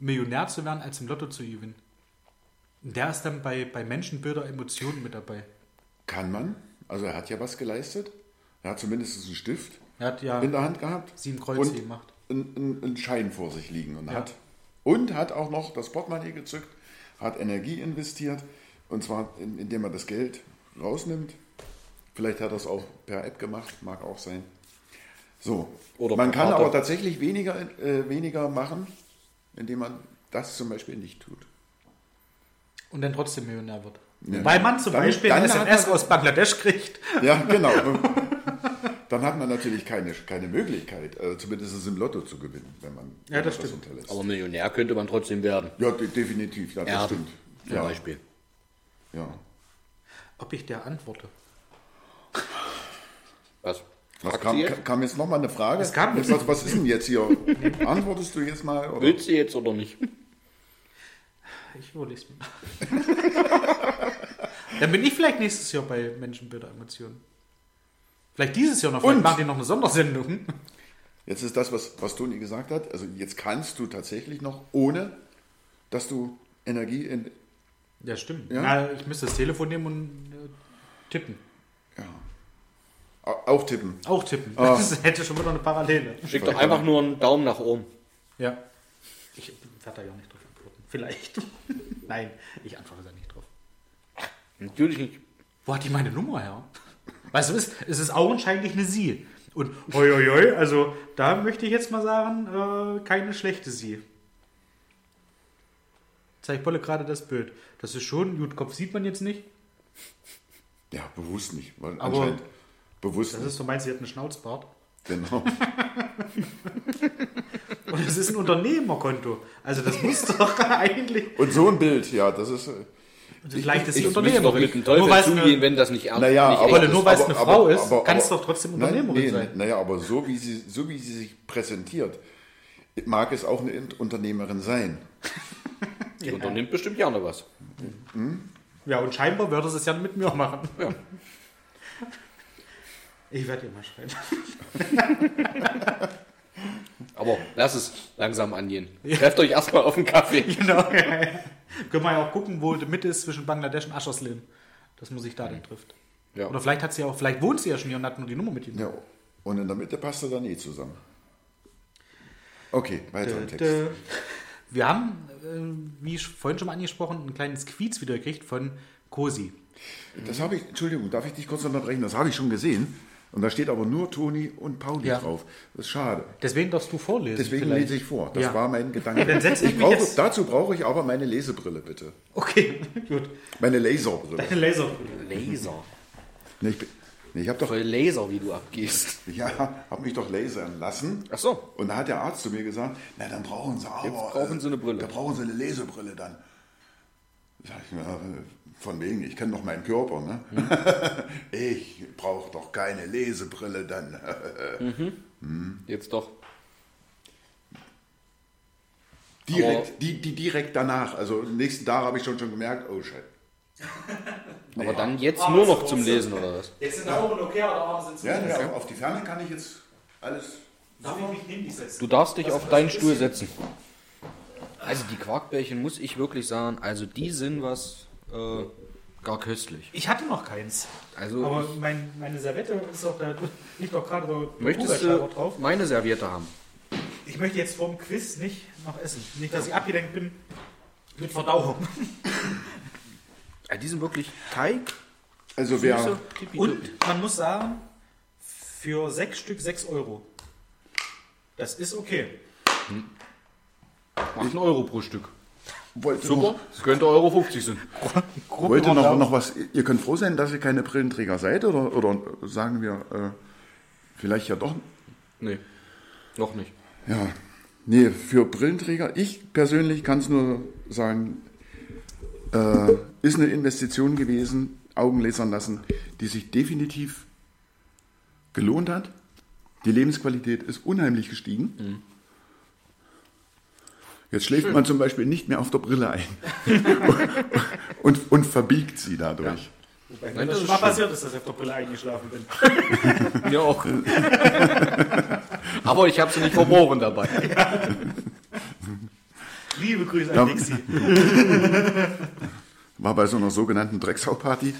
[0.00, 1.76] Millionär zu werden, als im Lotto zu gewinnen.
[2.82, 5.44] Der ist dann bei, bei Menschenbilder Emotionen mit dabei.
[6.06, 6.56] Kann man.
[6.88, 8.10] Also er hat ja was geleistet.
[8.62, 11.18] Er hat zumindest einen Stift Er hat ja in der Hand gehabt.
[11.18, 12.12] sieben Kreuze und gemacht.
[12.28, 14.14] Einen, einen, einen Schein vor sich liegen und Ja.
[14.14, 14.34] hat
[14.82, 16.68] und hat auch noch das Portemonnaie gezückt,
[17.18, 18.42] hat Energie investiert
[18.88, 20.40] und zwar in, indem er das Geld
[20.80, 21.34] rausnimmt.
[22.14, 24.42] Vielleicht hat er es auch per App gemacht, mag auch sein.
[25.38, 25.68] So,
[25.98, 26.62] Oder man kann Karte.
[26.64, 28.86] aber tatsächlich weniger, äh, weniger machen,
[29.56, 29.98] indem man
[30.30, 31.38] das zum Beispiel nicht tut.
[32.90, 33.98] Und dann trotzdem Millionär wird.
[34.22, 34.44] Ja.
[34.44, 36.98] Weil man zum Dann- Beispiel dann ein SMS man- aus Bangladesch kriegt.
[37.22, 37.70] Ja, genau.
[39.08, 43.10] Dann hat man natürlich keine, keine Möglichkeit, äh, zumindest im Lotto zu gewinnen, wenn man
[43.28, 43.72] Ja, das stimmt.
[43.74, 44.08] unterlässt.
[44.08, 45.68] Aber Millionär könnte man trotzdem werden.
[45.78, 47.28] Ja, de definitiv, ja, das Erben, stimmt.
[47.66, 48.20] zum Ja, Beispiel.
[49.12, 49.26] ja.
[50.38, 51.26] Ob ich der antworte.
[53.62, 53.82] Was?
[54.22, 54.84] Was kam, jetzt?
[54.84, 55.82] kam jetzt nochmal eine Frage?
[55.82, 57.26] Es kam- was, was ist denn jetzt hier?
[57.84, 58.88] Antwortest du jetzt mal?
[58.90, 59.00] Oder?
[59.00, 59.96] Willst du jetzt oder nicht?
[61.78, 62.36] Ich überleg's mir.
[64.80, 67.20] dann bin ich vielleicht nächstes Jahr bei Menschenbilder Emotionen.
[68.34, 69.00] Vielleicht dieses Jahr noch.
[69.00, 69.22] Vielleicht Und?
[69.22, 70.40] machen die noch eine Sondersendung.
[71.26, 72.90] Jetzt ist das, was, was Toni gesagt hat.
[72.92, 75.16] Also jetzt kannst du tatsächlich noch, ohne
[75.90, 77.30] dass du Energie in.
[78.02, 78.50] Ja, stimmt.
[78.50, 78.62] Ja?
[78.62, 80.32] Na, ich müsste das Telefon nehmen und
[81.10, 81.36] Tippen.
[81.98, 82.04] Ja.
[83.22, 83.98] Au- Auch tippen.
[84.06, 84.54] Auch tippen.
[84.56, 84.74] Ah.
[84.76, 86.16] Das hätte schon wieder eine Parallele.
[86.26, 87.84] Schick doch einfach nur einen Daumen nach oben.
[88.38, 88.56] Ja.
[89.36, 89.52] Ich
[89.84, 90.39] werde da ja nicht drauf.
[90.90, 91.40] Vielleicht.
[92.08, 92.30] Nein,
[92.64, 93.44] ich antworte da nicht drauf.
[94.58, 95.20] Natürlich nicht.
[95.64, 96.62] Wo hat die meine Nummer her?
[97.32, 99.26] Weißt du, es ist, es ist augenscheinlich eine Sie.
[99.54, 104.02] Und hoi, hoi, hoi, also da möchte ich jetzt mal sagen, äh, keine schlechte Sie.
[106.42, 107.52] Zeig Bolle gerade das Bild.
[107.78, 109.42] Das ist schon, gut, Kopf sieht man jetzt nicht.
[110.92, 111.72] Ja, bewusst nicht.
[111.78, 112.42] Weil Aber- anscheinend
[113.00, 113.48] bewusst Das nicht.
[113.50, 114.66] ist, du meinst, sie hat einen Schnauzbart.
[115.04, 115.44] Genau.
[118.00, 119.38] Und es ist ein Unternehmerkonto.
[119.64, 121.38] Also das muss doch eigentlich.
[121.38, 122.70] Und so ein Bild, ja, das ist.
[123.48, 124.42] Vielleicht ist müsste Unternehmerin.
[124.42, 126.60] doch mit dem Teufel Nur weil es zugehen, eine, wenn das nicht ernst Naja, nicht
[126.60, 126.92] aber, ist.
[126.92, 129.48] nur weil es eine Frau ist, kann es aber- doch trotzdem Nein, Unternehmerin nee, sein.
[129.54, 132.18] Naja, aber so wie, sie, so wie sie sich präsentiert,
[133.06, 134.98] mag es auch eine In- Unternehmerin sein.
[136.22, 137.44] Die unternimmt bestimmt gerne was.
[138.84, 140.68] Ja, und scheinbar würde sie es ja mit mir machen.
[140.78, 140.88] Ja.
[143.30, 144.10] Ich werde ihr mal schreiben.
[147.14, 148.88] Aber lass es langsam angehen.
[149.02, 150.42] Trefft euch erstmal auf den Kaffee.
[150.58, 150.82] Genau.
[151.90, 154.42] Können wir ja auch gucken, wo die Mitte ist zwischen Bangladesch und Aschersleben.
[154.96, 155.94] Dass man sich da dann trifft.
[156.34, 156.48] Ja.
[156.48, 158.36] Oder vielleicht hat sie auch, vielleicht wohnt sie ja schon hier und hat nur die
[158.36, 158.78] Nummer mit ihm.
[158.78, 158.92] Ja,
[159.44, 160.94] und in der Mitte passt er dann eh zusammen.
[162.72, 163.60] Okay, weiter im Text.
[163.60, 163.88] dö.
[164.70, 168.72] Wir haben, äh, wie ich vorhin schon mal angesprochen, ein kleines Quiz wieder gekriegt von
[169.10, 169.52] Cosi.
[170.26, 172.02] Das habe ich, Entschuldigung, darf ich dich kurz unterbrechen?
[172.02, 172.94] Das habe ich schon gesehen.
[173.32, 175.18] Und da steht aber nur Toni und Pauli Ja.
[175.18, 175.44] drauf.
[175.74, 176.24] Das ist schade.
[176.42, 177.36] Deswegen darfst du vorlesen.
[177.38, 177.82] Deswegen vielleicht.
[177.82, 178.30] lese ich vor.
[178.34, 178.54] Das Ja.
[178.54, 179.24] war mein Gedanke.
[179.24, 182.12] Dann setz ich ich mich brauche, jetzt- dazu brauche ich aber meine Lesebrille, bitte.
[182.34, 183.30] Okay, gut.
[183.60, 184.42] Meine Laserbrille.
[184.42, 184.90] Eine Laser.
[185.28, 185.74] Laser.
[186.60, 186.88] Nee, ich bin-
[187.34, 189.18] nee, ich habe doch, Voll Laser, wie du abgehst.
[189.28, 191.22] ja, habe mich doch lasern lassen.
[191.30, 191.70] Ach so.
[191.76, 194.04] Und da hat der Arzt zu mir gesagt, na dann brauchen Sie aber...
[194.08, 194.98] Jetzt brauchen Sie eine Brille.
[194.98, 196.36] Da brauchen Sie eine Lesebrille dann.
[197.62, 198.18] Sag ich, na,
[198.80, 200.40] von wegen, ich kenne doch meinen Körper, ne?
[200.50, 200.68] Mhm.
[201.56, 204.18] ich brauche doch keine Lesebrille dann.
[205.86, 206.30] Jetzt doch.
[209.50, 213.22] direkt, die, die direkt danach, also nächsten Tag habe ich schon, schon gemerkt, oh shit.
[214.78, 216.72] Aber dann jetzt nur noch zum Lesen, oder was?
[216.78, 219.42] Jetzt sind die Augen okay, aber sind zu Ja, ja, auf, auf die Ferne kann
[219.42, 219.76] ich jetzt
[220.20, 220.58] alles...
[221.00, 221.98] Darf ich mich neben dich setzen?
[221.98, 223.48] Du darfst dich auf deinen Stuhl setzen.
[224.78, 228.64] Also die Quarkbällchen, muss ich wirklich sagen, also die sind was äh,
[229.24, 229.88] gar köstlich.
[229.92, 230.86] Ich hatte noch keins.
[231.16, 233.34] Also Aber mein, meine Servette ist doch da,
[233.78, 235.58] liegt doch gerade möchtest du drauf.
[235.58, 236.46] meine Serviette haben?
[237.26, 239.24] Ich möchte jetzt vor dem Quiz nicht noch essen.
[239.34, 240.32] Nicht, dass ich abgelenkt bin
[241.18, 241.76] mit Verdauung.
[243.68, 244.92] Ja, die sind wirklich Teig,
[245.54, 246.18] Also wer...
[246.56, 247.80] Und man muss sagen,
[248.40, 250.26] für sechs Stück 6 Euro.
[251.56, 252.40] Das ist okay.
[254.16, 255.28] Macht einen Euro pro Stück.
[255.94, 257.78] Wollte Super, noch, das könnte Euro 50 sind.
[258.48, 259.54] wollte noch, noch was...
[259.72, 263.30] Ihr könnt froh sein, dass ihr keine Brillenträger seid, oder, oder sagen wir, äh,
[264.16, 264.74] vielleicht ja doch
[265.40, 265.58] Nee,
[266.36, 266.70] noch nicht.
[267.06, 267.28] Ja,
[267.86, 271.38] nee, für Brillenträger, ich persönlich kann es nur sagen,
[272.52, 275.80] äh, ist eine Investition gewesen, Augen lasern lassen,
[276.20, 277.26] die sich definitiv
[278.52, 279.10] gelohnt hat.
[279.86, 282.02] Die Lebensqualität ist unheimlich gestiegen.
[284.30, 286.22] Jetzt schläft man zum Beispiel nicht mehr auf der Brille ein
[288.02, 289.70] und, und verbiegt sie dadurch.
[290.08, 291.74] Wobei Nein, mir das das schon ist mal passiert ist, dass ich auf der Brille
[291.74, 293.42] eingeschlafen bin.
[293.50, 293.84] Mir auch.
[295.84, 297.28] Aber ich habe sie nicht verboren dabei.
[299.80, 300.44] Liebe Grüße an Ja.
[300.46, 300.74] Dixie.
[302.98, 304.74] War bei so einer sogenannten Drecksau-Party.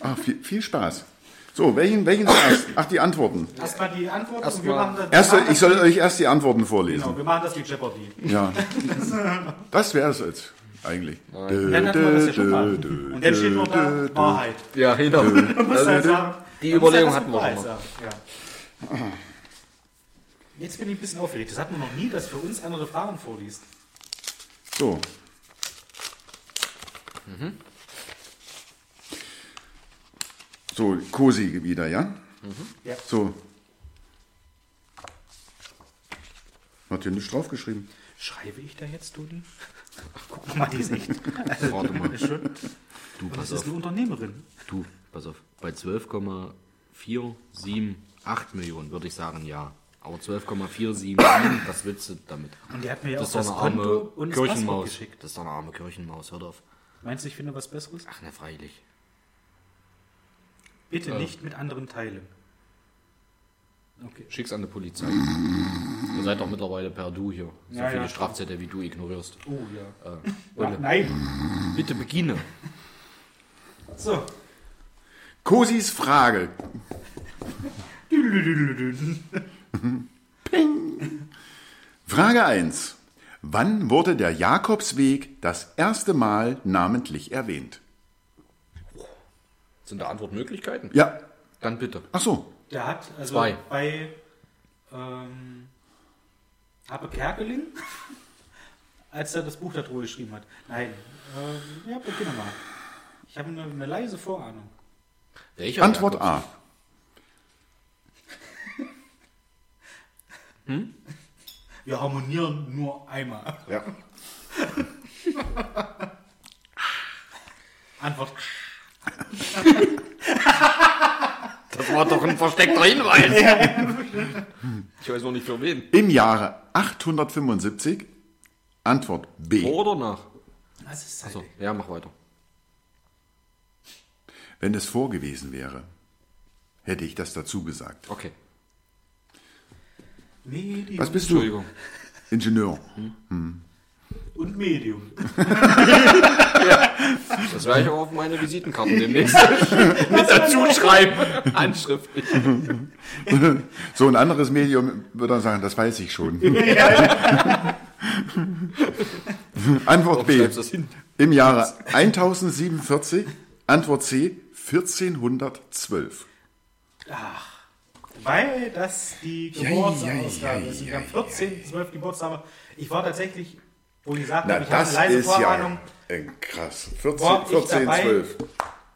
[0.00, 1.04] ah, viel, viel Spaß.
[1.58, 2.66] So, welchen, welchen zuerst?
[2.76, 3.48] Ach, die Antworten.
[3.60, 5.32] Erstmal die Antwort Erst und wir mal- machen das.
[5.32, 7.02] Machen ich soll euch erst die Antworten vorlesen.
[7.02, 8.08] Genau, wir machen das wie Jeopardy.
[8.26, 8.52] Ja.
[9.72, 10.52] Das wäre es jetzt
[10.84, 11.18] eigentlich.
[11.32, 12.68] Dann wir das ja schon mal.
[12.76, 14.54] Und dann steht noch da Wahrheit.
[14.76, 15.24] Ja, genau.
[15.24, 17.82] Halt sagen, Die Überlegung halt hatten wir schon Wahrheit sagen.
[18.04, 18.96] Ja.
[20.60, 21.50] Jetzt bin ich ein bisschen aufgeregt.
[21.50, 23.62] Das hatten wir noch nie, dass für uns andere Fragen vorliest.
[24.78, 25.00] So.
[30.78, 32.14] So, Cosi wieder, ja?
[32.84, 32.94] Ja.
[33.04, 33.34] So.
[36.88, 37.88] Hat hier nichts draufgeschrieben.
[38.16, 39.42] Schreibe ich da jetzt, Toni?
[40.14, 41.10] Ach, guck mal, die ist echt.
[41.48, 42.14] Also, Warte mal.
[42.14, 42.42] Ist schon,
[43.18, 43.66] Du, das pass ist auf.
[43.66, 44.44] eine Unternehmerin.
[44.68, 45.42] Du, pass auf.
[45.60, 49.72] Bei 12,478 Millionen würde ich sagen, ja.
[50.00, 51.18] Aber 12,477,
[51.68, 52.52] was willst du damit?
[52.72, 54.38] Und die hat mir ja Das auch ist doch das eine Konto arme und das
[54.38, 54.84] Kirchenmaus.
[54.84, 55.24] geschickt.
[55.24, 56.62] Das ist doch eine arme Kirchenmaus, hör auf.
[57.02, 58.06] Meinst du, ich finde was Besseres?
[58.08, 58.80] Ach, ne, freilich.
[60.90, 62.22] Bitte nicht mit anderen teilen.
[64.04, 64.24] Okay.
[64.28, 65.06] Schick's an die Polizei.
[66.16, 67.50] Ihr seid doch mittlerweile per Du hier.
[67.70, 68.08] So Ja, viele ja.
[68.08, 69.36] Strafzettel, wie du ignorierst.
[69.46, 70.12] Oh ja.
[70.12, 71.72] Äh, ja nein.
[71.76, 72.36] bitte beginne.
[73.96, 74.24] So.
[75.42, 76.48] Kosis Frage.
[80.44, 81.28] Ping.
[82.06, 82.96] Frage 1.
[83.42, 87.80] Wann wurde der Jakobsweg das erste Mal namentlich erwähnt?
[89.88, 90.90] Sind da Antwortmöglichkeiten?
[90.92, 91.18] Ja.
[91.60, 92.02] Dann bitte.
[92.12, 92.52] Ach so.
[92.70, 93.56] Der hat also Zwei.
[93.70, 94.12] bei
[94.92, 95.66] ähm,
[96.90, 97.68] Habe Kerkeling,
[99.10, 100.42] als er das Buch da drüber geschrieben hat.
[100.68, 100.92] Nein,
[101.38, 102.52] ähm, ja, beginne mal.
[103.28, 104.68] Ich habe eine, eine leise Vorahnung.
[105.56, 106.20] Welcher Antwort?
[106.20, 106.44] A.
[111.86, 113.56] Wir harmonieren nur einmal.
[113.68, 113.82] Ja.
[118.00, 118.32] Antwort.
[121.70, 123.30] Das war doch ein versteckter Hinweis.
[125.00, 125.88] ich weiß noch nicht für wen.
[125.92, 128.04] Im Jahre 875.
[128.82, 129.62] Antwort B.
[129.62, 130.18] Vor oder nach?
[130.84, 131.48] Das ist Achso, Zeit.
[131.60, 132.10] ja, mach weiter.
[134.60, 135.84] Wenn es vor gewesen wäre,
[136.82, 138.10] hätte ich das dazu gesagt.
[138.10, 138.32] Okay.
[140.96, 141.34] Was bist du?
[141.34, 141.64] Entschuldigung.
[142.30, 142.80] Ingenieur.
[144.38, 145.02] Und Medium.
[147.52, 149.34] Das werde ich auch auf meine Visitenkarten demnächst
[150.10, 151.14] mit dazu schreiben.
[151.54, 152.24] Handschriftlich.
[153.94, 156.40] So ein anderes Medium würde dann sagen, das weiß ich schon.
[159.86, 160.48] Antwort Warum B.
[161.18, 163.26] Im Jahre 1047.
[163.66, 164.36] Antwort C.
[164.72, 166.26] 1412.
[168.22, 170.80] Weil das die Ja, Geburtsausgabe ja, ist.
[170.80, 172.42] ja, Wir haben 14, 12 Geburtstage.
[172.76, 173.58] Ich war tatsächlich,
[174.08, 175.78] wo ich gesagt Na, habe, ich habe das eine leise ist Vorahnung
[176.08, 176.90] ja krass.
[177.02, 178.02] War 14, ich 14 dabei?
[178.02, 178.36] 12.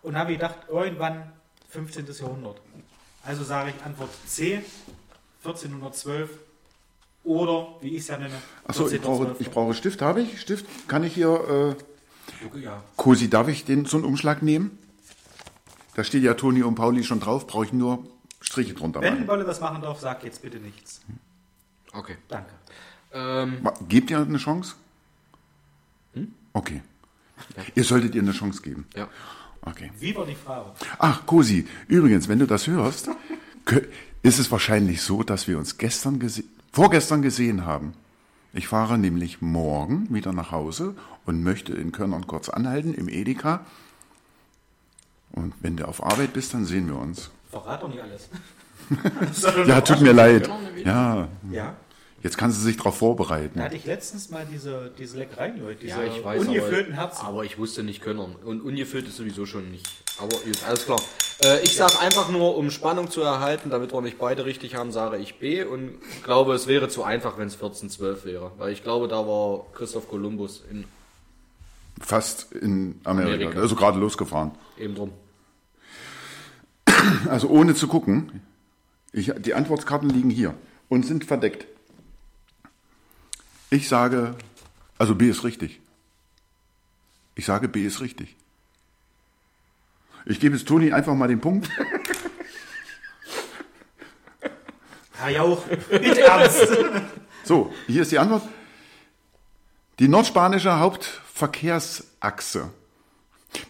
[0.03, 1.33] und habe gedacht, irgendwann
[1.69, 2.07] 15.
[2.21, 2.61] Jahrhundert.
[3.25, 4.63] Also sage ich Antwort C,
[5.45, 6.31] 1412
[7.25, 8.35] oder, wie ich es ja nenne,
[8.67, 9.35] Achso, ich brauche, 14.12..
[9.41, 10.03] ich brauche Stift.
[10.03, 10.41] Habe ich?
[10.41, 10.67] Stift?
[10.89, 11.77] Kann ich hier.
[12.55, 12.83] Äh, Ja.
[12.97, 14.79] Cosi, darf ich den so einen Umschlag nehmen?
[15.95, 17.47] Da steht ja Toni und Pauli schon drauf.
[17.47, 18.05] Brauche ich nur
[18.41, 19.29] Striche drunter Wenn machen.
[19.29, 21.03] Wolle das machen darf, sag jetzt bitte nichts.
[21.93, 22.17] Okay.
[22.29, 22.51] Danke.
[23.13, 24.75] Ähm, Gebt ihr eine Chance?
[26.53, 26.83] Okay.
[27.75, 28.87] Ihr solltet ihr eine Chance geben.
[28.97, 29.09] ja.
[29.65, 29.93] Okay.
[30.01, 30.71] Wie war die Frage?
[30.99, 33.09] Ach, Cosi, übrigens, wenn du das hörst,
[34.25, 36.43] ist es wahrscheinlich so, dass wir uns gestern gese
[36.73, 37.95] vorgestern gesehen haben.
[38.55, 40.97] Ich fahre nämlich morgen wieder nach Hause
[41.27, 43.65] und möchte in Körnern kurz anhalten im Edeka.
[45.31, 47.31] Und wenn du auf Arbeit bist, dann sehen wir uns.
[47.51, 48.29] Verrat doch nicht alles.
[49.67, 50.51] Ja, tut mir leid.
[50.85, 51.77] Ja, Ja.
[52.23, 53.59] Jetzt kannst du sich darauf vorbereiten.
[53.59, 55.81] Da hatte ich letztens mal diese, diese Leckereien, Leute.
[55.81, 57.27] Diese Ja, ich weiß, ungefüllten aber, Herzen.
[57.27, 58.19] aber ich wusste nicht können.
[58.45, 59.87] Und ungefüllt ist sowieso schon nicht.
[60.19, 61.01] Aber gut, alles klar.
[61.43, 64.93] Äh, ich sage einfach nur, um Spannung zu erhalten, damit wir nicht beide richtig haben,
[64.93, 68.53] sage ich B und glaube, es wäre zu einfach, wenn es 1412 wäre.
[68.59, 70.85] Weil ich glaube, da war Christoph Kolumbus in,
[72.01, 73.35] Fast in Amerika.
[73.35, 73.61] Amerika.
[73.61, 74.53] Also gerade losgefahren.
[74.79, 75.13] eben drum.
[77.29, 78.43] Also ohne zu gucken.
[79.13, 80.55] Ich, die Antwortkarten liegen hier
[80.89, 81.67] und sind verdeckt.
[83.73, 84.37] Ich sage,
[84.99, 85.81] also B ist richtig.
[87.35, 88.37] Ich sage, B ist richtig.
[90.27, 91.71] Ich gebe jetzt Toni einfach mal den Punkt.
[95.13, 96.69] Herr Jauch, bitte ernst.
[97.45, 98.47] So, hier ist die Antwort.
[99.99, 102.71] Die nordspanische Hauptverkehrsachse.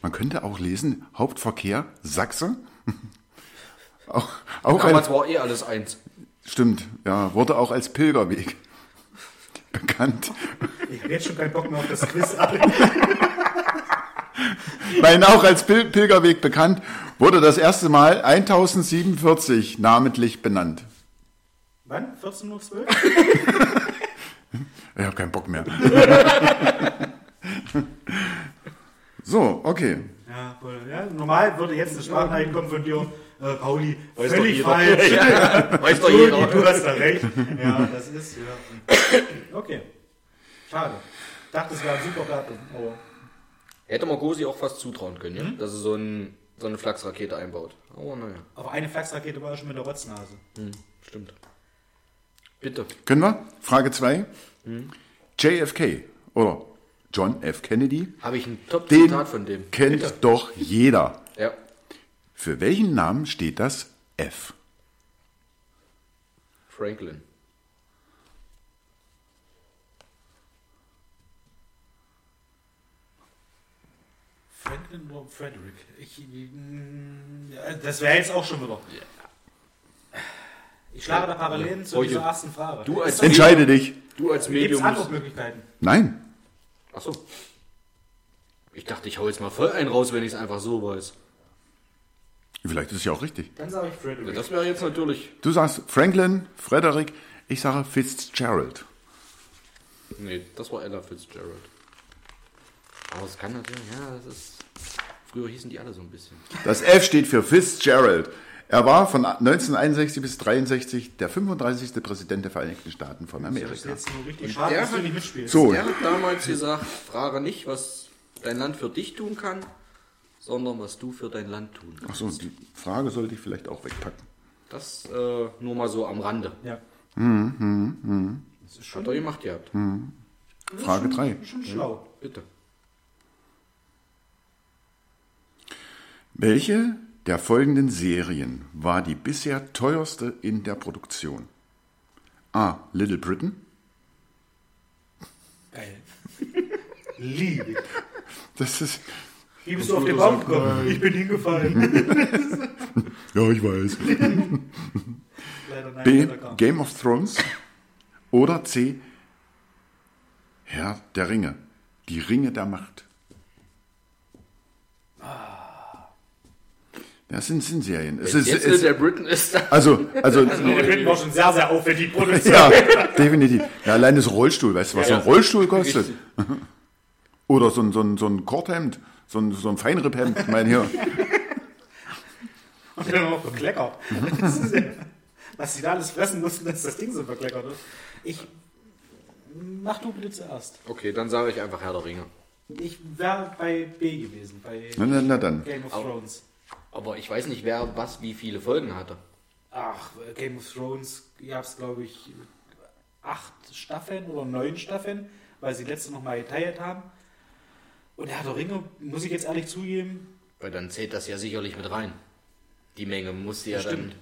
[0.02, 2.56] Man könnte auch lesen, Hauptverkehr Sachse.
[4.08, 4.28] auch,
[4.64, 5.96] auch Damals war eh alles eins.
[6.44, 8.56] stimmt, ja, wurde auch als Pilgerweg
[9.72, 10.30] bekannt.
[10.90, 12.36] Ich habe jetzt schon keinen Bock mehr auf das Quiz.
[15.00, 16.82] Nein, auch als Pil Pilgerweg bekannt,
[17.18, 20.84] wurde das erste Mal 1047 namentlich benannt.
[21.84, 22.16] Wann?
[22.22, 22.86] 14.12 Uhr?
[24.94, 25.64] Ich habe keinen Bock mehr.
[29.24, 29.98] so, okay.
[30.28, 30.56] Ja,
[30.90, 33.06] ja, normal würde jetzt eine Sprachnachricht kommen von dir,
[33.42, 34.68] äh, Pauli, Weiß doch völlig jeder.
[34.68, 35.10] falsch.
[35.12, 36.46] Ja, weiß doch jeder.
[36.46, 37.24] du hast da recht.
[37.62, 39.18] Ja, das ist, ja.
[39.58, 39.80] Okay.
[40.70, 40.94] Schade.
[41.46, 42.94] Ich dachte, es wäre ein super Datum, aber
[43.86, 45.42] Hätte man Gosi auch fast zutrauen können, ja?
[45.58, 47.74] dass er so, ein, so eine Flachsrakete einbaut.
[47.94, 50.32] Aber naja, auf eine Flachsrakete war er schon mit der Rotznase.
[51.02, 51.34] stimmt.
[52.60, 52.86] Bitte.
[53.04, 53.44] Können wir?
[53.60, 54.24] Frage 2.
[55.38, 56.62] JFK oder
[57.12, 57.60] John F.
[57.62, 58.08] Kennedy.
[58.22, 59.70] Habe ich ein Den Top-Zitat von dem.
[59.70, 60.14] kennt Bitte.
[60.20, 61.20] doch jeder.
[62.42, 62.44] Ja.
[62.44, 64.52] Für welchen Namen steht das F?
[66.68, 67.22] Franklin.
[74.62, 75.74] Franklin oder Frederick?
[75.98, 78.78] Ich, ja, das wäre jetzt auch schon wieder.
[80.94, 82.84] Ich schlage da Parallelen zu Oh, dieser ersten Frage.
[82.84, 83.94] Du als Entscheide dich.
[84.16, 84.82] Du als Gibt es Medium.
[84.82, 85.62] musst- Antwortmöglichkeiten?
[85.80, 86.22] Nein.
[86.92, 87.12] Achso.
[88.74, 91.14] Ich dachte, ich hau jetzt mal voll einen raus, wenn ich es einfach so weiß.
[92.64, 93.50] Vielleicht ist es ja auch richtig.
[93.56, 94.34] Dann sage ich Frederick.
[94.34, 95.30] Das wäre jetzt natürlich.
[95.42, 97.12] Du sagst Franklin, Frederick,
[97.48, 98.84] ich sage Fitzgerald.
[100.18, 101.48] Nee, das war Ella Fitzgerald.
[103.16, 104.52] Aber es kann natürlich, ja, das ist.
[105.32, 106.36] Früher hießen die alle so ein bisschen.
[106.64, 108.28] Das F steht für Fitzgerald.
[108.68, 112.02] Er war von 1961 bis 63 der 35.
[112.02, 113.88] Präsident der Vereinigten Staaten von Das ist Amerika.
[113.88, 115.52] jetzt nur richtig schade, der dass du nicht mitspielst.
[115.52, 118.08] So, Er hat damals gesagt, frage nicht, was
[118.42, 119.60] dein Land für dich tun kann,
[120.42, 122.20] sondern was du für dein Land tun kannst.
[122.20, 124.26] achso, die Frage sollte ich vielleicht auch wegpacken.
[124.70, 126.50] Das äh, nur mal so am Rande.
[126.64, 126.80] Ja.
[127.14, 129.70] Hat er gemacht gehabt.
[130.78, 131.36] Frage 3.
[131.44, 132.08] Schon schlau.
[132.20, 132.42] Bitte.
[136.34, 141.48] Welche der folgenden Serien war die bisher teuerste in der Produktion?
[142.52, 142.80] A.
[142.92, 143.64] Little Britain.
[145.70, 145.98] Geil.
[147.18, 147.76] Liebe.
[148.56, 149.00] Das ist.
[149.64, 150.86] Wie bist du auf den Baum gekommen?
[150.88, 152.68] Ich bin hingefallen.
[153.34, 153.96] Ja, ich weiß.
[155.70, 156.28] Leider nein, B.
[156.58, 157.38] Game of Thrones.
[158.30, 158.96] Oder C.
[160.64, 161.54] Herr der Ringe.
[162.10, 163.06] Die Ringe der Macht.
[167.28, 168.18] Das sind, sind Serien.
[168.22, 169.62] Es ist, Jetzt es, der Britain ist da.
[169.70, 172.54] also, also, Der Film war schon sehr, sehr aufwendig produziert.
[172.54, 172.70] ja,
[173.16, 173.62] definitiv.
[173.86, 176.12] Ja, allein das Rollstuhl, weißt du, was so ein Rollstuhl kostet?
[177.46, 179.00] Oder so ein, so ein, so ein Korthemd,
[179.32, 180.90] so ein, so ein Feinripphemd, ich meine hier.
[182.96, 183.96] Und dann noch verkleckert.
[184.10, 184.82] Ja-
[185.56, 187.80] Was sie da alles fressen mussten, dass das Ding so verkleckert ist.
[188.24, 188.46] Ich.
[189.82, 190.78] Mach du bitte zuerst.
[190.86, 192.24] Okay, dann sage ich einfach Herr der Ringe.
[192.68, 195.64] Ich wäre bei B gewesen, bei Na, na, na dann.
[195.64, 196.42] Game of Thrones.
[196.90, 199.16] Aber ich weiß nicht, wer was wie viele Folgen hatte.
[199.70, 202.30] Ach, Game of Thrones gab es, glaube ich,
[203.22, 205.28] acht Staffeln oder neun Staffeln,
[205.60, 207.02] weil sie letzte noch mal geteilt haben.
[208.22, 210.28] Und Herr der Ringe, muss ich jetzt ehrlich zugeben,
[210.60, 212.12] Weil dann zählt das ja sicherlich mit rein.
[212.96, 214.14] Die Menge musste ja Stimmt.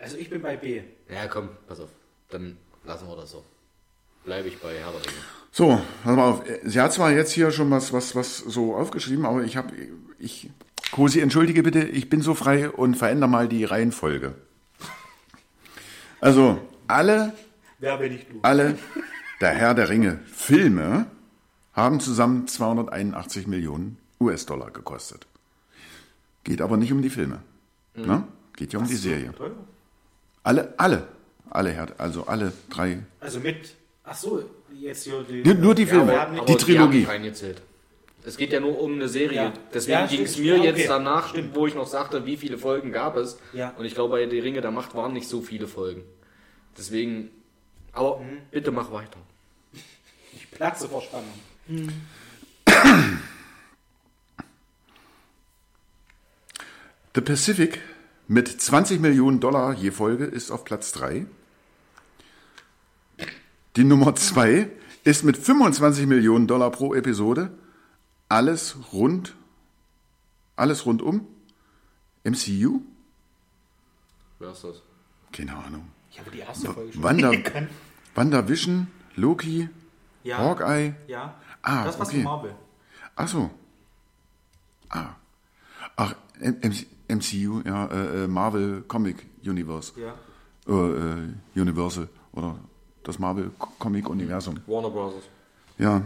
[0.00, 0.82] also ich bin bei B.
[1.06, 1.16] dann.
[1.16, 1.90] Ja, komm, pass auf.
[2.30, 3.44] Dann lassen wir das so.
[4.24, 5.22] Bleibe ich bei Herr der Ringe.
[5.52, 6.42] So, pass mal auf.
[6.64, 9.72] Sie hat zwar jetzt hier schon was, was, was so aufgeschrieben, aber ich habe,
[10.18, 10.50] ich,
[10.90, 14.34] Kosi, entschuldige bitte, ich bin so frei und verändere mal die Reihenfolge.
[16.20, 17.34] Also, alle,
[17.78, 18.40] Wer bin ich du?
[18.42, 18.76] alle
[19.40, 21.06] der Herr der Ringe Filme
[21.74, 25.26] haben zusammen 281 Millionen US-Dollar gekostet.
[26.44, 27.42] Geht aber nicht um die Filme.
[27.94, 28.24] Ne?
[28.56, 29.32] Geht ja um die Serie.
[30.42, 31.06] Alle, alle,
[31.50, 33.02] alle, Herr, also alle drei.
[33.20, 34.42] Also mit, ach so,
[34.78, 36.18] jetzt hier die, Nur- nur die Filme.
[36.20, 37.00] Aber Die Trilogie.
[37.00, 37.62] Die reingezählt.
[38.24, 39.36] Es geht ja nur um eine Serie.
[39.36, 39.52] Ja.
[39.74, 40.86] Deswegen Ja, ging es mir Ja, jetzt okay.
[40.88, 41.56] danach, Stimmt.
[41.56, 43.36] wo ich noch sagte, wie viele Folgen gab es.
[43.52, 43.70] Ja.
[43.76, 46.02] Und ich glaube, bei Die Ringe der Macht waren nicht so viele Folgen.
[46.78, 47.30] Deswegen,
[47.92, 48.38] aber Mhm.
[48.52, 49.18] bitte mach weiter.
[50.34, 51.26] Ich platze vor Spannung.
[57.14, 57.80] The Pacific
[58.28, 61.26] mit 20 Millionen Dollar je Folge ist auf Platz 3.
[63.76, 64.68] Die Nummer 2
[65.04, 67.50] ist mit 25 Millionen Dollar pro Episode.
[68.28, 69.34] Alles rund,
[70.56, 71.26] alles rundum.
[72.24, 72.80] MCU?
[74.38, 74.76] Wer ist das?
[75.32, 75.88] Keine Ahnung.
[76.10, 77.68] Ich habe die erste Folge schon Wanda, gesehen.
[78.14, 79.68] WandaVision, Loki,
[80.22, 80.38] Ja.
[80.38, 80.94] Hawkeye.
[81.08, 81.34] Ja.
[81.62, 82.22] Ah, das was okay.
[82.22, 82.54] Marvel.
[83.16, 83.50] Ach so.
[84.88, 85.10] Ah.
[85.96, 86.14] Ach,
[87.08, 89.92] MCU, ja, äh, äh, Marvel Comic Universe.
[90.00, 90.14] Ja.
[90.66, 92.56] Äh, äh, Universal oder
[93.04, 94.60] das Marvel Comic Universum.
[94.66, 95.14] Warner Bros.
[95.78, 96.02] Ja.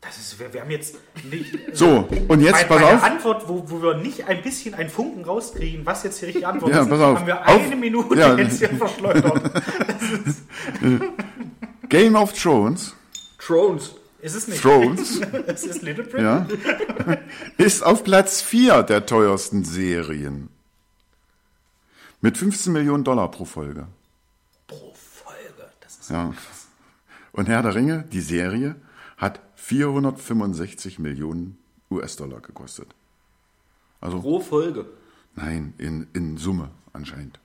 [0.00, 0.96] Das ist, wir, wir haben jetzt
[1.30, 1.58] nicht.
[1.74, 3.02] So, und jetzt bei, pass bei auf.
[3.02, 6.72] Antwort, wo, wo wir nicht ein bisschen einen Funken rauskriegen, was jetzt die richtige Antwort
[6.72, 7.18] Ja, ist, pass auf.
[7.18, 8.34] haben wir Auf- eine Minute Ja.
[8.36, 9.62] jetzt hier verschleudert.
[11.88, 12.94] Game of Thrones,
[13.38, 13.94] Thrones.
[14.20, 14.62] Ist es nicht?
[14.62, 16.22] Thrones, Es ist Little Britain.
[16.24, 17.18] ja,
[17.58, 20.48] ist auf Platz 4 der teuersten Serien.
[22.20, 23.86] Mit 15 Millionen Dollar pro Folge.
[24.66, 25.70] Pro Folge.
[25.80, 26.32] Das ist Ja.
[27.32, 28.76] Und Herr der Ringe, die Serie,
[29.18, 31.58] hat 465 Millionen
[31.90, 32.88] US-Dollar gekostet.
[34.00, 34.86] Also, Pro Folge.
[35.34, 37.38] nein, in, in Summe anscheinend.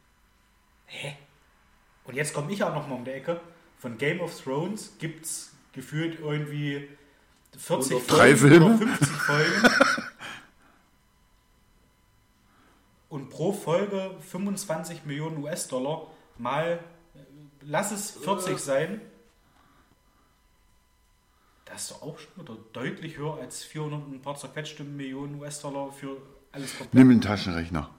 [2.05, 3.39] Und jetzt komme ich auch noch mal um die Ecke.
[3.77, 6.87] Von Game of Thrones gibt es gefühlt irgendwie
[7.57, 8.65] 40 Drei Folgen Filme?
[8.65, 9.63] oder 50 Folgen.
[13.09, 16.07] Und pro Folge 25 Millionen US-Dollar
[16.37, 16.79] mal,
[17.13, 17.19] äh,
[17.61, 19.01] lass es 40 sein.
[21.65, 25.39] Das ist doch auch schon wieder deutlich höher als 400 und ein paar zerquetschte Millionen
[25.41, 26.93] US-Dollar für alles komplett.
[26.93, 27.89] Nimm den Taschenrechner.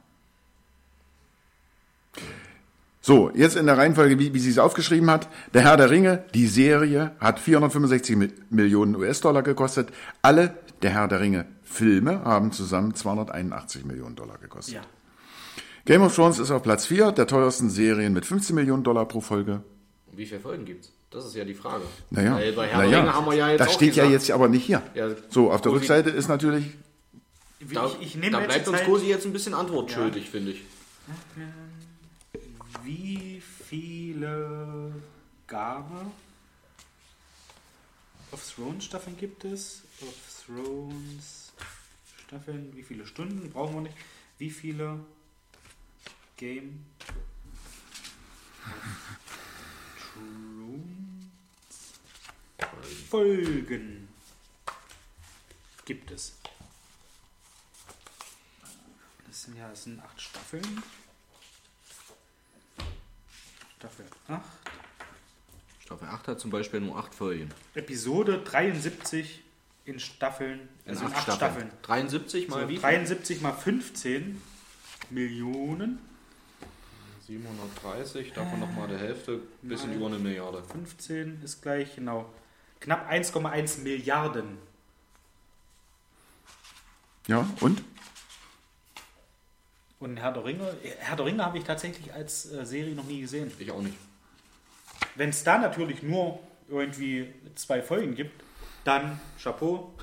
[3.05, 5.29] So, jetzt in der Reihenfolge, wie, wie sie es aufgeschrieben hat.
[5.55, 9.89] Der Herr der Ringe, die Serie, hat 465 Mi- Millionen US-Dollar gekostet.
[10.23, 14.75] Alle der Herr der Ringe Filme haben zusammen 281 Millionen Dollar gekostet.
[14.77, 14.83] Ja.
[15.85, 19.21] Game of Thrones ist auf Platz 4 der teuersten Serien mit 15 Millionen Dollar pro
[19.21, 19.63] Folge.
[20.07, 20.93] Und wie viele Folgen gibt's?
[21.11, 21.83] Das ist ja die Frage.
[22.11, 22.91] Naja, Weil bei Herr naja.
[22.91, 24.81] der Ringe haben wir ja jetzt das auch steht ja gesagt, jetzt aber nicht hier.
[24.95, 26.67] Ja, so, auf der Cosi- Rückseite ist natürlich
[27.75, 30.63] Da, ich, ich nehme da bleibt uns Cosi jetzt ein bisschen Antwort schuldig, finde ich.
[32.83, 34.93] Wie viele
[35.47, 36.11] Gabe
[38.33, 39.83] of Thrones Staffeln gibt es?
[40.01, 41.53] Of Thrones
[42.27, 43.97] Staffeln, wie viele Stunden brauchen wir nicht?
[44.39, 44.99] Wie viele
[46.37, 46.85] Game
[50.13, 50.83] Thrones
[53.09, 54.09] Folgen
[55.85, 56.35] gibt es?
[59.29, 60.83] Das sind ja das sind acht Staffeln.
[63.83, 64.41] Staffel 8.
[65.81, 67.51] Staffel 8 hat zum Beispiel nur 8 Folgen.
[67.75, 69.43] Episode 73
[69.87, 70.69] in Staffeln.
[70.87, 71.71] Also in 8 Staffeln.
[71.83, 72.75] 73 mal So, wie?
[72.75, 72.81] viel?
[72.81, 74.41] 73 mal 15
[75.11, 75.99] Millionen.
[77.27, 80.63] 730, davon nochmal der Hälfte, bisschen über eine Milliarde.
[80.63, 82.33] 15 ist gleich, genau.
[82.79, 84.59] Knapp 1,1 Milliarden.
[87.27, 87.83] Ja, und?
[90.03, 93.21] Und Herr der Ringe, Herr der Ringe habe ich tatsächlich als äh, Serie noch nie
[93.21, 93.53] gesehen.
[93.61, 93.95] Ich auch nicht.
[95.15, 98.43] Wenn es da natürlich nur irgendwie zwei Folgen gibt,
[98.83, 99.95] dann Chapeau.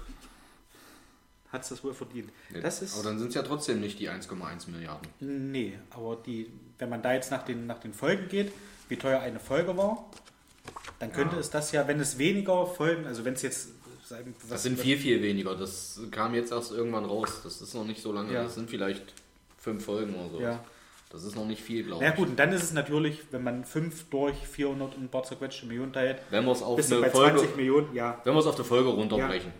[1.51, 2.29] Hat es das wohl verdient.
[2.61, 2.93] Das ist.
[2.93, 5.09] Aber dann sind es ja trotzdem nicht die 1,1 Milliarden.
[5.19, 8.53] Nee, aber die, wenn man da jetzt nach den, nach den Folgen geht,
[8.87, 10.09] wie teuer eine Folge war,
[10.99, 13.69] dann könnte es das ja, wenn es weniger Folgen, also wenn es jetzt
[14.05, 15.55] sagen, Das sind viel, viel weniger.
[15.55, 17.41] Das kam jetzt erst irgendwann raus.
[17.43, 18.31] Das ist noch nicht so lange.
[18.31, 18.43] Ja.
[18.43, 19.13] Das sind vielleicht
[19.59, 20.41] fünf Folgen oder so.
[20.41, 20.63] Ja.
[21.11, 22.15] Das ist noch nicht viel, glaube Na ich.
[22.17, 25.65] gut, und dann ist es natürlich, wenn man 5 durch 400 und ein paar zerquetschte
[25.65, 27.95] Millionen teilt, Wenn wir es auf eine bei Folge, 20 Millionen.
[27.95, 29.51] Ja, wenn wir es auf eine Folge runterbrechen,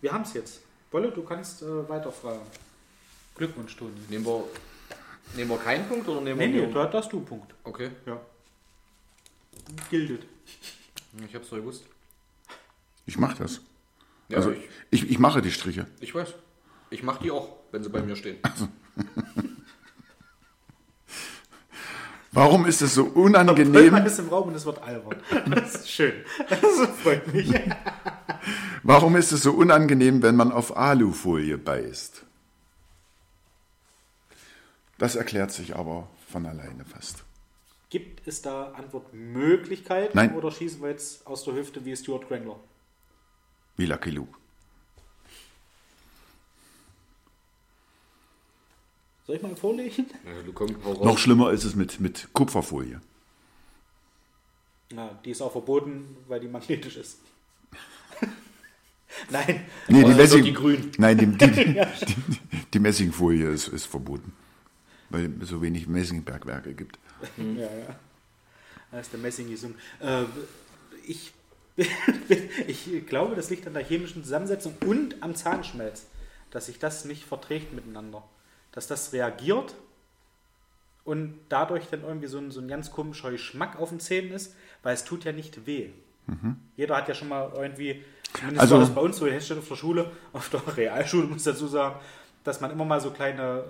[0.00, 0.62] wir haben es jetzt.
[0.90, 2.40] Wolle, du kannst äh, weiterfragen.
[3.36, 3.92] Glückwunsch, Toni.
[4.08, 4.42] nehmen wir,
[5.36, 6.86] nehmen wir keinen Punkt oder nehmen Nee, wir nee, nur?
[6.86, 7.54] da hast du einen Punkt.
[7.62, 8.20] Okay, Ja.
[9.90, 10.22] Gildet.
[11.28, 11.84] ich hab's doch gewusst.
[13.06, 13.60] Ich mache das.
[14.28, 15.86] Ja, also ich, ich, ich mache die Striche.
[16.00, 16.34] ich weiß.
[16.90, 18.38] Ich mache die auch, wenn sie bei mir stehen.
[22.32, 23.94] Warum ist es so unangenehm?
[24.06, 25.16] ist im Raum und es wird albern.
[25.50, 26.12] Das ist schön.
[26.48, 26.60] Das
[27.02, 27.52] freut mich.
[28.82, 32.24] Warum ist es so unangenehm, wenn man auf Alufolie beißt?
[34.98, 37.24] Das erklärt sich aber von alleine fast.
[37.88, 40.34] Gibt es da Antwortmöglichkeiten Nein.
[40.36, 42.60] oder schießen wir jetzt aus der Hüfte wie Stuart Grangler?
[43.76, 44.39] Wie Lucky Luke.
[49.30, 50.06] Soll ich mal vorlegen?
[50.24, 51.04] Ja, du kommst hau raus.
[51.04, 53.00] Noch schlimmer ist es mit, mit Kupferfolie.
[54.92, 57.18] Na, die ist auch verboten, weil die magnetisch ist.
[59.30, 59.66] Nein.
[59.86, 60.90] Nee, die Messing, die Grünen.
[60.98, 62.16] Nein, die, die, die,
[62.74, 64.32] die Messingfolie ist, ist verboten.
[65.10, 66.98] Weil es so wenig Messingbergwerke gibt.
[67.36, 68.00] Ja, ja.
[68.90, 69.76] Da ist der Messing gesungen.
[70.00, 70.24] Äh,
[71.06, 71.32] ich,
[72.66, 76.06] ich glaube, das liegt an der chemischen Zusammensetzung und am Zahnschmelz,
[76.50, 78.24] dass sich das nicht verträgt miteinander.
[78.72, 79.74] Dass das reagiert
[81.04, 84.54] und dadurch dann irgendwie so ein, so ein ganz komischer Geschmack auf den Zähnen ist,
[84.82, 85.90] weil es tut ja nicht weh.
[86.76, 88.04] Jeder hat ja schon mal irgendwie,
[88.34, 91.26] zumindest Also- war das bei uns so in Hessstadt auf der Schule, auf der Realschule
[91.26, 91.96] muss ich dazu sagen,
[92.44, 93.64] dass man immer mal so kleine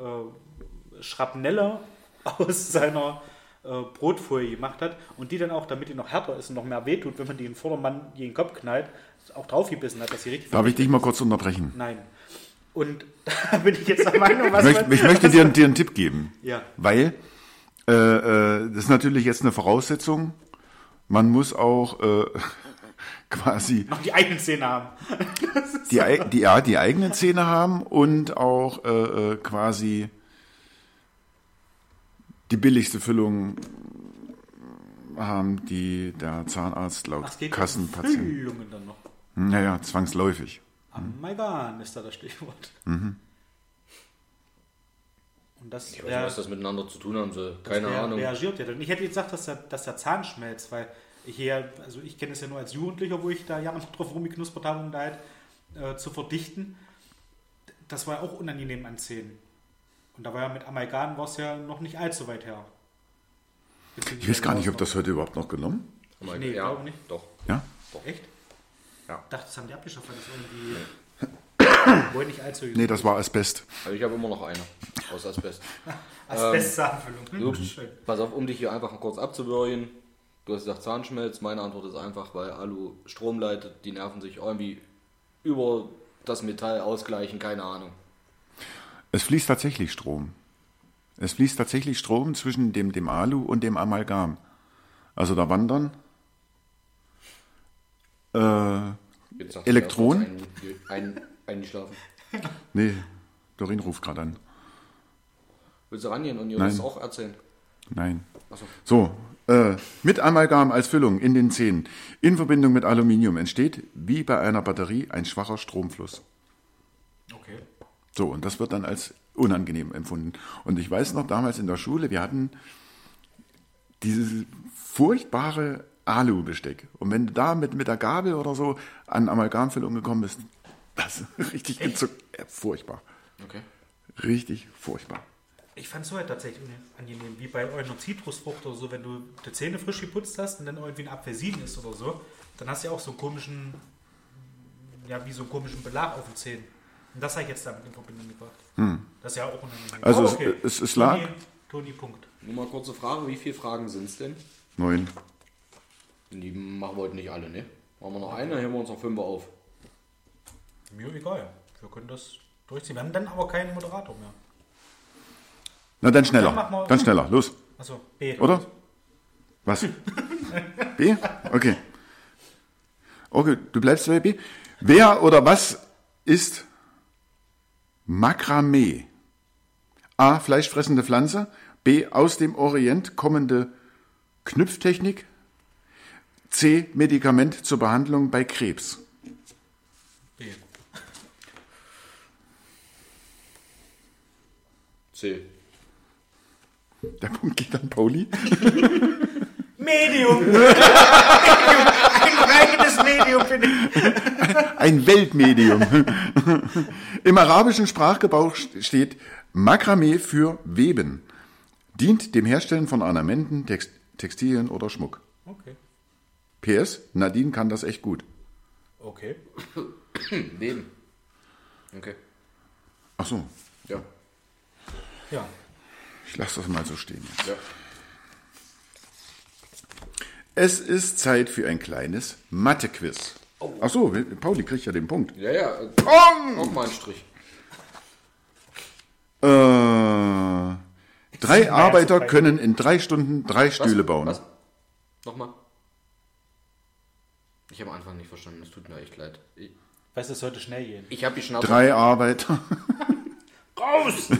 [0.98, 1.80] äh, Schrapnelle
[2.24, 3.22] aus seiner
[3.62, 3.68] äh,
[3.98, 6.84] Brotfolie gemacht hat und die dann auch, damit die noch härter ist und noch mehr
[6.84, 8.90] wehtut, wenn man die in Vordermann gegen den Kopf knallt,
[9.34, 11.72] auch draufgebissen hat, dass sie richtig Darf ich dich mal kurz unterbrechen?
[11.76, 11.98] Nein.
[12.80, 13.04] Und
[13.52, 15.74] da bin ich jetzt der Meinung, was Ich möchte, man- ich möchte dir, dir einen
[15.74, 16.32] Tipp geben.
[16.42, 16.62] Ja.
[16.78, 17.12] Weil
[17.86, 20.32] äh, äh, das ist natürlich jetzt eine Voraussetzung.
[21.08, 22.24] Man muss auch äh,
[23.30, 24.88] quasi noch die eigenen Zähne haben.
[25.90, 26.00] die,
[26.32, 28.88] die, ja, die eigenen Zähne haben und auch äh,
[29.32, 30.08] äh, quasi
[32.50, 33.56] die billigste Füllung
[35.18, 38.16] haben, die der Zahnarzt laut Kassenpatient.
[38.16, 38.96] Füllungen dann noch?
[39.34, 40.62] Naja, zwangsläufig.
[40.90, 42.70] Amalgam ist da das Stichwort.
[42.84, 43.16] Mhm.
[45.60, 47.58] Und das, Ich weiß nicht, was das miteinander zu tun haben soll.
[47.62, 48.18] Keine rea- Ahnung.
[48.18, 48.66] reagiert ja.
[48.66, 50.88] Und ich hätte jetzt gesagt, dass der, dass der Zahn schmelzt, weil
[51.26, 53.92] ich hier, also ich kenne es ja nur als Jugendlicher, wo ich da Jahre noch
[53.92, 55.18] drauf rumgeknuspert habe, um da halt
[55.74, 56.76] äh, zu verdichten.
[57.88, 58.96] Das war ja auch unangenehm an
[60.16, 62.64] Und da war ja mit Amalgam war es ja noch nicht allzu weit her.
[64.18, 65.92] Ich weiß gar nicht, ob das heute überhaupt noch genommen.
[66.20, 66.96] Aber Nee, ja, glaube nicht.
[67.08, 67.24] Doch.
[67.48, 67.62] Ja?
[68.04, 68.22] Echt?
[69.10, 69.18] Ja.
[69.24, 71.26] Ich dachte, das haben die abgeschafft, weil das
[71.98, 73.64] irgendwie wohl nicht allzu Nee, das war Asbest.
[73.84, 74.58] Also ich habe immer noch eine.
[75.12, 75.60] Aus Asbest.
[76.28, 77.26] Asbestzahnfüllung.
[77.32, 77.88] So, Hm, Schön.
[78.06, 79.88] pass auf, um dich hier einfach kurz abzuwürgen.
[80.46, 81.40] Du hast gesagt Zahnschmelz.
[81.40, 83.84] Meine Antwort ist einfach, weil Alu Strom leitet.
[83.84, 84.80] Die nerven sich irgendwie
[85.42, 85.88] über
[86.24, 87.90] das Metall ausgleichen, keine Ahnung.
[89.10, 90.32] Es fließt tatsächlich Strom.
[91.16, 94.36] Es fließt tatsächlich Strom zwischen dem, dem Alu und dem Amalgam.
[95.16, 95.90] Also da wandern
[98.34, 98.92] äh,
[99.40, 100.26] Jetzt sagt Elektronen?
[100.62, 101.96] er, Ein, ein, eingeschlafen.
[102.74, 102.94] Nee,
[103.56, 104.36] Dorin ruft gerade an.
[105.88, 107.34] Willst du rangehen und ihr das auch erzählen?
[107.88, 108.22] Nein.
[108.50, 108.66] Achso.
[108.84, 109.10] So,
[109.48, 111.88] äh, mit Amalgam als Füllung in den Zähnen
[112.20, 116.22] in Verbindung mit Aluminium entsteht, wie bei einer Batterie, ein schwacher Stromfluss.
[117.32, 117.58] Okay.
[118.16, 120.34] So, und das wird dann als unangenehm empfunden.
[120.64, 122.50] Und ich weiß noch damals in der Schule, wir hatten
[124.02, 124.44] dieses
[124.74, 126.86] furchtbare Alu-Besteck.
[126.98, 130.38] Und wenn du da mit, mit der Gabel oder so an Amalgamfüllung gekommen bist,
[130.96, 132.22] das ist richtig gezuckt.
[132.38, 133.00] Ja, furchtbar.
[133.44, 133.60] Okay.
[134.22, 135.22] Richtig furchtbar.
[135.76, 136.62] Ich fand es so halt tatsächlich
[136.98, 140.66] angenehm, wie bei einer Zitrusfrucht oder so, wenn du die Zähne frisch geputzt hast und
[140.66, 142.20] dann irgendwie ein Apfelsin ist oder so,
[142.58, 143.72] dann hast du ja auch so einen komischen,
[145.08, 146.64] ja, wie so einen komischen Belag auf den Zähnen.
[147.14, 148.50] Und das habe ich jetzt damit in Verbindung gebracht.
[149.22, 150.02] Das ist ja auch unangenehm.
[150.02, 151.28] Also Aber es- es- es lag- Toni,
[151.70, 152.26] Toni, Punkt.
[152.42, 154.36] Nur mal kurze Frage, wie viele Fragen sind es denn?
[154.76, 155.08] Neun.
[156.30, 157.64] Die machen wir heute nicht alle, ne?
[158.00, 159.48] Machen wir noch eine, dann heben wir uns noch fünf auf.
[160.92, 161.48] Mir egal.
[161.80, 162.34] Wir können das
[162.66, 162.96] durchziehen.
[162.96, 164.32] Wir haben dann aber keinen Moderator mehr.
[166.00, 166.52] Na dann schneller.
[166.70, 167.28] Dann Dann schneller.
[167.28, 167.52] Los.
[167.78, 168.38] Also B.
[168.38, 168.64] Oder?
[169.64, 169.84] Was?
[170.96, 171.16] B?
[171.52, 171.76] Okay.
[173.30, 174.34] Okay, du bleibst bei B.
[174.80, 175.86] Wer oder was
[176.24, 176.64] ist
[178.06, 179.06] Makramee?
[180.16, 180.38] A.
[180.40, 181.48] Fleischfressende Pflanze.
[181.84, 182.06] B.
[182.06, 183.72] Aus dem Orient kommende
[184.44, 185.26] Knüpftechnik.
[186.50, 186.88] C.
[186.94, 188.98] Medikament zur Behandlung bei Krebs.
[190.36, 190.46] B.
[195.12, 195.40] C.
[197.02, 198.26] Der Punkt geht an Pauli.
[199.78, 200.44] Medium.
[200.44, 200.54] Medium.
[202.20, 204.78] Ein reines Medium finde ich.
[204.78, 205.82] Ein Weltmedium.
[207.24, 209.16] Im arabischen Sprachgebrauch steht
[209.52, 211.22] Makramee für Weben.
[211.94, 215.22] Dient dem Herstellen von Ornamenten, Text Textilien oder Schmuck.
[215.46, 215.76] Okay.
[216.60, 218.24] PS, Nadine kann das echt gut.
[218.98, 219.36] Okay.
[220.58, 220.90] Weben.
[221.96, 222.14] Okay.
[223.16, 223.44] Ach so,
[223.88, 224.00] Ja.
[225.30, 225.46] Ja.
[226.26, 227.26] ich lasse das mal so stehen.
[227.36, 227.48] Jetzt.
[227.48, 227.54] Ja.
[230.54, 233.34] Es ist Zeit für ein kleines Mathe-Quiz.
[233.80, 235.36] Ach so, Pauli kriegt ja den Punkt.
[235.36, 235.68] Ja, ja.
[235.96, 236.56] Pong!
[236.56, 237.24] Noch mal einen Strich.
[239.42, 239.46] Äh,
[241.40, 243.76] drei Arbeiter können in drei Stunden drei Was?
[243.76, 244.26] Stühle bauen.
[244.26, 244.42] Was?
[245.24, 245.50] Nochmal.
[247.80, 249.40] Ich habe am Anfang nicht verstanden, es tut mir echt leid.
[249.56, 249.70] Ich,
[250.14, 251.06] Weißt du, es sollte schnell gehen.
[251.08, 251.66] ich habe die Schnauze.
[251.66, 252.60] Drei Arbeiter.
[253.80, 254.28] Raus!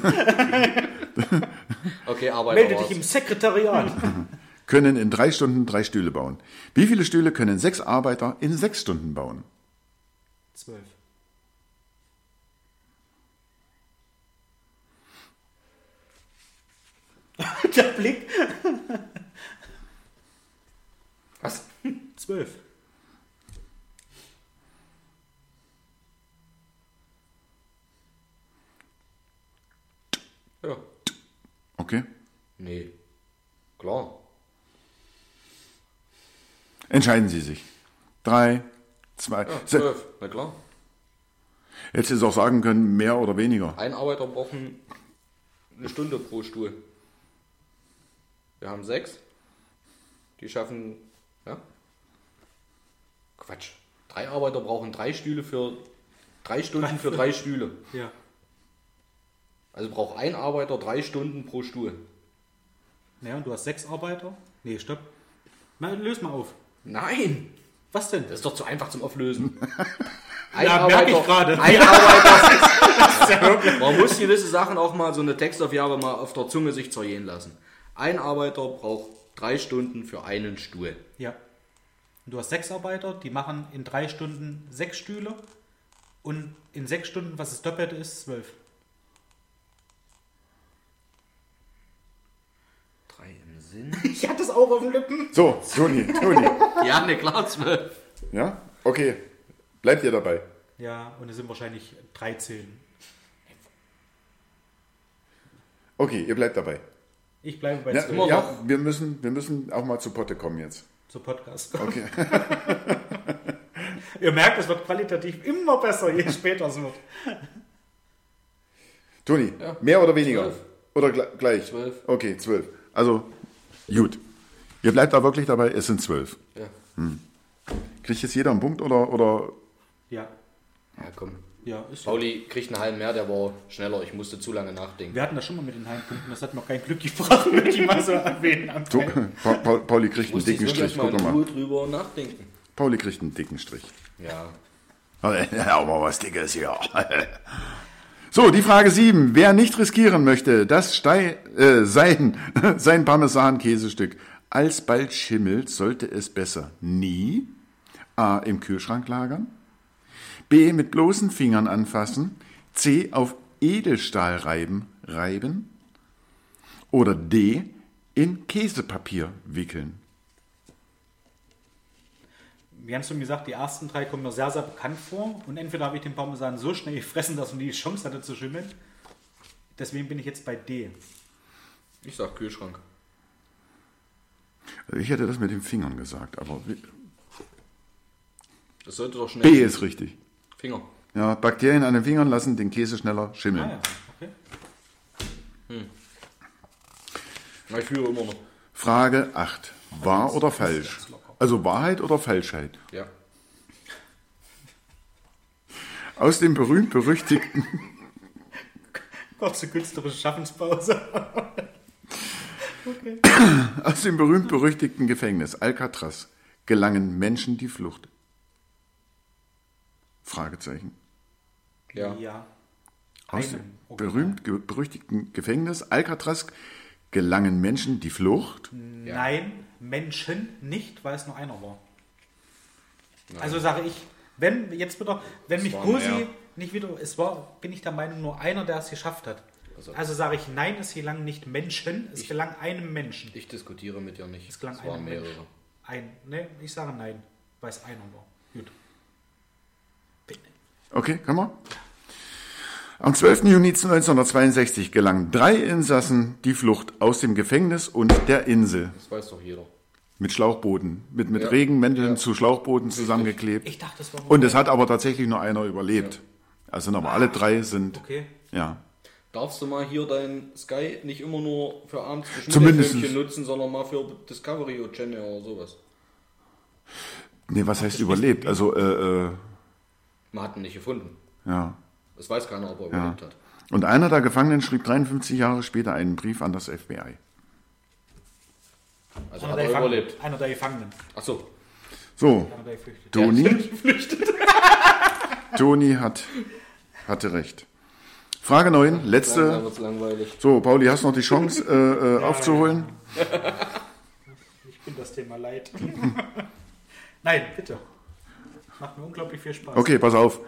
[2.07, 2.57] Okay, Arbeit.
[2.57, 2.89] Melde raus.
[2.89, 3.91] dich im Sekretariat.
[4.67, 6.39] können in drei Stunden drei Stühle bauen.
[6.75, 9.43] Wie viele Stühle können sechs Arbeiter in sechs Stunden bauen?
[10.55, 10.83] Zwölf.
[17.75, 18.29] Der Blick.
[21.41, 21.65] Was?
[22.17, 22.51] Zwölf.
[30.63, 30.77] Ja.
[31.91, 32.05] Okay.
[32.59, 32.91] Nee.
[33.81, 34.15] Klar.
[36.89, 37.65] Entscheiden Sie sich.
[38.23, 38.63] Drei,
[39.17, 39.43] zwei.
[39.43, 40.05] Ja, zwölf.
[40.21, 40.55] Na klar.
[41.93, 43.77] Hättest du es auch sagen können, mehr oder weniger.
[43.77, 44.79] Ein Arbeiter braucht ein-
[45.77, 46.75] eine Stunde pro Stuhl.
[48.61, 49.19] Wir haben sechs.
[50.41, 50.95] Die schaffen.
[51.45, 51.57] Ja?
[53.37, 53.71] Quatsch.
[54.09, 55.77] Drei Arbeiter brauchen drei Stühle für.
[56.45, 57.73] Drei Stunden für drei Stühle.
[57.93, 58.13] Ja.
[59.81, 61.95] Also braucht ein Arbeiter drei Stunden pro Stuhl.
[63.23, 64.37] Naja, und du hast sechs Arbeiter?
[64.63, 64.99] Nee, stopp.
[65.79, 66.49] Mal, löse mal auf.
[66.85, 67.55] Nein!
[67.91, 68.25] Was denn?
[68.25, 69.59] Das ist doch zu einfach zum Auflösen.
[70.53, 71.59] Ein Ja, merke ich gerade.
[71.59, 73.79] Ein Arbeiter.
[73.81, 77.25] Man muss gewisse Sachen auch mal, so eine Textaufgabe mal auf der Zunge sich zergehen
[77.25, 77.57] lassen.
[77.95, 80.95] Ein Arbeiter braucht drei Stunden für einen Stuhl.
[81.17, 81.31] Ja.
[82.27, 85.35] Und du hast sechs Arbeiter, die machen in drei Stunden sechs Stühle.
[86.23, 88.53] Und in sechs Stunden, was das Doppelte ist, zwölf.
[93.71, 93.91] Sinn?
[94.05, 95.29] Ich hatte es auch auf den Lippen.
[95.33, 96.47] So, Toni, Toni.
[96.87, 97.93] Ja, ne, klar, zwölf.
[98.33, 98.61] Ja?
[98.85, 99.15] Okay.
[99.83, 100.41] Bleibt ihr dabei?
[100.79, 102.67] Ja, und es sind wahrscheinlich 13.
[105.99, 106.81] Okay, ihr bleibt dabei.
[107.43, 108.69] Ich bleibe bei Ja, 12 immer ja noch.
[108.69, 110.85] wir, müssen, wir müssen auch mal zu Potte kommen jetzt.
[111.09, 111.75] zur Podcast.
[111.75, 112.05] Okay.
[114.21, 116.93] Ihr merkt, es wird qualitativ immer besser, je später es wird.
[119.25, 119.77] Toni, Ja.
[119.81, 120.43] mehr oder weniger?
[120.45, 120.57] Zwölf.
[120.95, 121.67] Oder gle- gleich?
[121.67, 121.95] Zwölf.
[122.07, 122.69] Okay, zwölf.
[122.93, 123.25] Also,
[123.97, 124.19] gut.
[124.83, 126.37] Ihr bleibt da wirklich dabei, es sind zwölf.
[126.55, 126.67] Ja.
[128.03, 129.51] Kriegt jetzt jeder einen Punkt oder, oder
[130.11, 130.27] Ja.
[130.97, 131.33] ja, komm.
[131.65, 134.03] Ja, ist Pauli kriegt einen halben mehr, der war schneller.
[134.03, 135.15] Ich musste zu lange nachdenken.
[135.15, 137.69] Wir hatten das schon mal mit den Heimpunkten, das hat noch kein Glück gebracht, möchte
[137.69, 138.71] ich mal so erwähnen.
[138.71, 139.01] am So.
[139.43, 140.97] Pa Pa Pauli kriegt einen dicken Strich.
[140.97, 141.33] mal Guck mal.
[141.33, 142.47] Ruhe drüber nachdenken.
[142.75, 143.85] Pauli kriegt einen dicken Strich.
[144.19, 144.49] Ja.
[145.53, 146.75] Ja, aber was Dickes hier.
[148.33, 149.35] So, die Frage 7.
[149.35, 152.37] Wer nicht riskieren möchte, dass Stei äh, sein,
[152.77, 154.17] sein Parmesan-Käsestück
[154.51, 157.49] alsbald schimmelt, sollte es besser nie
[158.15, 158.39] A.
[158.39, 159.49] im Kühlschrank lagern,
[160.49, 160.73] B.
[160.73, 162.37] mit bloßen Fingern anfassen,
[162.73, 163.09] C.
[163.11, 165.69] auf Edelstahl reiben, reiben
[166.93, 167.65] oder D.
[168.15, 169.95] in Käsepapier wickeln.
[172.85, 175.43] Wie hast du mir gesagt, die ersten drei kommen mir sehr, sehr bekannt vor.
[175.47, 178.35] Und entweder habe ich den Parmesan so schnell gefressen, dass man die Chance hatte zu
[178.35, 178.71] schimmeln.
[179.79, 180.91] Deswegen bin ich jetzt bei D.
[182.05, 182.79] Ich sag Kühlschrank.
[184.89, 186.61] Also ich hätte das mit den Fingern gesagt, aber
[188.85, 189.51] Das sollte doch schnell.
[189.51, 190.17] B ist richtig.
[190.59, 190.83] Finger.
[191.15, 193.65] Ja, Bakterien an den Fingern lassen den Käse schneller schimmeln.
[193.65, 193.81] Ah ja,
[195.69, 195.85] okay.
[197.69, 198.35] Na, Ich führe immer noch.
[198.73, 199.73] Frage 8.
[200.03, 200.99] Wahr oder falsch?
[201.41, 202.79] Also Wahrheit oder Falschheit?
[202.93, 203.07] Ja.
[206.17, 207.67] Aus dem berühmt-berüchtigten
[209.39, 211.01] Kurze künstlerische Schaffenspause.
[213.85, 216.29] aus dem berühmt-berüchtigten Gefängnis Alcatraz
[216.67, 218.09] gelangen Menschen die Flucht.
[220.23, 220.95] Fragezeichen.
[221.95, 222.15] Ja.
[222.17, 222.47] Ja.
[223.29, 224.13] Aus dem Original.
[224.13, 226.49] berühmt-berüchtigten Gefängnis Alcatraz
[227.11, 228.69] gelangen Menschen die Flucht.
[228.73, 231.79] Nein, Menschen nicht, weil es nur einer war.
[233.41, 233.95] Also sage ich,
[234.37, 236.27] wenn jetzt wieder, wenn mich war Cosi mehr.
[236.57, 239.43] nicht wieder, es war, bin ich der Meinung, nur einer, der es geschafft hat.
[239.77, 243.31] Also- Also sage ich, nein, es gelang nicht Menschen, es gelang einem Menschen.
[243.35, 244.49] Ich diskutiere mit dir nicht.
[244.49, 245.25] Es gelang Es waren einem mehrere.
[245.27, 245.47] Menschen.
[245.85, 247.23] Ein, ne, ich sage nein,
[247.61, 248.25] weil es einer war.
[248.53, 248.71] Gut.
[250.27, 250.41] Bitte.
[250.91, 251.51] Okay, kann man?
[253.03, 253.45] Am 12.
[253.45, 258.91] Juni 1962 gelangen drei Insassen die Flucht aus dem Gefängnis und der Insel.
[258.95, 259.65] Das weiß doch jeder.
[260.19, 261.49] Mit Schlauchbooten, mit, mit Ja.
[261.49, 262.17] Regenmänteln Ja.
[262.17, 263.67] zu Schlauchbooten zusammengeklebt.
[263.67, 266.21] Ich dachte, das war Und es hat aber tatsächlich nur einer überlebt.
[266.71, 268.27] Also aber alle drei sind, Okay.
[268.53, 268.77] ja.
[269.33, 273.85] Darfst du mal hier dein Sky nicht immer nur für abends Zumindest- nutzen, sondern mal
[273.85, 275.77] für Discovery oder Channel oder sowas?
[277.49, 278.47] Nee, was heißt überlebt?
[278.47, 278.81] Also, äh,
[279.27, 279.31] äh,
[280.33, 281.17] Man hat ihn nicht gefunden.
[281.47, 281.75] ja.
[282.21, 282.99] Das weiß keiner, ob er ja.
[282.99, 283.37] überlebt hat.
[283.71, 287.17] Und einer der Gefangenen schrieb 53 Jahre später einen Brief an das FBI.
[289.31, 290.23] Also Einer hat der, er Gefangenen, überlebt.
[290.23, 290.91] einer der Gefangenen.
[291.15, 291.49] Achso.
[292.17, 293.11] So, geflüchtet.
[293.11, 293.49] Toni.
[295.57, 296.25] Toni hat,
[297.09, 297.65] hatte recht.
[298.43, 299.73] Frage 9, Langsam letzte.
[300.41, 302.85] So, Pauli, hast du noch die Chance äh, äh, aufzuholen?
[304.69, 305.71] Ich bin das Thema leid.
[307.23, 307.79] Nein, bitte.
[308.79, 309.75] Macht mir unglaublich viel Spaß.
[309.75, 310.39] Okay, pass auf.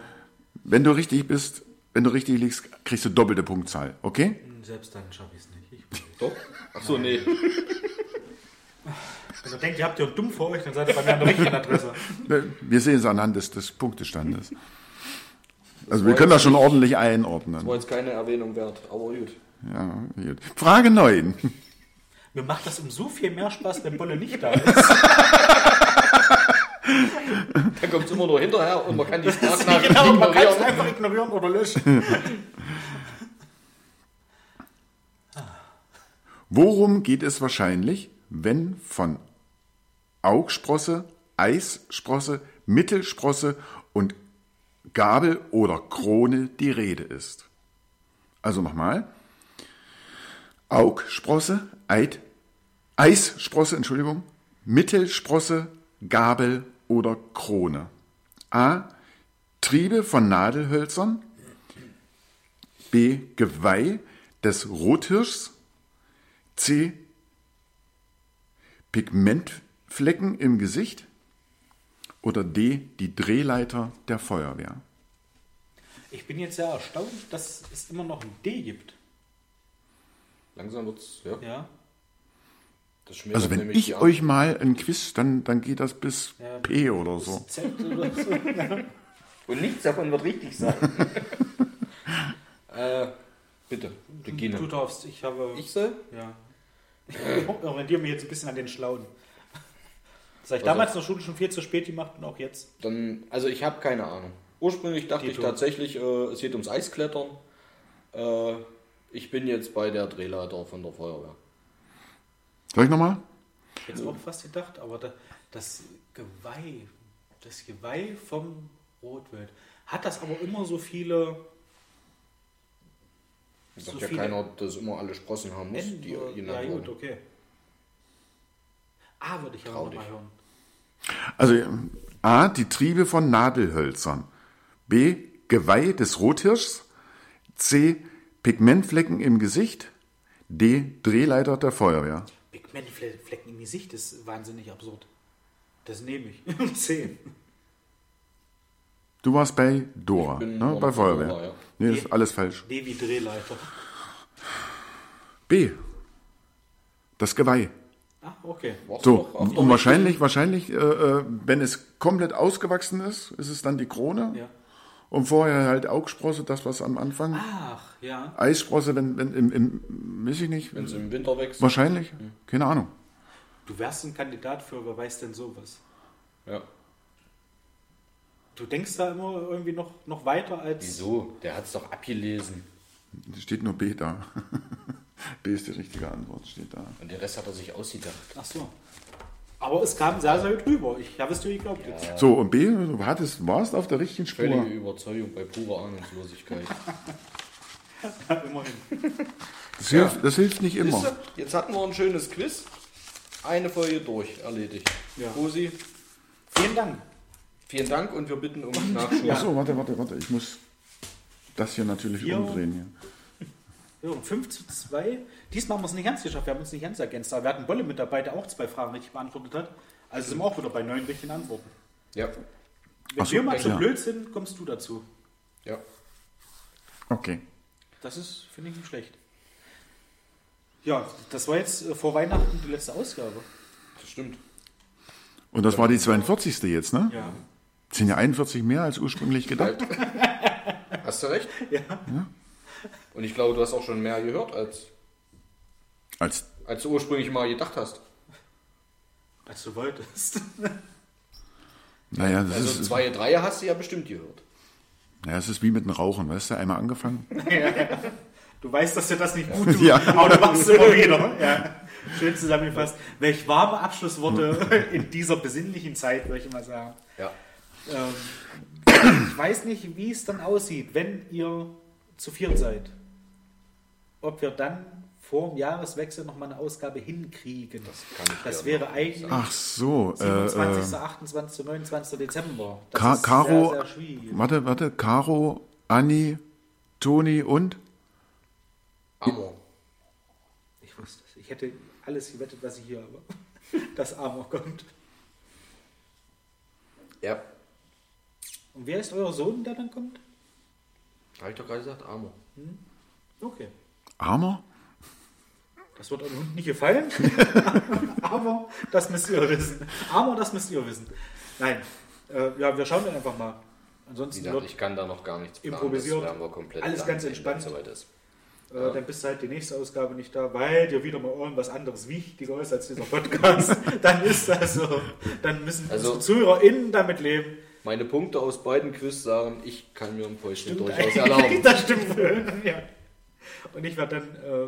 [0.63, 1.63] Wenn du richtig bist,
[1.93, 3.95] wenn du richtig liegst, kriegst du doppelte Punktzahl.
[4.01, 4.39] Okay?
[4.63, 5.83] Selbst dann schaffe ich es nicht.
[5.91, 6.31] Ich, Doch?
[6.73, 7.19] Achso, nee.
[9.43, 11.19] wenn ihr denkt, ihr habt ja dumm vor euch, dann seid ihr bei mir an
[11.19, 11.93] der richtigen Adresse.
[12.61, 14.51] Wir sehen es anhand des, des Punktestandes.
[15.89, 17.65] Also wir können das schon ordentlich einordnen.
[17.65, 19.33] War jetzt keine Erwähnung wert, aber gut.
[19.73, 20.37] Ja, gut.
[20.55, 21.33] Frage 9.
[22.33, 24.63] Mir macht das um so viel mehr Spaß, wenn Bolle nicht da ist.
[26.83, 30.55] Dann kommt es immer nur hinterher und man kann die Sprachnachricht genau, man kann es
[30.55, 30.63] ignorieren.
[30.63, 32.03] einfach ignorieren oder löschen.
[36.49, 39.17] Worum geht es wahrscheinlich, wenn von
[40.21, 41.05] Augsprosse,
[41.37, 43.55] Eissprosse, Mittelsprosse
[43.93, 44.13] und
[44.93, 47.45] Gabel oder Krone die Rede ist?
[48.41, 49.07] Also nochmal.
[50.69, 52.19] Augsprosse, Eid,
[52.97, 54.23] Eissprosse, Entschuldigung,
[54.65, 55.67] Mittelsprosse,
[56.07, 57.89] Gabel oder Krone.
[58.49, 58.89] A.
[59.61, 61.23] Triebe von Nadelhölzern.
[62.91, 63.19] B.
[63.35, 63.99] Geweih
[64.43, 65.51] des Rothirschs.
[66.55, 66.93] C.
[68.91, 71.07] Pigmentflecken im Gesicht.
[72.21, 72.87] Oder D.
[72.99, 74.81] Die Drehleiter der Feuerwehr.
[76.11, 78.93] Ich bin jetzt sehr erstaunt, dass es immer noch ein D gibt.
[80.55, 81.39] Langsam wird's, ja.
[81.41, 81.69] Ja.
[83.33, 86.59] Also wenn ich die euch mal ein Quiz, dann, dann geht das bis Ja.
[86.59, 87.45] P oder so.
[87.47, 88.31] Z oder so.
[89.47, 90.73] Und nichts davon wird richtig sein.
[92.75, 93.07] äh,
[93.69, 94.67] bitte, Du beginne.
[94.67, 95.53] darfst, ich habe.
[95.57, 95.93] Ich soll?
[96.11, 96.33] Ja.
[97.07, 97.17] Ich
[97.63, 99.05] orientiere mich jetzt ein bisschen an den Schlauen.
[100.41, 102.39] Das habe ich Also- damals in der Schule schon viel zu spät gemacht und auch
[102.39, 102.69] jetzt.
[102.81, 104.31] Dann, also ich habe keine Ahnung.
[104.59, 105.43] Ursprünglich dachte ich Dito.
[105.47, 107.27] tatsächlich, äh, es geht ums Eisklettern.
[108.13, 108.53] Äh,
[109.11, 111.35] ich bin jetzt bei der Drehleiter von der Feuerwehr.
[112.73, 113.17] Soll ich nochmal?
[113.87, 115.13] Jetzt auch fast gedacht, aber da,
[115.51, 115.83] das
[116.13, 116.87] Geweih,
[117.41, 118.69] das Geweih vom
[119.01, 119.49] Rotwild.
[119.87, 121.35] hat das aber immer so viele.
[123.75, 126.67] Sagt so ja viele keiner, dass immer alle Sprossen haben muss, Enden- die ja, genannt
[126.69, 126.89] gut, wurden.
[126.97, 127.17] okay.
[129.19, 130.09] A würde ich ja auch noch mal dich.
[130.09, 130.31] hören.
[131.37, 131.55] Also
[132.21, 134.25] A, die Triebe von Nadelhölzern.
[134.87, 135.17] B,
[135.47, 136.85] Geweih des Rothirschs.
[137.55, 137.97] C,
[138.43, 139.91] Pigmentflecken im Gesicht.
[140.49, 142.25] D, Drehleiter der Feuerwehr.
[142.73, 145.05] Pigmentflecken im Gesicht ist wahnsinnig absurd.
[145.85, 146.75] Das nehme ich.
[146.75, 147.17] 10.
[149.21, 150.77] Du warst bei Dora, bin ne?
[150.79, 151.27] bei Feuerwehr.
[151.27, 151.51] Dora, ja.
[151.79, 152.65] Nee, das ist alles falsch.
[152.69, 153.55] D wie Drehleiter.
[155.47, 155.71] B,
[157.17, 157.69] das Geweih.
[158.21, 158.75] Ah, okay.
[158.87, 163.77] Warst So, und wahrscheinlich, wahrscheinlich, äh, äh, wenn es komplett ausgewachsen ist, ist es dann
[163.77, 164.33] die Krone.
[164.35, 164.49] Ja.
[165.13, 167.35] Und vorher halt Augsprosse, das was am Anfang.
[167.37, 168.33] Ach, ja.
[168.35, 170.73] Eissprosse, wenn, wenn im, im, weiß ich nicht.
[170.73, 171.61] Wenn es im Winter wächst.
[171.61, 172.11] Wahrscheinlich,
[172.47, 172.87] keine Ahnung.
[173.67, 175.77] Du wärst ein Kandidat für, wer weiß denn sowas?
[176.47, 176.63] Ja.
[178.55, 180.83] Du denkst da immer irgendwie noch, noch weiter als.
[180.83, 181.37] Wieso?
[181.43, 182.63] Der hat es doch abgelesen.
[183.31, 184.17] Es steht nur B da.
[185.43, 186.83] B ist die richtige Antwort, steht da.
[186.99, 188.15] Und den Rest hat er sich ausgedacht.
[188.35, 188.67] Ach so.
[189.63, 190.97] Aber es kam sehr, sehr gut rüber.
[190.99, 192.19] Ich habe es dir geglaubt jetzt.
[192.19, 194.45] So, und B, du hattest, warst auf der richtigen Spur.
[194.45, 196.65] Völlige Überzeugung bei purer Ahnungslosigkeit.
[198.45, 198.73] Immerhin.
[199.77, 200.91] Das hilft, das hilft nicht immer.
[200.99, 202.65] Siehste, Jetzt hatten wir ein schönes Quiz.
[203.43, 204.91] Eine Folge durch, erledigt.
[205.15, 205.29] Ja.
[205.31, 205.71] Rosi,
[206.55, 206.97] Vielen Dank.
[207.67, 209.29] vielen Dank und wir bitten um Nachschub.
[209.31, 210.15] Achso, warte, warte, warte.
[210.15, 210.57] Ich muss
[211.55, 212.37] das hier natürlich Vier.
[212.37, 212.91] umdrehen.
[213.41, 213.47] Hier.
[214.09, 215.19] Ja, und 5 zu 2.
[215.53, 216.47] Diesmal haben wir es nicht ganz geschafft.
[216.47, 217.33] Wir haben uns nicht ganz ergänzt.
[217.33, 219.69] Aber wir hatten Bolle mit dabei, der auch zwei Fragen richtig beantwortet hat.
[220.09, 221.69] Also sind wir auch wieder bei neun richtigen Antworten.
[222.15, 222.29] Ja.
[223.15, 223.77] Wenn so, wir mal zu ja.
[223.77, 225.03] blöd sind, kommst du dazu.
[225.63, 225.77] ja.
[227.09, 227.41] Okay.
[228.01, 229.13] Das ist, finde ich, nicht schlecht.
[230.83, 233.39] Ja, das war jetzt äh, vor Weihnachten die letzte Ausgabe.
[234.01, 234.37] Das stimmt.
[235.51, 236.63] Und das war die 42.
[236.63, 237.09] jetzt, ne?
[237.13, 237.31] Ja.
[237.89, 239.77] Das sind ja 41 mehr als ursprünglich gedacht.
[241.05, 241.47] Hast du recht?
[241.69, 241.81] Ja.
[243.13, 244.87] Und ich glaube, du hast auch schon mehr gehört, als,
[246.23, 248.01] Als, als du ursprünglich mal gedacht hast.
[249.45, 250.39] Als du wolltest.
[252.11, 254.41] naja, das Also ist, zwei, drei hast du ja bestimmt gehört.
[255.25, 256.57] naja, es ist wie mit dem Rauchen, weißt du?
[256.57, 257.25] Einmal angefangen.
[258.61, 259.95] Du weißt, dass dir das nicht gut tut, Ja.
[259.97, 261.37] aber du machst es immer wieder.
[261.37, 261.75] Ja.
[262.17, 262.95] Schön zusammengefasst.
[263.19, 266.93] Welch warme Abschlussworte in dieser besinnlichen Zeit, würde ich mal sagen.
[267.17, 267.29] Ja.
[267.91, 271.71] Ähm, ich weiß nicht, wie es dann aussieht, wenn ihr
[272.15, 272.89] zu viert seid.
[274.21, 274.85] Ob wir dann
[275.23, 277.81] vor dem Jahreswechsel nochmal eine Ausgabe hinkriegen.
[277.85, 280.13] Das, kann ich dir wäre noch eigentlich Ach so.
[280.19, 282.19] Äh, 27., äh, 28., 29.
[282.19, 282.79] Dezember.
[282.91, 284.29] Das Ka ist Caro, sehr, sehr schwierig.
[284.33, 286.37] warte, warte, Caro, Anni,
[286.99, 287.77] Toni und?
[289.21, 289.53] Amor.
[290.81, 291.37] Ich wusste es.
[291.37, 291.71] Ich hätte
[292.05, 293.21] alles gewettet, was ich hier habe.
[293.95, 294.85] Das Amor kommt.
[297.21, 297.41] Ja.
[298.75, 300.19] Und wer ist euer Sohn, der dann kommt?
[301.39, 302.33] Habe ich doch gerade gesagt, Amor.
[303.41, 303.69] Okay.
[304.19, 304.63] Armer?
[306.03, 307.05] Das wird eurem Hund nicht gefallen.
[308.21, 309.87] Aber das müsst ihr wissen.
[310.13, 311.07] Aber das müsst ihr wissen.
[311.59, 311.81] Nein.
[312.27, 313.53] Äh, ja, wir schauen dann einfach mal.
[314.05, 315.75] Wie Ansonsten gesagt, wird, ich kann da noch gar nichts planen.
[315.75, 316.29] Improvisiert.
[316.81, 317.61] Alles ganz entspannt.
[317.61, 318.07] soweit ist.
[318.73, 321.69] äh, dann bist du halt die nächste Ausgabe nicht da, weil dir wieder mal irgendwas
[321.69, 323.77] anderes wichtiger ist als dieser Podcast.
[324.01, 324.99] dann ist das so.
[325.41, 327.59] Dann müssen Also- unsere ZuhörerInnen damit leben.
[327.85, 331.61] Meine Punkte aus beiden Quiz sagen, ich kann mir ein Päuschen durchaus erlauben.
[331.63, 332.07] Das stimmt.
[332.65, 332.81] ja.
[333.73, 334.67] Und ich werde dann äh,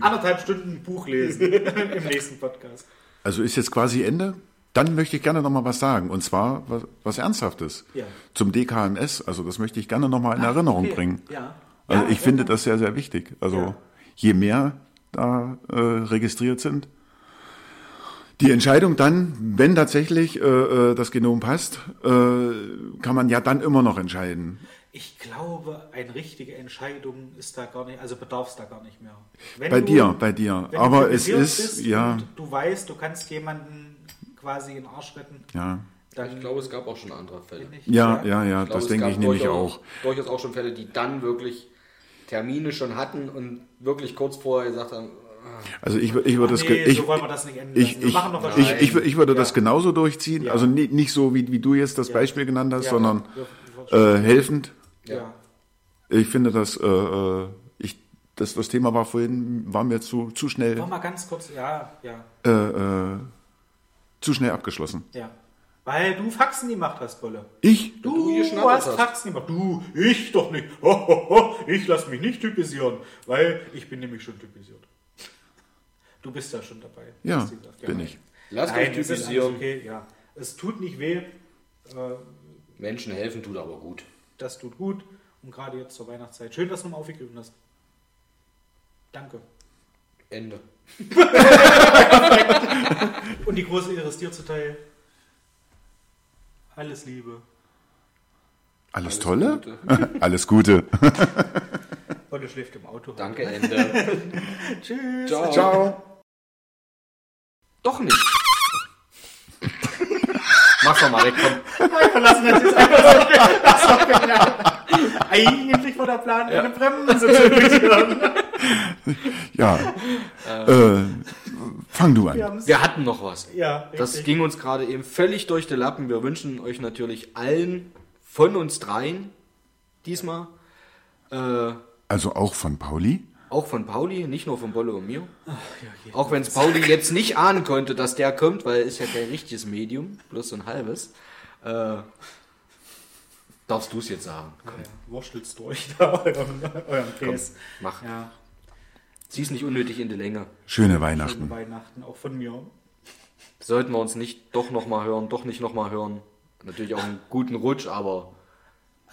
[0.00, 2.86] anderthalb Stunden ein Buch lesen im nächsten Podcast.
[3.22, 4.34] Also ist jetzt quasi Ende?
[4.72, 6.10] Dann möchte ich gerne noch mal was sagen.
[6.10, 7.84] Und zwar was, was Ernsthaftes.
[7.94, 8.04] Ja.
[8.34, 9.22] Zum DKMS.
[9.22, 10.94] Also das möchte ich gerne noch mal in Erinnerung Okay.
[10.94, 11.22] bringen.
[11.30, 11.54] Ja.
[11.86, 12.22] Also Ja, ich ja.
[12.24, 13.34] finde das sehr, sehr wichtig.
[13.40, 13.74] Also Ja.
[14.16, 14.72] je mehr
[15.12, 16.88] da äh, registriert sind,
[18.40, 22.08] die Entscheidung dann, wenn tatsächlich äh, äh, das Genom passt, äh,
[23.00, 24.58] kann man ja dann immer noch entscheiden.
[24.96, 29.02] Ich glaube, eine richtige Entscheidung ist da gar nicht, also bedarf es da gar nicht
[29.02, 29.16] mehr.
[29.58, 30.68] Wenn Bei du- dir, bei dir.
[30.70, 33.96] wenn Aber du es ist, bist ja, und Du weißt, du kannst jemanden
[34.40, 35.42] quasi in den Arsch retten.
[35.52, 35.80] ja,
[36.14, 37.66] Dann Ich glaube, es gab auch schon andere Fälle.
[37.86, 39.80] ja, ja, ja, Ich glaube, das denke ich nämlich auch.
[40.04, 41.66] Durchaus auch schon Fälle, die dann wirklich
[42.28, 45.08] Termine schon hatten und wirklich kurz vorher gesagt haben,
[45.82, 47.78] Also ich, ich würde Ah, das, nee, ge- ich, so wollen wir das nicht enden
[47.78, 49.54] ich, würde das Ja.
[49.56, 50.44] genauso durchziehen.
[50.44, 50.52] Ja.
[50.52, 52.14] Also nicht, nicht so, wie, wie du jetzt das Ja.
[52.14, 53.24] Beispiel genannt hast, Ja, sondern
[53.90, 54.70] äh, helfend.
[55.06, 55.34] Ja.
[56.08, 57.48] Ich finde, dass äh, äh,
[57.78, 57.98] ich,
[58.36, 61.92] das, das Thema war vorhin, war mir zu, zu schnell, Noch mal ganz kurz, ja,
[62.02, 63.18] ja, äh, äh,
[64.20, 65.04] zu schnell abgeschlossen.
[65.12, 65.30] ja.
[65.86, 67.44] Weil du Faxen gemacht hast, Bolle.
[67.60, 68.00] Ich?
[68.00, 68.96] Du, Du hast hast.
[68.96, 69.50] Faxen gemacht.
[69.50, 70.64] Du, ich doch nicht.
[70.80, 71.56] Ho, ho, ho.
[71.66, 74.82] Ich lasse mich nicht typisieren, weil ich bin nämlich schon typisiert.
[76.22, 77.12] Du bist ja schon dabei.
[77.22, 77.46] Ja,
[77.84, 78.16] bin ich.
[78.48, 79.56] lasst Nein, alles typisieren.
[79.56, 80.06] okay, ja.
[80.34, 81.16] Es tut nicht weh.
[81.16, 81.24] Äh,
[82.78, 84.04] Menschen helfen tut aber gut.
[84.38, 85.04] Das tut gut.
[85.42, 86.54] Und gerade jetzt zur Weihnachtszeit.
[86.54, 87.52] Schön, dass du mal aufgegriffen hast.
[89.12, 89.40] Danke.
[90.30, 90.60] Ende.
[93.46, 94.76] Und die große Ehre ist dir zuteil.
[96.76, 97.40] Alles Liebe.
[98.92, 99.56] Alles, Tolle?
[99.56, 99.78] Gute.
[100.20, 100.84] Alles Gute.
[102.30, 103.12] Heute schläft im Auto.
[103.12, 104.20] Danke, Ende.
[104.80, 105.28] Tschüss.
[105.28, 105.52] Ciao.
[105.52, 106.02] Ciao.
[107.82, 108.16] Doch nicht.
[110.84, 111.88] Mach doch mal weg, komm.
[112.00, 113.60] Wir verlassen das jetzt einfach so.
[113.62, 114.54] Das war genial.
[115.30, 118.20] Eigentlich war der Plan, eine Bremse zu imitieren.
[119.54, 119.78] Ja.
[120.66, 121.02] Äh,
[121.88, 122.62] fang du an.
[122.66, 123.48] Wir hatten noch was.
[123.54, 126.08] Ja, Das ging uns gerade eben völlig durch die Lappen.
[126.08, 127.92] Wir wünschen euch natürlich allen
[128.24, 129.30] von uns dreien
[130.06, 130.48] diesmal,
[131.30, 131.72] äh,
[132.08, 133.22] Also auch von Pauli.
[133.50, 135.26] Auch von Pauli, nicht nur von Bolle und mir.
[136.12, 139.06] Auch wenn es Pauli jetzt nicht ahnen konnte, dass der kommt, weil er ist ja
[139.06, 141.12] kein richtiges Medium, bloß so ein halbes.
[141.64, 141.96] Äh,
[143.66, 144.52] darfst du es jetzt sagen?
[144.64, 144.72] Ja,
[145.06, 147.52] Wurstelt's durch da, euren, euren Käse.
[147.80, 148.02] Mach.
[148.02, 148.30] Ja,
[149.34, 150.46] Zieh's nicht unnötig in die Länge.
[150.66, 151.50] Schöne schöne Weihnachten.
[151.50, 152.62] Weihnachten, auch von mir.
[153.58, 156.20] Sollten wir uns nicht doch nochmal hören, doch nicht nochmal hören.
[156.62, 158.33] Natürlich auch einen guten Rutsch, aber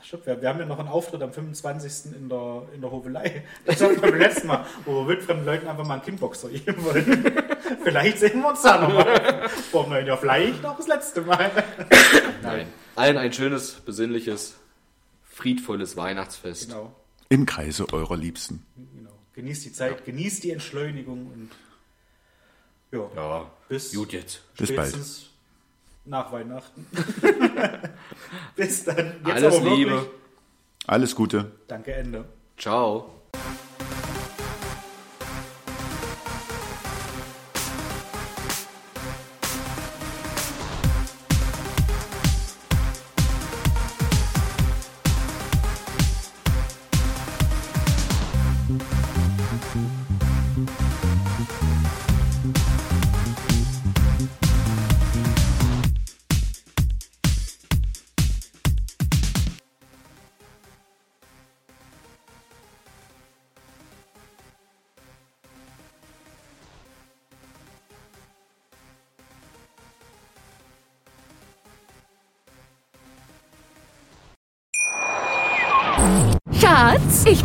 [0.01, 2.13] Ach, stimmt, wir, wir haben ja noch einen Auftritt am 25.
[2.15, 3.43] in der, in der Hovelei.
[3.65, 6.83] Das hatten wir beim letzten Mal, wo wir wildfremden Leuten einfach mal einen Kickboxer geben
[6.83, 7.25] wollen.
[7.83, 9.47] Vielleicht sehen wir uns da nochmal.
[9.49, 11.51] Vor dem neuen Jahr, vielleicht auch das letzte Mal.
[12.41, 12.67] nein.
[12.95, 14.55] Allen ein schönes, besinnliches,
[15.23, 16.69] friedvolles Weihnachtsfest.
[16.69, 16.93] Genau,
[17.29, 18.65] Im Kreise eurer Liebsten.
[18.95, 19.11] genau.
[19.33, 21.49] Genießt die Zeit, genießt die Entschleunigung und
[22.91, 24.41] ja, Ja, bis gut jetzt.
[24.57, 24.93] Bis bald.
[26.05, 26.87] Nach Weihnachten.
[28.55, 29.15] bis dann.
[29.25, 29.61] Jetzt Alles.
[29.61, 30.09] Liebe.
[30.87, 31.51] Alles Gute.
[31.67, 32.25] Danke, Ende.
[32.57, 33.21] Ciao.